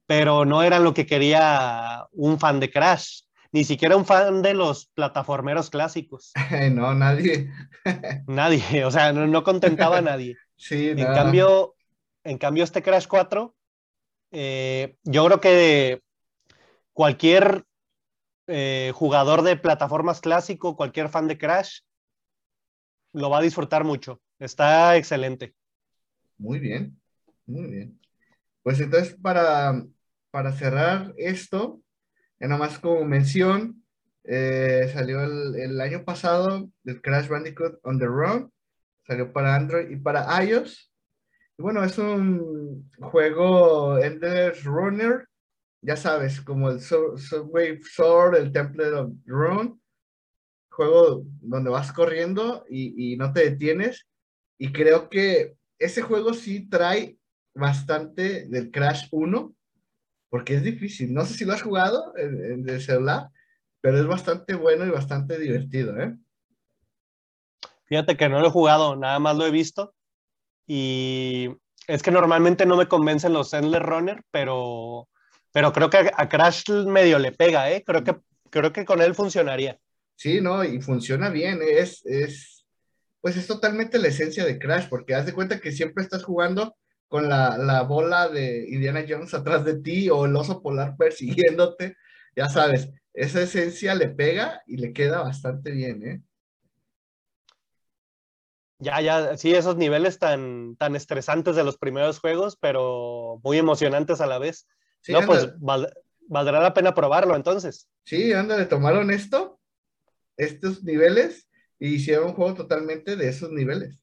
[0.06, 3.22] Pero no era lo que quería un fan de Crash,
[3.52, 6.32] ni siquiera un fan de los plataformeros clásicos.
[6.72, 7.50] no, nadie.
[8.26, 10.36] nadie, o sea, no, contentaba a nadie.
[10.54, 11.74] Sí, en cambio,
[12.22, 13.52] en cambio, este Crash 4,
[14.30, 16.02] eh, yo creo que
[16.92, 17.64] cualquier
[18.46, 21.80] eh, jugador de plataformas clásico, cualquier fan de Crash,
[23.12, 24.20] lo va a disfrutar mucho.
[24.42, 25.54] Está excelente.
[26.36, 27.00] Muy bien,
[27.46, 28.00] muy bien.
[28.64, 29.86] Pues entonces, para,
[30.32, 31.80] para cerrar esto,
[32.40, 33.84] nada más como mención,
[34.24, 38.52] eh, salió el, el, año pasado el Crash Bandicoot on the Run,
[39.06, 40.92] salió para Android y para iOS.
[41.56, 45.28] Y bueno, es un juego Endless Runner,
[45.82, 49.80] ya sabes, como el Subway Sword, el Temple of Run,
[50.68, 54.08] juego donde vas corriendo y, y no te detienes.
[54.62, 57.16] Y creo que ese juego sí trae
[57.52, 59.52] bastante del Crash 1,
[60.28, 61.12] porque es difícil.
[61.12, 63.26] No sé si lo has jugado en, el celular,
[63.80, 66.16] pero es bastante bueno y bastante divertido, ¿eh?
[67.86, 69.96] Fíjate que no lo he jugado, nada más lo he visto.
[70.64, 71.48] Y
[71.88, 75.08] es que normalmente no me convencen los Endless Runner, pero,
[75.50, 77.82] pero creo que a Crash medio le pega, ¿eh?
[77.84, 78.14] Creo que,
[78.48, 79.76] creo que con él funcionaría.
[80.14, 81.58] Sí, no, y funciona bien.
[81.62, 82.51] Es, es,
[83.22, 86.76] pues es totalmente la esencia de Crash, porque haz de cuenta que siempre estás jugando
[87.08, 91.96] con la, la bola de Indiana Jones atrás de ti o el oso polar persiguiéndote.
[92.36, 96.22] Ya sabes, esa esencia le pega y le queda bastante bien, ¿eh?
[98.78, 104.20] Ya, ya, sí, esos niveles tan, tan estresantes de los primeros juegos, pero muy emocionantes
[104.20, 104.66] a la vez.
[105.06, 107.88] no, pues valdrá la pena probarlo entonces.
[108.04, 109.60] Sí, ándale, tomaron esto,
[110.36, 111.48] estos niveles,
[111.82, 114.00] y hicieron un juego totalmente de esos niveles.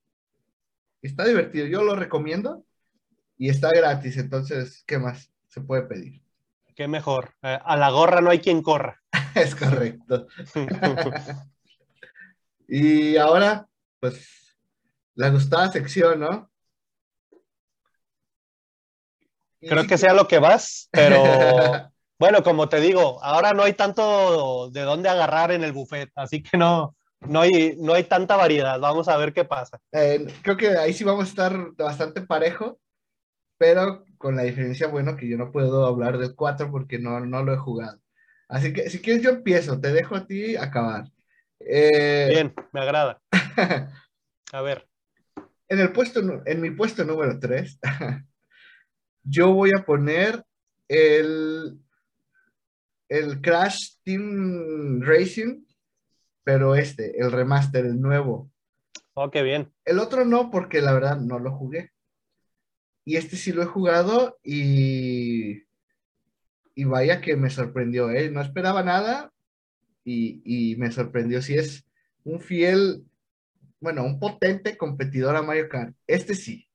[1.02, 2.66] Está divertido, yo lo recomiendo
[3.38, 6.22] y está gratis, entonces, ¿qué más se puede pedir?
[6.76, 7.36] Qué mejor.
[7.42, 9.02] Eh, a la gorra no hay quien corra.
[9.34, 10.28] es correcto.
[12.68, 13.66] y ahora,
[14.02, 14.28] pues
[15.16, 16.52] la gustada sección, ¿no?
[19.62, 21.24] Creo que sea lo que vas, pero
[22.20, 26.44] bueno, como te digo, ahora no hay tanto de dónde agarrar en el buffet, así
[26.44, 26.98] que no,
[27.28, 28.80] no, hay, no hay tanta variedad.
[28.80, 29.80] Vamos a ver qué pasa.
[29.92, 32.80] Eh, creo que ahí sí vamos a estar bastante parejo,
[33.58, 37.44] pero con la diferencia, bueno, que yo no puedo hablar del 4 porque no, no
[37.44, 38.00] lo he jugado.
[38.48, 41.06] Así que si quieres yo empiezo, te dejo a ti acabar.
[41.60, 43.22] Eh, Bien, me agrada.
[44.52, 44.88] a ver.
[45.68, 47.80] En, el puesto, en mi puesto número 3,
[49.24, 50.44] yo voy a poner
[50.88, 51.80] el,
[53.08, 55.64] el Crash Team Racing,
[56.50, 58.50] pero este, el remaster, el nuevo.
[59.14, 59.72] Oh, qué bien.
[59.86, 61.92] El otro no, porque la verdad no lo jugué.
[63.06, 65.62] Y este sí lo he jugado y,
[66.74, 68.32] y vaya que me sorprendió, ¿eh?
[68.32, 69.32] No esperaba nada
[70.04, 71.40] y, y me sorprendió.
[71.44, 71.86] Si es
[72.24, 73.06] un fiel
[73.80, 75.96] bueno, un potente competidor a Mario Kart.
[76.08, 76.68] Este sí.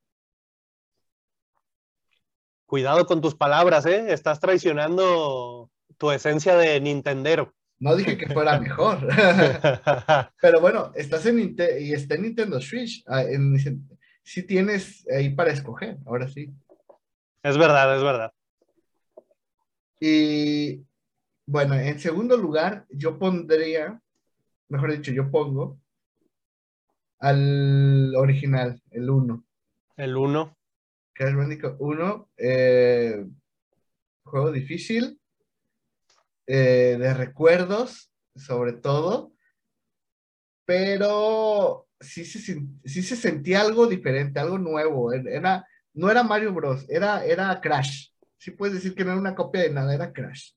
[2.67, 4.13] Cuidado con tus palabras, ¿eh?
[4.13, 5.69] Estás traicionando
[5.99, 7.53] tu esencia de Nintendero.
[7.85, 8.97] No dije que fuera mejor.
[10.41, 13.05] Pero bueno, estás en y está en Nintendo Switch.
[13.07, 13.25] Ah,
[14.23, 16.51] sí tienes ahí para escoger, ahora sí.
[17.43, 18.33] Es verdad, es verdad.
[20.01, 20.83] Y
[21.45, 24.01] bueno, en segundo lugar, yo pondría,
[24.71, 25.79] mejor dicho, yo pongo
[27.19, 29.45] al original, el 1.
[29.99, 30.57] El 1.
[31.13, 32.31] Crash Bandicoot 1.
[32.39, 33.27] Eh,
[34.23, 35.21] juego difícil.
[36.47, 39.33] Eh, de recuerdos, sobre todo.
[40.67, 42.41] Pero sí se,
[42.85, 45.13] sí se sentía algo diferente, algo nuevo.
[45.13, 48.09] Era, no era Mario Bros, era, era Crash.
[48.37, 50.53] Sí puedes decir que no era una copia de nada, era Crash.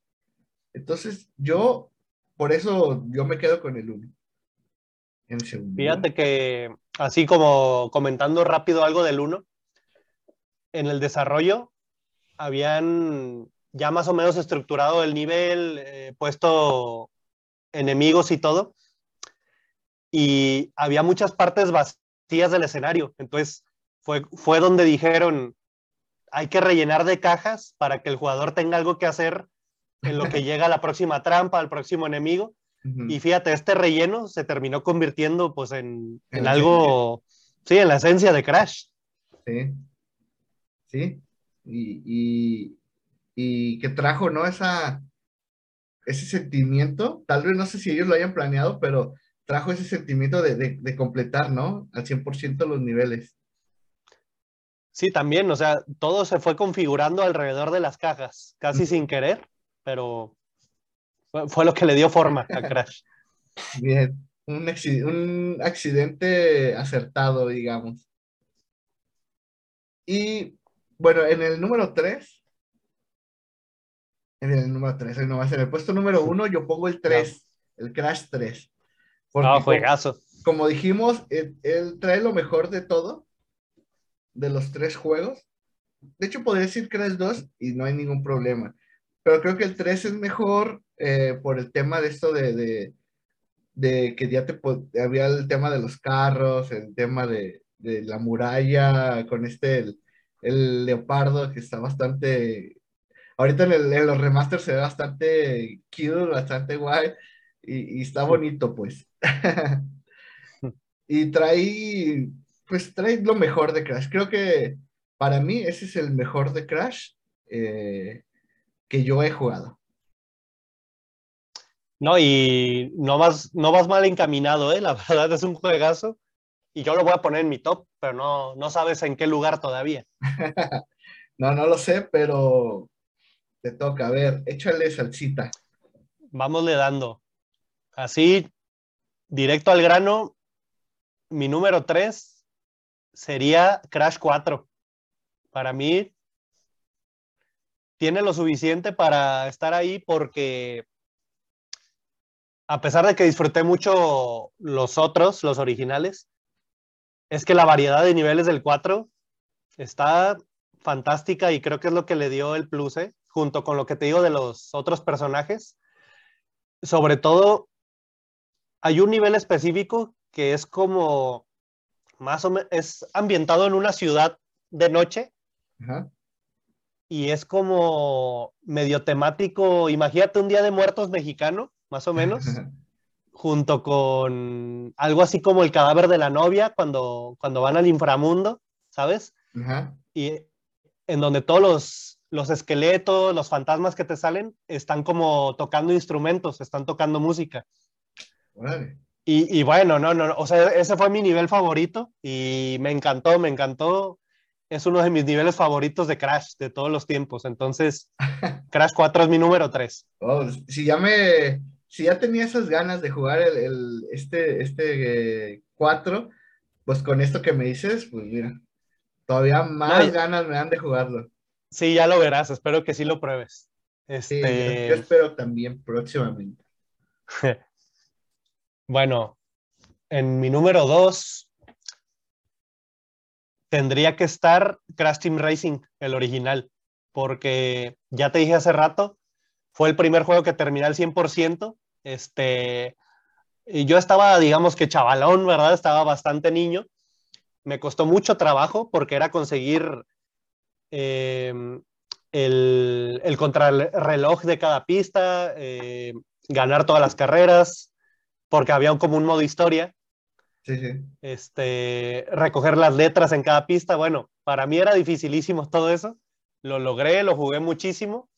[0.73, 1.91] Entonces, yo,
[2.35, 4.11] por eso yo me quedo con el 1.
[5.76, 9.45] Fíjate que, así como comentando rápido algo del 1,
[10.73, 11.73] en el desarrollo
[12.38, 17.09] habían ya más o menos estructurado el nivel, eh, puesto
[17.71, 18.75] enemigos y todo,
[20.11, 23.13] y había muchas partes vacías del escenario.
[23.17, 23.63] Entonces
[24.01, 25.55] fue, fue donde dijeron,
[26.31, 29.47] hay que rellenar de cajas para que el jugador tenga algo que hacer
[30.01, 32.53] en lo que llega a la próxima trampa, al próximo enemigo.
[33.09, 37.21] Y fíjate, este relleno se terminó convirtiendo pues en, algo,
[37.65, 38.85] sí, en la esencia de Crash.
[39.45, 39.73] Sí,
[40.85, 41.21] sí,
[41.65, 42.76] y, y,
[43.38, 44.45] que trajo, ¿no?
[44.45, 45.01] Esa,
[46.05, 49.14] ese sentimiento, tal vez no sé si ellos lo hayan planeado, pero
[49.45, 51.89] trajo ese sentimiento de, de completar, ¿no?
[51.93, 53.38] Al 100% los niveles.
[54.97, 59.47] Sí, también, o sea, todo se fue configurando alrededor de las cajas, casi sin querer,
[59.84, 60.35] pero
[61.49, 63.01] fue, lo que le dio forma a Crash.
[63.80, 68.09] Bien, un, un accidente acertado, digamos.
[70.07, 70.57] Y
[70.97, 72.36] bueno, en el número 3,
[74.41, 77.01] en el número 3, no va a ser el puesto número 1, yo pongo el
[77.01, 77.47] 3,
[77.77, 78.72] el Crash 3.
[79.31, 80.19] Porque ah, juegazo.
[80.43, 83.27] Como, dijimos, él trae lo mejor de todo
[84.38, 85.45] de los tres juegos.
[85.99, 88.73] De hecho, podría decir Crash 2 y no hay ningún problema.
[89.23, 92.93] Pero creo que el 3 es mejor eh, por el tema de esto de,
[93.73, 94.59] de, que ya te
[95.01, 99.85] había el tema de los carros, el tema de, de la muralla, con este,
[100.41, 102.76] el, leopardo que está bastante...
[103.38, 107.14] Ahorita en, los remasters se ve bastante cute, bastante guay
[107.61, 109.07] y, y está bonito, pues.
[111.07, 112.30] y trae
[112.68, 114.09] pues trae lo mejor de Crash.
[114.09, 114.77] Creo que
[115.18, 117.11] para mí ese es el mejor de Crash
[117.49, 118.23] eh,
[118.88, 119.80] que yo he jugado.
[121.99, 124.81] No, y no vas, no vas mal encaminado, ¿eh?
[124.81, 126.18] La verdad es un juegazo.
[126.73, 129.26] Y yo lo voy a poner en mi top, pero no, no sabes en qué
[129.26, 130.05] lugar todavía.
[131.39, 132.88] no, no lo sé, pero
[133.72, 134.07] toca.
[134.07, 135.52] A ver, échale salsita.
[136.31, 137.22] Vámosle dando.
[137.94, 138.52] Así,
[139.27, 140.35] directo al grano,
[141.30, 142.45] mi número 3
[143.14, 144.68] sería Crash 4.
[145.52, 146.14] Para mí,
[147.98, 150.85] tiene lo suficiente para estar ahí porque
[152.68, 156.27] a pesar de que disfruté mucho los otros, los originales,
[157.30, 159.10] es que la variedad de niveles del 4
[159.77, 160.38] está
[160.81, 163.14] fantástica y creo que es lo que le dio el plus, ¿eh?
[163.38, 165.77] Junto con lo que te digo de los otros personajes.
[166.81, 167.69] Sobre todo,
[168.81, 171.45] hay un nivel específico que es como
[172.18, 174.39] más o menos, es ambientado en una ciudad
[174.72, 175.34] de noche.
[177.09, 182.43] Y es como medio temático, imagínate un Día de Muertos mexicano, más o menos,
[183.34, 188.61] junto con algo así como el cadáver de la novia cuando, cuando van al inframundo,
[188.89, 189.35] ¿sabes?
[190.15, 190.41] Y
[191.05, 196.61] en donde todos los, los esqueletos, los fantasmas que te salen, están como tocando instrumentos,
[196.61, 197.65] están tocando música.
[199.29, 203.49] Y, bueno, no, no, o sea, ese fue mi nivel favorito y me encantó, me
[203.49, 204.19] encantó.
[204.69, 207.43] Es uno de mis niveles favoritos de Crash de todos los tiempos.
[207.43, 208.09] Entonces,
[208.71, 210.07] Crash 4 es mi número 3.
[210.67, 216.29] si ya me, si ya tenía esas ganas de jugar el, este, este 4,
[216.85, 218.57] pues con esto que me dices, pues mira,
[219.25, 221.29] todavía más ganas me dan de jugarlo.
[221.69, 223.69] Sí, ya lo verás, espero que sí lo pruebes.
[224.07, 224.35] Este...
[224.35, 226.64] Sí, yo espero también próximamente.
[228.89, 229.38] Bueno,
[230.10, 231.52] en mi número dos
[233.69, 236.72] tendría que estar Crash Team Racing, el original,
[237.11, 239.18] porque ya te dije hace rato,
[239.73, 241.76] fue el primer juego que terminé al 100%.
[242.03, 242.95] Este,
[243.65, 245.73] y yo estaba, digamos que chavalón, ¿verdad?
[245.73, 246.85] Estaba bastante niño.
[247.65, 250.06] Me costó mucho trabajo porque era conseguir
[250.91, 251.81] em,
[252.31, 256.14] el, el contrarreloj de cada pista, eh,
[256.49, 257.93] ganar todas las carreras,
[258.49, 259.93] porque había como un modo historia.
[260.64, 261.05] Sí, sí.
[261.22, 263.95] Este, recoger las letras en cada pista.
[263.95, 266.18] Bueno, para mí era dificilísimo todo eso.
[266.61, 268.30] Lo logré, lo jugué muchísimo.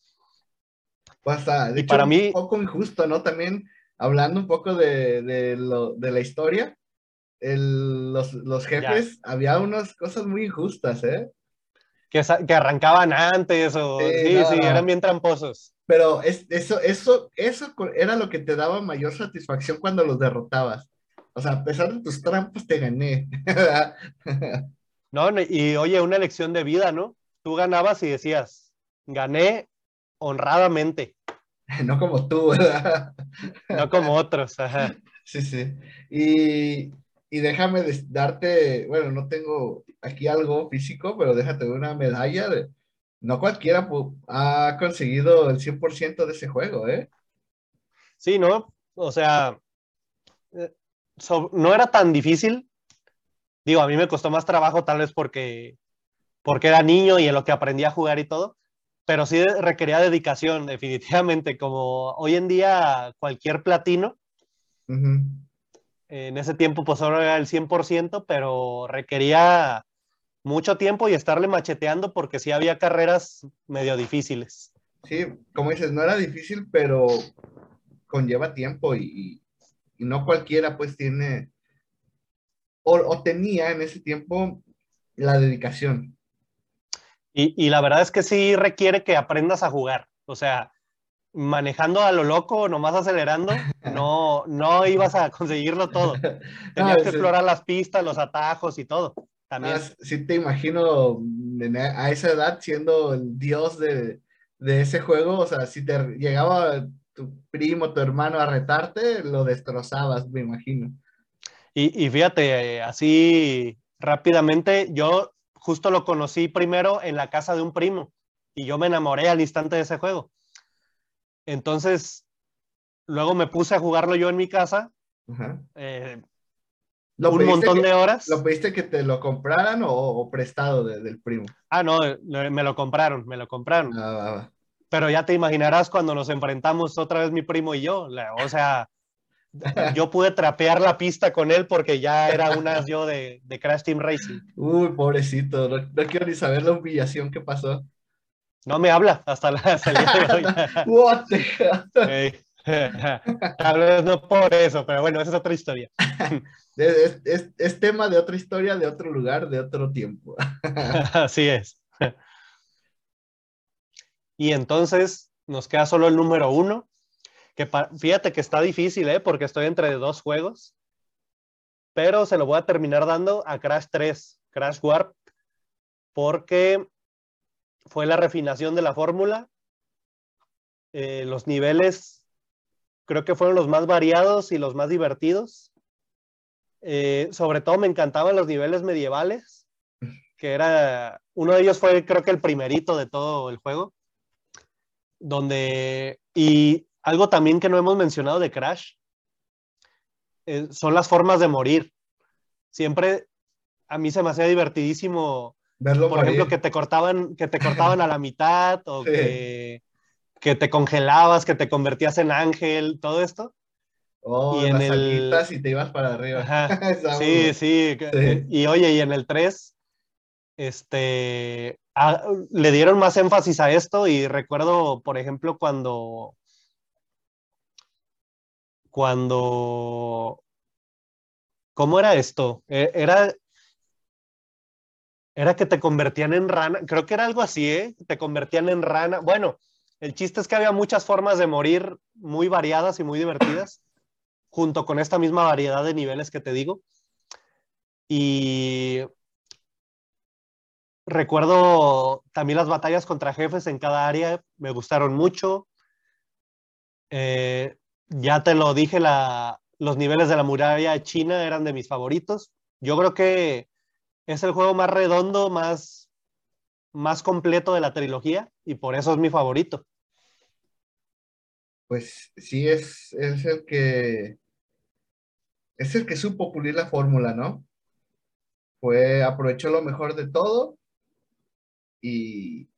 [1.21, 2.27] Pues, de y para mí...
[2.27, 3.23] Un poco injusto, ¿no?
[3.23, 3.67] También
[3.97, 6.77] hablando un poco de, de, lo, de la historia,
[7.39, 11.31] el, los, los, jefes, había unas cosas muy injustas, ¿eh?
[12.09, 13.99] Que, que arrancaban antes o...
[13.99, 15.73] Sí, sí, eran bien tramposos.
[15.85, 20.87] Pero es, eso, eso, eso era lo que te daba mayor satisfacción cuando los derrotabas.
[21.33, 23.27] O sea, a pesar de tus trampas, te gané.
[25.11, 27.15] no, y oye, una lección de vida, ¿no?
[27.43, 28.73] Tú ganabas y decías,
[29.07, 29.69] gané
[30.19, 31.15] honradamente.
[31.85, 33.13] No como tú, ¿verdad?
[33.69, 34.95] No como otros, ajá.
[35.23, 35.73] Sí, sí.
[36.09, 36.91] Y,
[37.29, 42.69] y déjame darte, bueno, no tengo aquí algo físico, pero déjate una medalla de,
[43.21, 43.87] no cualquiera
[44.27, 47.09] ha conseguido el 100% de ese juego, ¿eh?
[48.17, 48.73] Sí, ¿no?
[48.95, 49.59] O sea,
[50.53, 50.73] eh,
[51.51, 52.69] no era tan difícil.
[53.63, 55.77] Digo, a mí me costó más trabajo tal vez porque,
[56.41, 58.57] porque era niño y en lo que aprendí a jugar y todo,
[59.05, 64.17] pero sí requería dedicación, definitivamente, como hoy en día cualquier platino.
[66.09, 69.85] En ese tiempo pues solo era el 100%, pero requería
[70.43, 74.73] mucho tiempo y estarle macheteando porque sí había carreras medio difíciles.
[75.03, 77.07] Sí, como dices, no era difícil, pero
[78.07, 79.41] conlleva tiempo y,
[79.97, 81.51] y no cualquiera pues tiene
[82.81, 84.63] o, o, tenía en ese tiempo
[85.15, 86.17] la dedicación.
[87.33, 90.07] Y, y, la verdad es que sí requiere que aprendas a jugar.
[90.25, 90.71] O sea,
[91.33, 93.53] manejando a lo loco, nomás acelerando,
[93.93, 96.13] no, no ibas a conseguirlo todo.
[96.75, 99.13] Tenías que explorar las pistas, los atajos y todo.
[99.47, 99.75] También.
[99.77, 101.19] Ah, sí te imagino
[101.95, 104.21] a esa edad siendo el dios de,
[104.59, 109.43] de ese juego, o sea, si te llegaba tu primo, tu hermano a retarte, lo
[109.43, 110.91] destrozabas, me imagino.
[111.73, 117.73] Y, y fíjate, así rápidamente, yo justo lo conocí primero en la casa de un
[117.73, 118.13] primo
[118.55, 120.31] y yo me enamoré al instante de ese juego.
[121.49, 122.27] Entonces,
[123.07, 124.91] luego me puse a jugarlo yo en mi casa.
[125.75, 126.21] Eh,
[127.17, 128.27] un montón de horas.
[128.27, 131.47] ¿Lo pediste que te lo compraran o, prestado del primo?
[131.69, 133.93] Ah, no, me lo compraron, me lo compraron.
[133.97, 134.51] Ah,
[134.89, 138.07] pero ya te imaginarás cuando nos enfrentamos otra vez mi primo y yo.
[138.43, 138.87] O sea,
[139.95, 143.81] yo pude trapear la pista con él porque ya era una yo de, de Crash
[143.81, 144.39] Team Racing.
[144.55, 147.83] Uy, pobrecito, no, quiero ni saber la humillación que pasó.
[148.65, 150.43] No me habla hasta la salida de hoy.
[150.87, 151.25] What
[153.57, 155.89] Tal vez no por eso, pero bueno, esa es otra historia.
[156.75, 160.37] Es, es, es, tema de otra historia, de otro lugar, de otro tiempo.
[161.11, 161.77] Así es.
[164.37, 166.87] Y entonces nos queda solo el número uno,
[167.53, 169.19] que fíjate que está difícil, ¿eh?
[169.19, 170.73] porque estoy entre dos juegos,
[171.93, 175.13] pero se lo voy a terminar dando a Crash 3, Crash Warp,
[176.13, 176.87] porque
[177.85, 179.49] fue la refinación de la fórmula.
[180.93, 182.25] Eh, los niveles
[183.05, 185.71] creo que fueron los más variados y los más divertidos.
[186.81, 189.67] Eh, sobre todo me encantaban los niveles medievales,
[190.37, 193.93] que era, uno de ellos fue creo que el primerito de todo el juego
[195.19, 198.93] donde, y algo también que no hemos mencionado de Crash,
[200.45, 201.93] eh, son las formas de morir.
[202.71, 203.27] Siempre
[203.87, 208.01] a mí se me hacía divertidísimo, Verlo por ejemplo, que te cortaban, que te cortaban
[208.01, 209.81] a la mitad o que,
[210.39, 213.53] que, te congelabas, que te convertías en ángel, todo esto.
[214.21, 215.33] Oh, y en el...
[215.49, 216.45] y te ibas para arriba.
[217.19, 218.45] sí, sí, sí.
[218.49, 219.75] Y oye, y en el 3,
[220.57, 221.79] este,
[222.51, 226.35] le dieron más énfasis a esto y recuerdo, por ejemplo, cuando,
[228.89, 230.43] cuando,
[231.73, 232.63] ¿cómo era esto?
[232.67, 233.33] E, era,
[235.41, 237.95] era que te convertían en rana, creo que era algo así, ¿eh?
[238.07, 239.19] Te convertían en rana.
[239.19, 239.57] Bueno,
[240.01, 243.81] el chiste es que había muchas formas de morir muy variadas y muy divertidas,
[244.49, 246.81] junto con esta misma variedad de niveles que te digo.
[248.09, 249.03] Y
[251.05, 255.67] Recuerdo también las batallas contra jefes en cada área, me gustaron mucho.
[257.09, 257.77] Eh,
[258.09, 262.51] ya te lo dije, los niveles de la muralla china eran de mis favoritos.
[262.81, 263.69] Yo creo que
[264.33, 266.07] es el juego más redondo, más,
[266.93, 269.87] más completo de la trilogía y por eso es mi favorito.
[271.87, 274.37] Pues sí, es, es el que
[275.77, 277.65] es el que supo pulir la fórmula, ¿no?
[278.79, 280.77] Fue, aprovechó lo mejor de todo
[281.99, 282.69] y,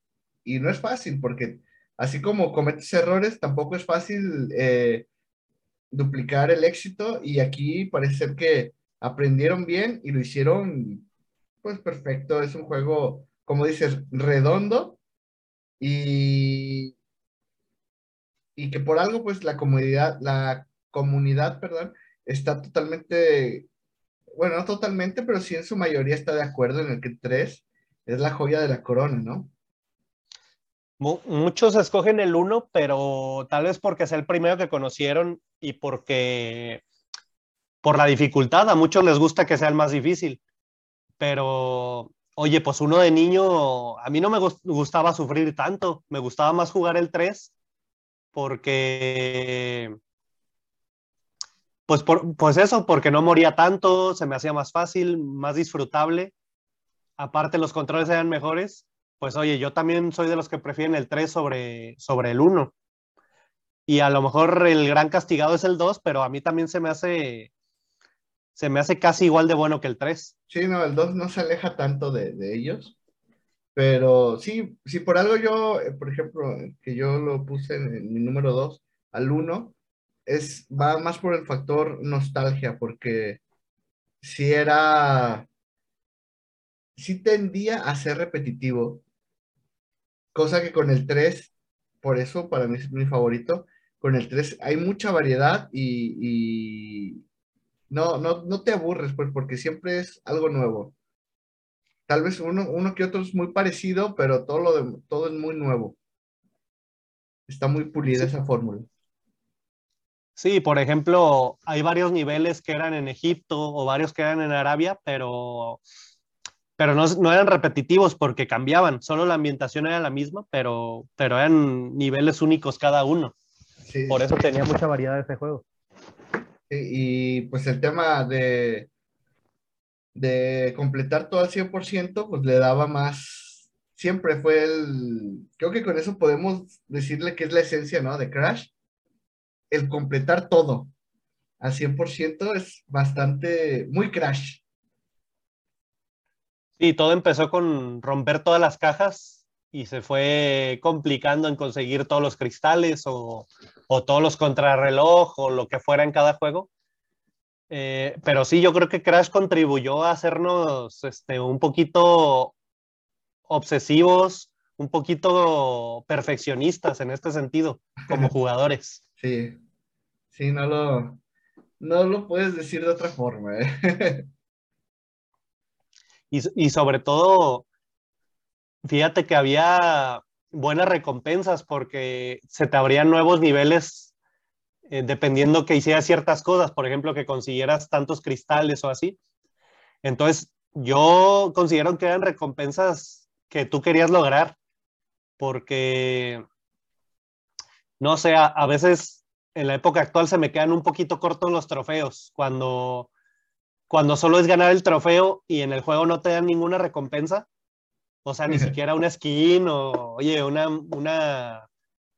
[0.45, 1.59] no es fácil porque
[1.97, 5.05] así como cometes errores, tampoco es fácil eh,
[5.91, 8.71] duplicar el éxito y aquí parece ser que
[9.01, 11.10] aprendieron bien y lo hicieron
[11.61, 12.41] pues perfecto.
[12.41, 14.99] Es un juego, como dices, redondo
[15.79, 16.95] y,
[18.55, 21.93] y que por algo pues la comunidad, la comunidad, perdón,
[22.25, 23.67] está totalmente,
[24.37, 27.65] bueno, no totalmente, pero sí en su mayoría está de acuerdo en el que tres
[28.05, 29.49] es la joya de la corona, ¿no?
[31.25, 36.83] Muchos escogen el uno, pero tal vez porque es el primero que conocieron y porque
[37.81, 40.39] por la dificultad, a muchos les gusta que sea el más difícil.
[41.21, 46.51] Pero, oye, pues uno de niño, a mí no me gustaba sufrir tanto, me gustaba
[46.51, 47.53] más jugar el 3
[48.31, 49.95] porque,
[51.85, 52.03] pues,
[52.37, 56.33] pues eso, porque no moría tanto, se me hacía más fácil, más disfrutable
[57.21, 58.87] aparte los controles sean mejores,
[59.19, 62.73] pues oye, yo también soy de los que prefieren el 3 sobre, sobre el 1.
[63.85, 66.79] Y a lo mejor el gran castigado es el 2, pero a mí también se
[66.79, 67.51] me hace
[68.53, 70.37] se me hace casi igual de bueno que el 3.
[70.47, 72.97] Sí, no, el 2 no se aleja tanto de, ellos.
[73.73, 78.19] Pero sí, si por algo yo, eh, por ejemplo, que yo lo puse en, mi
[78.19, 79.73] número 2 al 1,
[80.25, 83.39] es, va más por el factor nostalgia, porque
[84.21, 85.47] si era
[87.01, 89.03] sí tendía a ser repetitivo,
[90.33, 91.53] cosa que con el 3,
[91.99, 93.65] por eso para mí es mi favorito,
[93.99, 97.23] con el 3 hay mucha variedad y,
[97.91, 100.95] no, no, no te aburres, pues, porque siempre es algo nuevo.
[102.05, 105.33] Tal vez uno, uno que otro es muy parecido, pero todo, lo de, todo es
[105.33, 105.97] muy nuevo.
[107.47, 108.81] Está muy pulida esa fórmula.
[110.33, 114.53] Sí, por ejemplo, hay varios niveles que eran en Egipto o varios que eran en
[114.53, 115.81] Arabia, pero,
[116.77, 121.37] pero no, no eran repetitivos porque cambiaban, solo la ambientación era la misma, pero, pero
[121.37, 123.35] eran niveles únicos cada uno.
[124.07, 125.65] por eso tenía mucha variedad ese juego.
[126.71, 128.89] Y pues el tema de,
[130.13, 135.97] de completar todo al 100%, pues le daba más, siempre fue el, creo que con
[135.97, 138.17] eso podemos decirle que es la esencia, ¿no?
[138.17, 138.67] De Crash,
[139.69, 140.87] el completar todo
[141.59, 144.59] al 100% es bastante, muy Crash.
[146.79, 149.40] Sí, todo empezó con romper todas las cajas
[149.71, 153.47] y se fue complicando en conseguir todos los cristales o,
[153.87, 156.69] o todos los contrarreloj o lo que fuera en cada juego.
[157.69, 162.53] Eh, pero sí, yo creo que Crash contribuyó a hacernos este, un poquito
[163.43, 167.79] obsesivos, un poquito perfeccionistas en este sentido,
[168.09, 169.07] como jugadores.
[169.15, 169.57] Sí,
[170.29, 171.17] sí, no lo,
[171.79, 173.57] no lo puedes decir de otra forma.
[173.57, 174.27] ¿eh?
[176.29, 177.67] y, y sobre todo,
[178.87, 180.21] fíjate que había
[180.51, 184.11] buenas recompensas porque se te abrían nuevos niveles
[184.91, 189.17] eh, dependiendo que hicieras ciertas cosas, por ejemplo, que consiguieras tantos cristales o así.
[190.03, 194.57] Entonces, yo considero que eran recompensas que tú querías lograr,
[195.37, 196.45] porque,
[197.99, 199.25] no sé, a, veces
[199.55, 203.11] en la época actual se me quedan un poquito cortos los trofeos, cuando,
[203.87, 207.47] cuando solo es ganar el trofeo y en el juego no te dan ninguna recompensa,
[208.23, 211.67] o sea, ni siquiera una skin o, oye, una, una,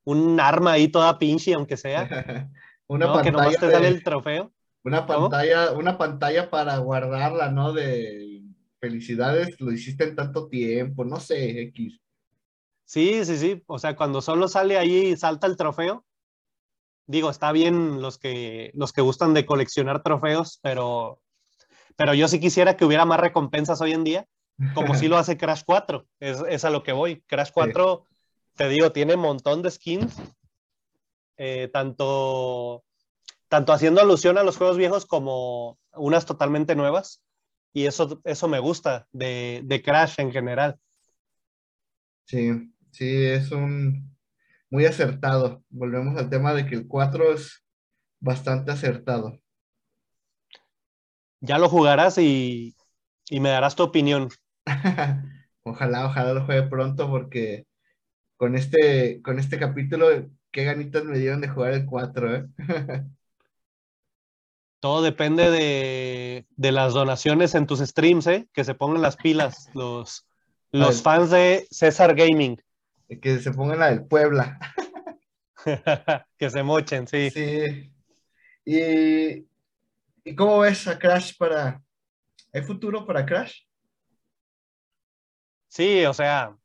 [0.03, 2.07] un arma ahí toda pinche, aunque sea.
[2.87, 3.59] una pantalla.
[3.59, 4.51] te sale el trofeo.
[4.83, 7.71] Una pantalla, una pantalla para guardarla, ¿no?
[7.71, 8.43] De
[8.81, 12.01] felicidades, lo hiciste en tanto tiempo, no sé, X.
[12.83, 13.63] Sí, sí, sí.
[13.67, 16.05] O sea, cuando solo sale ahí y salta el trofeo,
[17.07, 21.21] digo, está bien los que, los que gustan de coleccionar trofeos, pero,
[21.95, 24.27] pero yo sí quisiera que hubiera más recompensas hoy en día,
[24.73, 26.07] como si lo hace Crash 4.
[26.19, 27.21] Es, a lo que voy.
[27.27, 28.05] Crash 4,
[28.55, 30.15] te digo, tiene un montón de skins
[31.37, 32.83] eh, tanto,
[33.47, 37.21] tanto haciendo alusión a los juegos viejos como unas totalmente nuevas.
[37.73, 40.79] Y eso, eso me gusta de, de Crash en general.
[42.25, 44.15] Sí, sí, es un
[44.69, 45.63] muy acertado.
[45.69, 47.63] Volvemos al tema de que el 4 es
[48.19, 49.39] bastante acertado.
[51.41, 52.75] Ya lo jugarás y,
[53.29, 54.29] y me darás tu opinión.
[55.63, 57.65] ojalá, ojalá lo juegue pronto porque
[58.37, 60.07] con este, con este capítulo
[60.51, 62.45] qué ganitas me dieron de jugar el 4, ¿eh?
[64.79, 68.47] Todo depende de, las donaciones en tus streams, ¿eh?
[68.53, 70.27] Que se pongan las pilas los,
[70.71, 72.61] los fans de César Gaming.
[73.21, 74.59] Que se pongan la del Puebla.
[76.37, 77.29] que se mochen, sí.
[77.29, 77.93] Sí.
[78.65, 79.47] ¿Y,
[80.25, 81.81] ¿Y cómo ves a Crash para...
[82.51, 83.61] ¿Hay futuro para Crash?
[85.73, 86.55] Sí, o sea,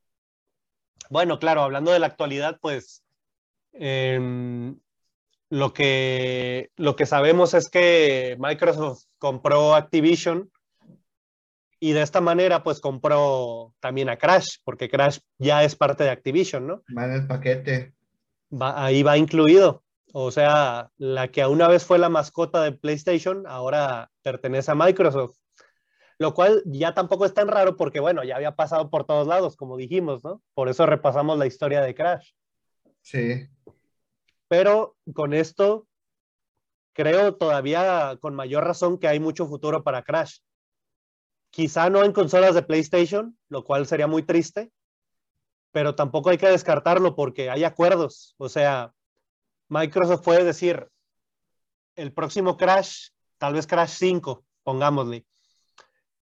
[1.10, 3.02] bueno, claro, hablando de la actualidad, pues
[3.80, 4.78] Em,
[5.50, 10.50] lo, que, lo que sabemos es que Microsoft compró Activision
[11.80, 16.10] y de esta manera pues compró también a Crash, porque Crash ya es parte de
[16.10, 16.82] Activision, ¿no?
[16.96, 17.94] Va en el paquete.
[18.50, 19.84] Va, ahí va incluido.
[20.12, 25.36] O sea, la que una vez fue la mascota de PlayStation, ahora pertenece a Microsoft.
[26.18, 29.56] Lo cual ya tampoco es tan raro porque, bueno, ya había pasado por todos lados,
[29.56, 30.42] como dijimos, ¿no?
[30.54, 32.32] Por eso repasamos la historia de Crash.
[33.02, 33.48] Sí.
[34.48, 35.86] Pero con esto,
[36.92, 40.38] creo todavía con mayor razón que hay mucho futuro para Crash.
[41.50, 44.72] Quizá no en consolas de PlayStation, lo cual sería muy triste,
[45.70, 48.34] pero tampoco hay que descartarlo porque hay acuerdos.
[48.38, 48.92] O sea,
[49.68, 50.88] Microsoft puede decir,
[51.94, 55.24] el próximo Crash, tal vez Crash 5, pongámosle,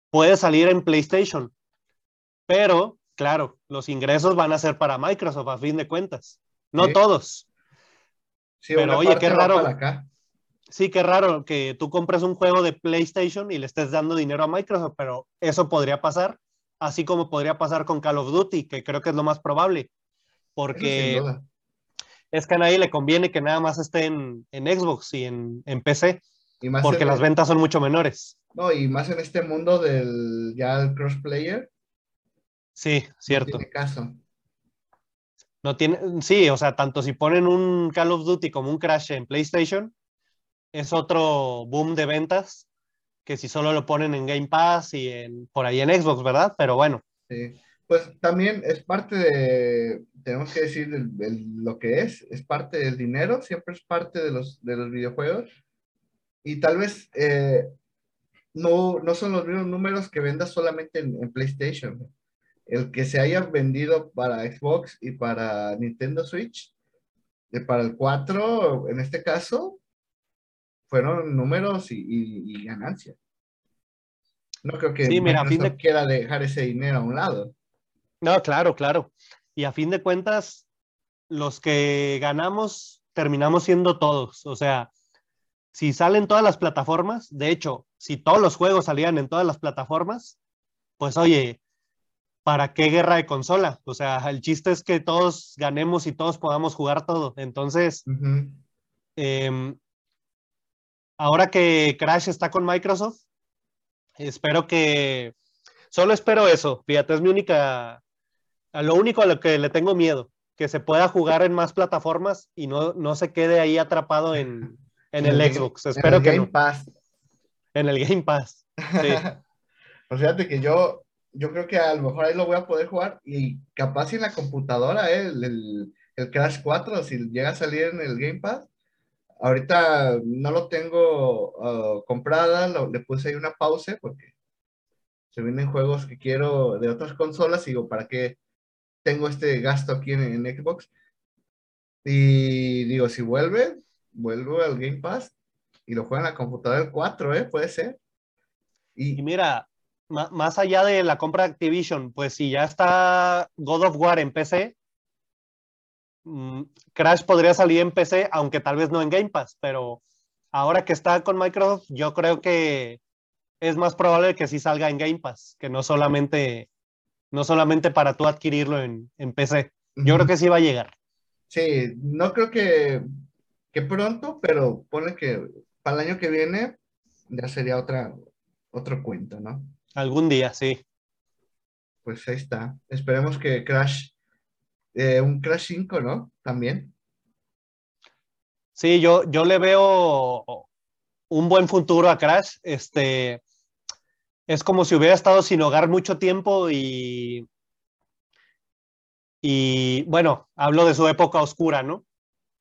[0.10, 1.54] puede salir en PlayStation,
[2.46, 6.40] pero claro, los ingresos van a ser para Microsoft a fin de cuentas.
[6.72, 7.50] No todos,
[8.68, 9.64] pero oye, qué raro.
[10.70, 14.44] Sí, qué raro que tú compres un juego de PlayStation y le estés dando dinero
[14.44, 16.38] a Microsoft, pero eso podría pasar,
[16.80, 19.90] así como podría pasar con Call of Duty, que creo que es lo más probable,
[20.54, 21.24] porque
[22.32, 26.22] es que a nadie le conviene que nada más esté en, Xbox y en, PC.
[26.62, 28.38] Y más porque en las el- ventas son mucho menores.
[28.54, 31.70] No, y más en este mundo del ya el crossplayer.
[32.74, 33.58] Sí, no cierto.
[33.58, 34.14] tiene caso.
[35.62, 39.12] No tiene, sí, o sea, tanto si ponen un Call of Duty como un Crash
[39.12, 39.94] en PlayStation,
[40.72, 42.68] es otro boom de ventas
[43.26, 46.54] que si solo lo ponen en Game Pass y en, por ahí en Xbox, ¿verdad?
[46.58, 47.54] Pero bueno, Sí.
[47.86, 52.78] Pues también es parte de, tenemos que decir el- el- lo que es, es parte
[52.78, 55.50] del dinero, siempre es parte de los, de los videojuegos.
[56.52, 57.66] Y tal vez eh,
[58.54, 62.12] no, no son los mismos números que vendas solamente en, en PlayStation.
[62.66, 66.74] El que se haya vendido para Xbox y para Nintendo Switch,
[67.52, 69.80] eh, para el 4, en este caso,
[70.88, 73.16] fueron números y, y, y ganancias.
[74.64, 77.54] No creo que Sí, mira, a fin de- quiera dejar ese dinero a un lado.
[78.22, 79.12] no, claro, claro.
[79.56, 80.68] Y a fin de cuentas,
[81.28, 84.46] los que ganamos terminamos siendo todos.
[84.46, 84.92] O sea,
[85.72, 89.60] si salen todas las plataformas, de hecho, si todos los juegos salían en todas las
[89.60, 90.40] plataformas,
[90.98, 91.62] pues oye,
[92.44, 93.80] ¿para qué guerra de consola?
[93.84, 97.34] O sea, el chiste es que todos ganemos y todos podamos jugar todo.
[97.38, 98.04] Entonces,
[99.16, 99.76] eh,
[101.18, 103.22] ahora que Crash está con Microsoft,
[104.18, 105.36] espero que,
[105.90, 108.02] solo espero eso, fíjate, es mi única,
[108.74, 111.74] a lo único a lo que le tengo miedo, que se pueda jugar en más
[111.74, 114.78] plataformas y no, no se quede ahí atrapado en,
[115.12, 115.86] en el Game- Xbox.
[115.86, 116.92] en Espero el que Game no, Pass.
[117.74, 118.66] en el Game Pass.
[118.78, 119.08] Sí.
[120.10, 121.04] Pues fíjate que yo,
[121.34, 124.22] yo creo que a lo mejor ahí lo voy a poder jugar y capaz en
[124.22, 128.40] la computadora, eh, el, el- el Crash 4, si llega a salir en el Game
[128.40, 128.68] Pass.
[129.40, 131.52] Ahorita no lo tengo
[132.00, 134.34] uh, comprada, lo- le puse ahí una pausa porque
[135.30, 138.40] se vienen juegos que quiero de otras consolas y digo, ¿para qué
[139.04, 140.90] tengo este gasto aquí en, en Xbox?
[142.04, 143.78] Y digo, si vuelve,
[144.12, 145.34] vuelvo al Game Pass
[145.86, 147.44] y lo juego en la computadora el 4, ¿eh?
[147.46, 148.00] Puede ser.
[148.96, 149.68] Y Y, mira,
[150.10, 154.32] más allá de la compra de Activision, pues si ya está God of War en
[154.32, 154.76] PC,
[156.24, 156.64] mm,
[156.94, 160.02] Crash podría salir en PC, aunque tal vez no en Game Pass, pero
[160.52, 163.00] ahora que está con Microsoft, yo creo que
[163.60, 166.70] es más probable que sí salga en Game Pass, que no solamente,
[167.32, 169.72] no solamente para tú adquirirlo en, en PC.
[169.96, 170.94] Yo creo que sí va a llegar.
[171.48, 173.02] Sí, no creo que,
[173.72, 175.46] que pronto, pero pone que
[175.82, 176.78] para el año que viene
[177.30, 178.14] ya sería otra,
[178.72, 179.64] otro cuento, ¿no?
[179.94, 180.86] Algún día, sí.
[182.04, 182.78] Pues ahí está.
[182.88, 184.10] Esperemos que Crash,
[184.94, 186.32] eh, un Crash 5, ¿no?
[186.42, 186.94] También.
[188.74, 190.46] Sí, yo, yo le veo
[191.30, 192.58] un buen futuro a Crash.
[192.64, 193.42] Este,
[194.48, 197.48] es como si hubiera estado sin hogar mucho tiempo y,
[199.42, 202.06] y bueno, hablo de su época oscura, ¿no?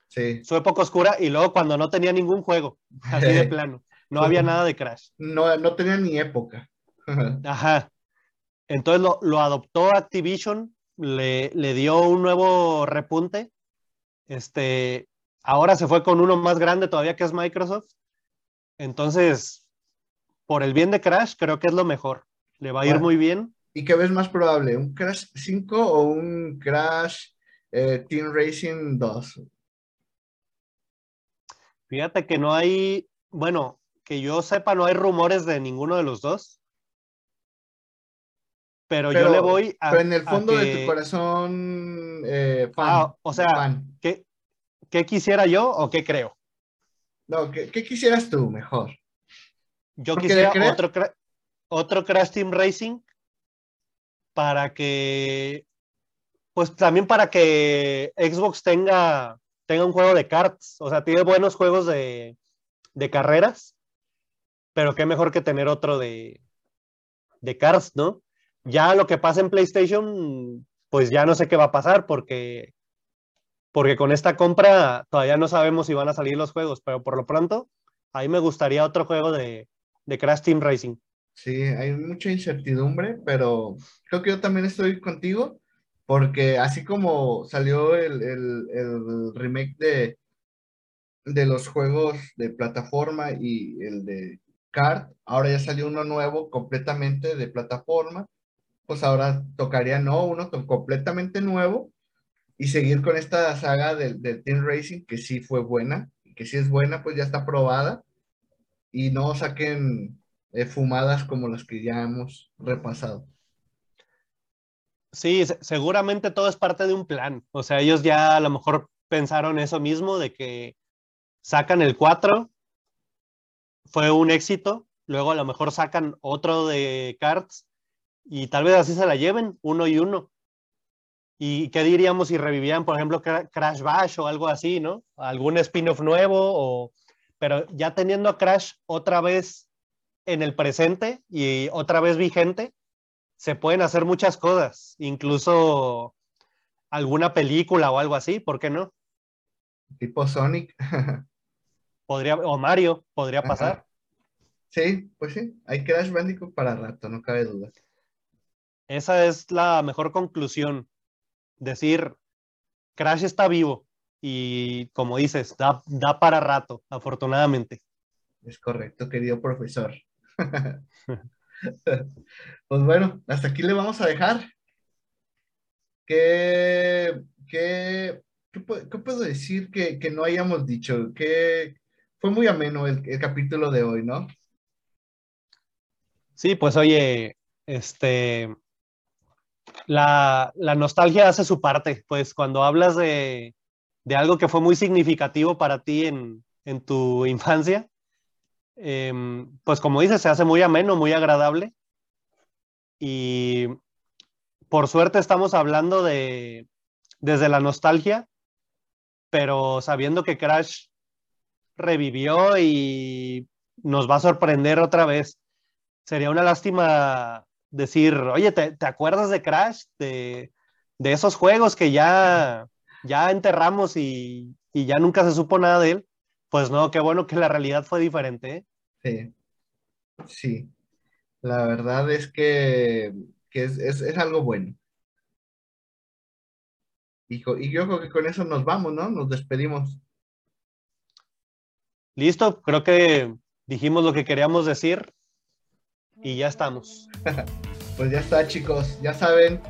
[0.09, 0.43] Sí.
[0.45, 4.43] Su época oscura y luego cuando no tenía ningún juego, así de plano, no había
[4.43, 5.11] nada de Crash.
[5.19, 6.69] No, no tenía ni época.
[7.45, 7.91] Ajá.
[8.67, 13.51] Entonces lo, lo adoptó Activision, le, le dio un nuevo repunte.
[14.27, 15.09] Este,
[15.43, 17.87] ahora se fue con uno más grande todavía que es Microsoft.
[18.79, 19.67] Entonces,
[20.47, 22.25] por el bien de Crash, creo que es lo mejor.
[22.59, 23.05] Le va a ir Bueno.
[23.07, 23.55] muy bien.
[23.75, 24.77] ¿Y qué ves más probable?
[24.77, 27.29] ¿Un Crash 5 o un Crash
[27.73, 29.41] eh, Team Racing 2?
[31.89, 36.21] Fíjate que no hay, bueno, que yo sepa, no hay rumores de ninguno de los
[36.21, 36.61] dos.
[38.89, 39.91] Pero, yo le voy a.
[39.91, 42.87] Pero en el fondo de tu corazón, eh, fan.
[42.89, 43.99] Ah, o sea, fan.
[44.01, 44.25] ¿qué,
[44.89, 46.37] ¿qué quisiera yo o qué creo?
[47.27, 48.91] No, ¿qué, qué quisieras tú mejor?
[49.97, 51.15] Yo ¿Por qué quisiera otro, cra-
[51.69, 53.01] otro Crash Team Racing
[54.33, 55.67] para que,
[56.55, 59.39] pues también para que Xbox tenga,
[59.69, 60.77] tenga un juego de karts.
[60.81, 62.37] O sea, tiene buenos juegos de,
[63.13, 63.77] carreras,
[64.73, 66.41] pero qué mejor que tener otro de,
[67.43, 68.23] de ¿no?
[68.65, 72.73] Ya lo que pasa en PlayStation, pues ya no sé qué va a pasar porque,
[73.71, 77.17] porque con esta compra todavía no sabemos si van a salir los juegos, pero por
[77.17, 77.69] lo pronto,
[78.13, 79.69] ahí me gustaría otro juego de,
[80.07, 80.97] de Crash Team Racing.
[81.35, 83.77] Sí, hay mucha incertidumbre, pero
[84.09, 85.61] creo que yo también estoy contigo,
[86.09, 88.69] porque así como salió el, el-
[89.37, 90.19] remake de,
[91.25, 94.41] de los juegos de plataforma y el de
[94.71, 98.27] kart, ahora ya salió uno nuevo completamente de plataforma,
[98.87, 101.93] pues ahora tocaría, no, uno completamente nuevo
[102.59, 106.57] y seguir con esta saga del, del Team Racing, que sí fue buena, que sí
[106.59, 108.03] es buena, pues ya está probada,
[108.93, 110.21] y no saquen
[110.53, 113.27] eh, fumadas como las que ya hemos repasado.
[115.13, 117.45] Sí, se- seguramente todo es parte de un plan.
[117.53, 120.77] O sea, ellos ya a lo mejor pensaron eso mismo, de que
[121.43, 122.51] sacan el 4,
[123.87, 127.67] fue un éxito, luego a lo mejor sacan otro de cards
[128.25, 130.31] y tal vez así se la lleven, uno y uno.
[131.39, 135.05] ¿Y qué diríamos si revivían, por ejemplo, Crash Bash o algo así, ¿no?
[135.17, 136.93] Algún spin-off nuevo, o...
[137.39, 139.69] pero ya teniendo a Crash otra vez
[140.27, 142.75] en el presente y otra vez vigente,
[143.39, 146.15] se pueden hacer muchas cosas, incluso
[146.91, 148.93] alguna película o algo así, ¿por qué no?
[149.99, 150.75] Tipo Sonic.
[152.07, 153.87] podría, o Mario, podría pasar.
[154.71, 157.71] Sí, pues sí, hay Crash Bandicoot para rato, no cabe duda.
[158.89, 160.89] Esa es la mejor conclusión.
[161.59, 162.17] Decir,
[162.97, 163.87] Crash está vivo
[164.21, 167.83] y como dices, da, da para rato, afortunadamente.
[168.43, 169.95] Es correcto, querido profesor.
[172.69, 174.51] pues bueno, hasta aquí le vamos a dejar.
[176.07, 178.23] ¿Qué, qué,
[178.53, 181.13] qué, puedo decir que, que, no hayamos dicho?
[181.15, 181.77] Que
[182.19, 184.27] fue muy ameno el, el capítulo de hoy, ¿no?
[186.35, 187.37] Sí, pues oye,
[187.67, 188.49] este,
[189.87, 193.55] la, nostalgia hace su parte, pues cuando hablas de,
[194.15, 196.45] algo que fue muy significativo para ti en,
[196.85, 197.88] tu infancia,
[198.79, 201.75] em, pues como dices, se hace muy ameno, muy agradable.
[202.99, 203.69] Y
[204.69, 206.69] por suerte estamos hablando de
[207.21, 208.29] desde la nostalgia,
[209.31, 210.87] pero sabiendo que Crash
[211.77, 213.49] revivió y
[213.83, 215.39] nos va a sorprender otra vez.
[216.05, 219.85] Sería una lástima decir, oye, ¿te, acuerdas de Crash?
[219.99, 220.53] De,
[220.99, 222.67] esos juegos que ya,
[223.05, 226.08] ya enterramos y, ya nunca se supo nada de él.
[226.49, 228.57] Pues no, qué bueno que la realidad fue diferente.
[228.57, 228.67] ¿eh?
[229.03, 229.35] Sí,
[230.27, 230.69] sí.
[231.43, 233.13] La verdad es que,
[233.53, 234.75] es, algo bueno.
[237.29, 239.11] Y, y yo creo que con eso nos vamos, ¿no?
[239.11, 240.01] Nos despedimos.
[242.15, 243.33] Listo, creo que
[243.67, 245.15] dijimos lo que queríamos decir
[246.23, 247.09] y ya estamos.
[247.97, 249.01] pues ya está, chicos.
[249.03, 249.61] Ya saben,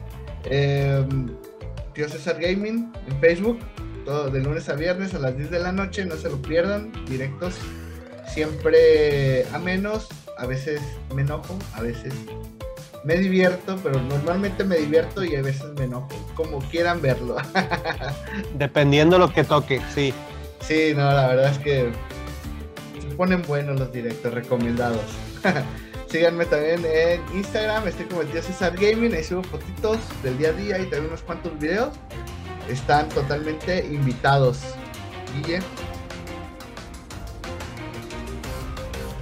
[0.44, 1.36] em,
[1.92, 3.59] Tío César Gaming en Facebook,
[4.09, 6.06] todo de lunes a viernes a las 10 de la noche.
[6.06, 7.55] No se lo pierdan, directos.
[8.26, 10.09] Siempre a menos,
[10.39, 10.80] a veces
[11.14, 12.14] me enojo, a veces
[13.05, 17.36] me divierto, pero normalmente me divierto y a veces me enojo, como quieran verlo.
[18.55, 20.14] Dependiendo lo que toque, sí.
[20.60, 21.90] Sí, no, la verdad es que
[23.01, 25.05] se ponen buenos los directos recomendados.
[26.10, 30.48] Síganme también en Instagram, estoy como el tío César Gaming, ahí subo fotitos del día
[30.48, 31.90] a día y también unos cuantos videos.
[32.68, 34.60] Están totalmente invitados.
[35.34, 35.60] Guille.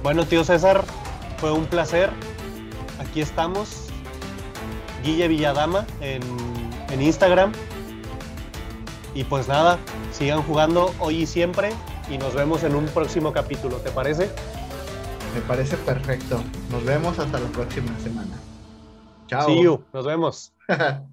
[0.02, 0.84] Bueno, tío César,
[1.38, 2.10] fue un placer.
[2.98, 3.88] Aquí estamos.
[5.02, 6.22] Guille Villadama en,
[6.90, 7.52] en Instagram.
[9.14, 9.78] Y pues nada,
[10.12, 11.70] sigan jugando hoy y siempre
[12.10, 14.30] y nos vemos en un próximo capítulo, ¿te parece?
[15.34, 16.40] Me parece perfecto.
[16.70, 18.38] Nos vemos hasta la próxima semana.
[19.26, 19.46] Chao.
[19.46, 19.82] See you.
[19.92, 20.52] Nos vemos.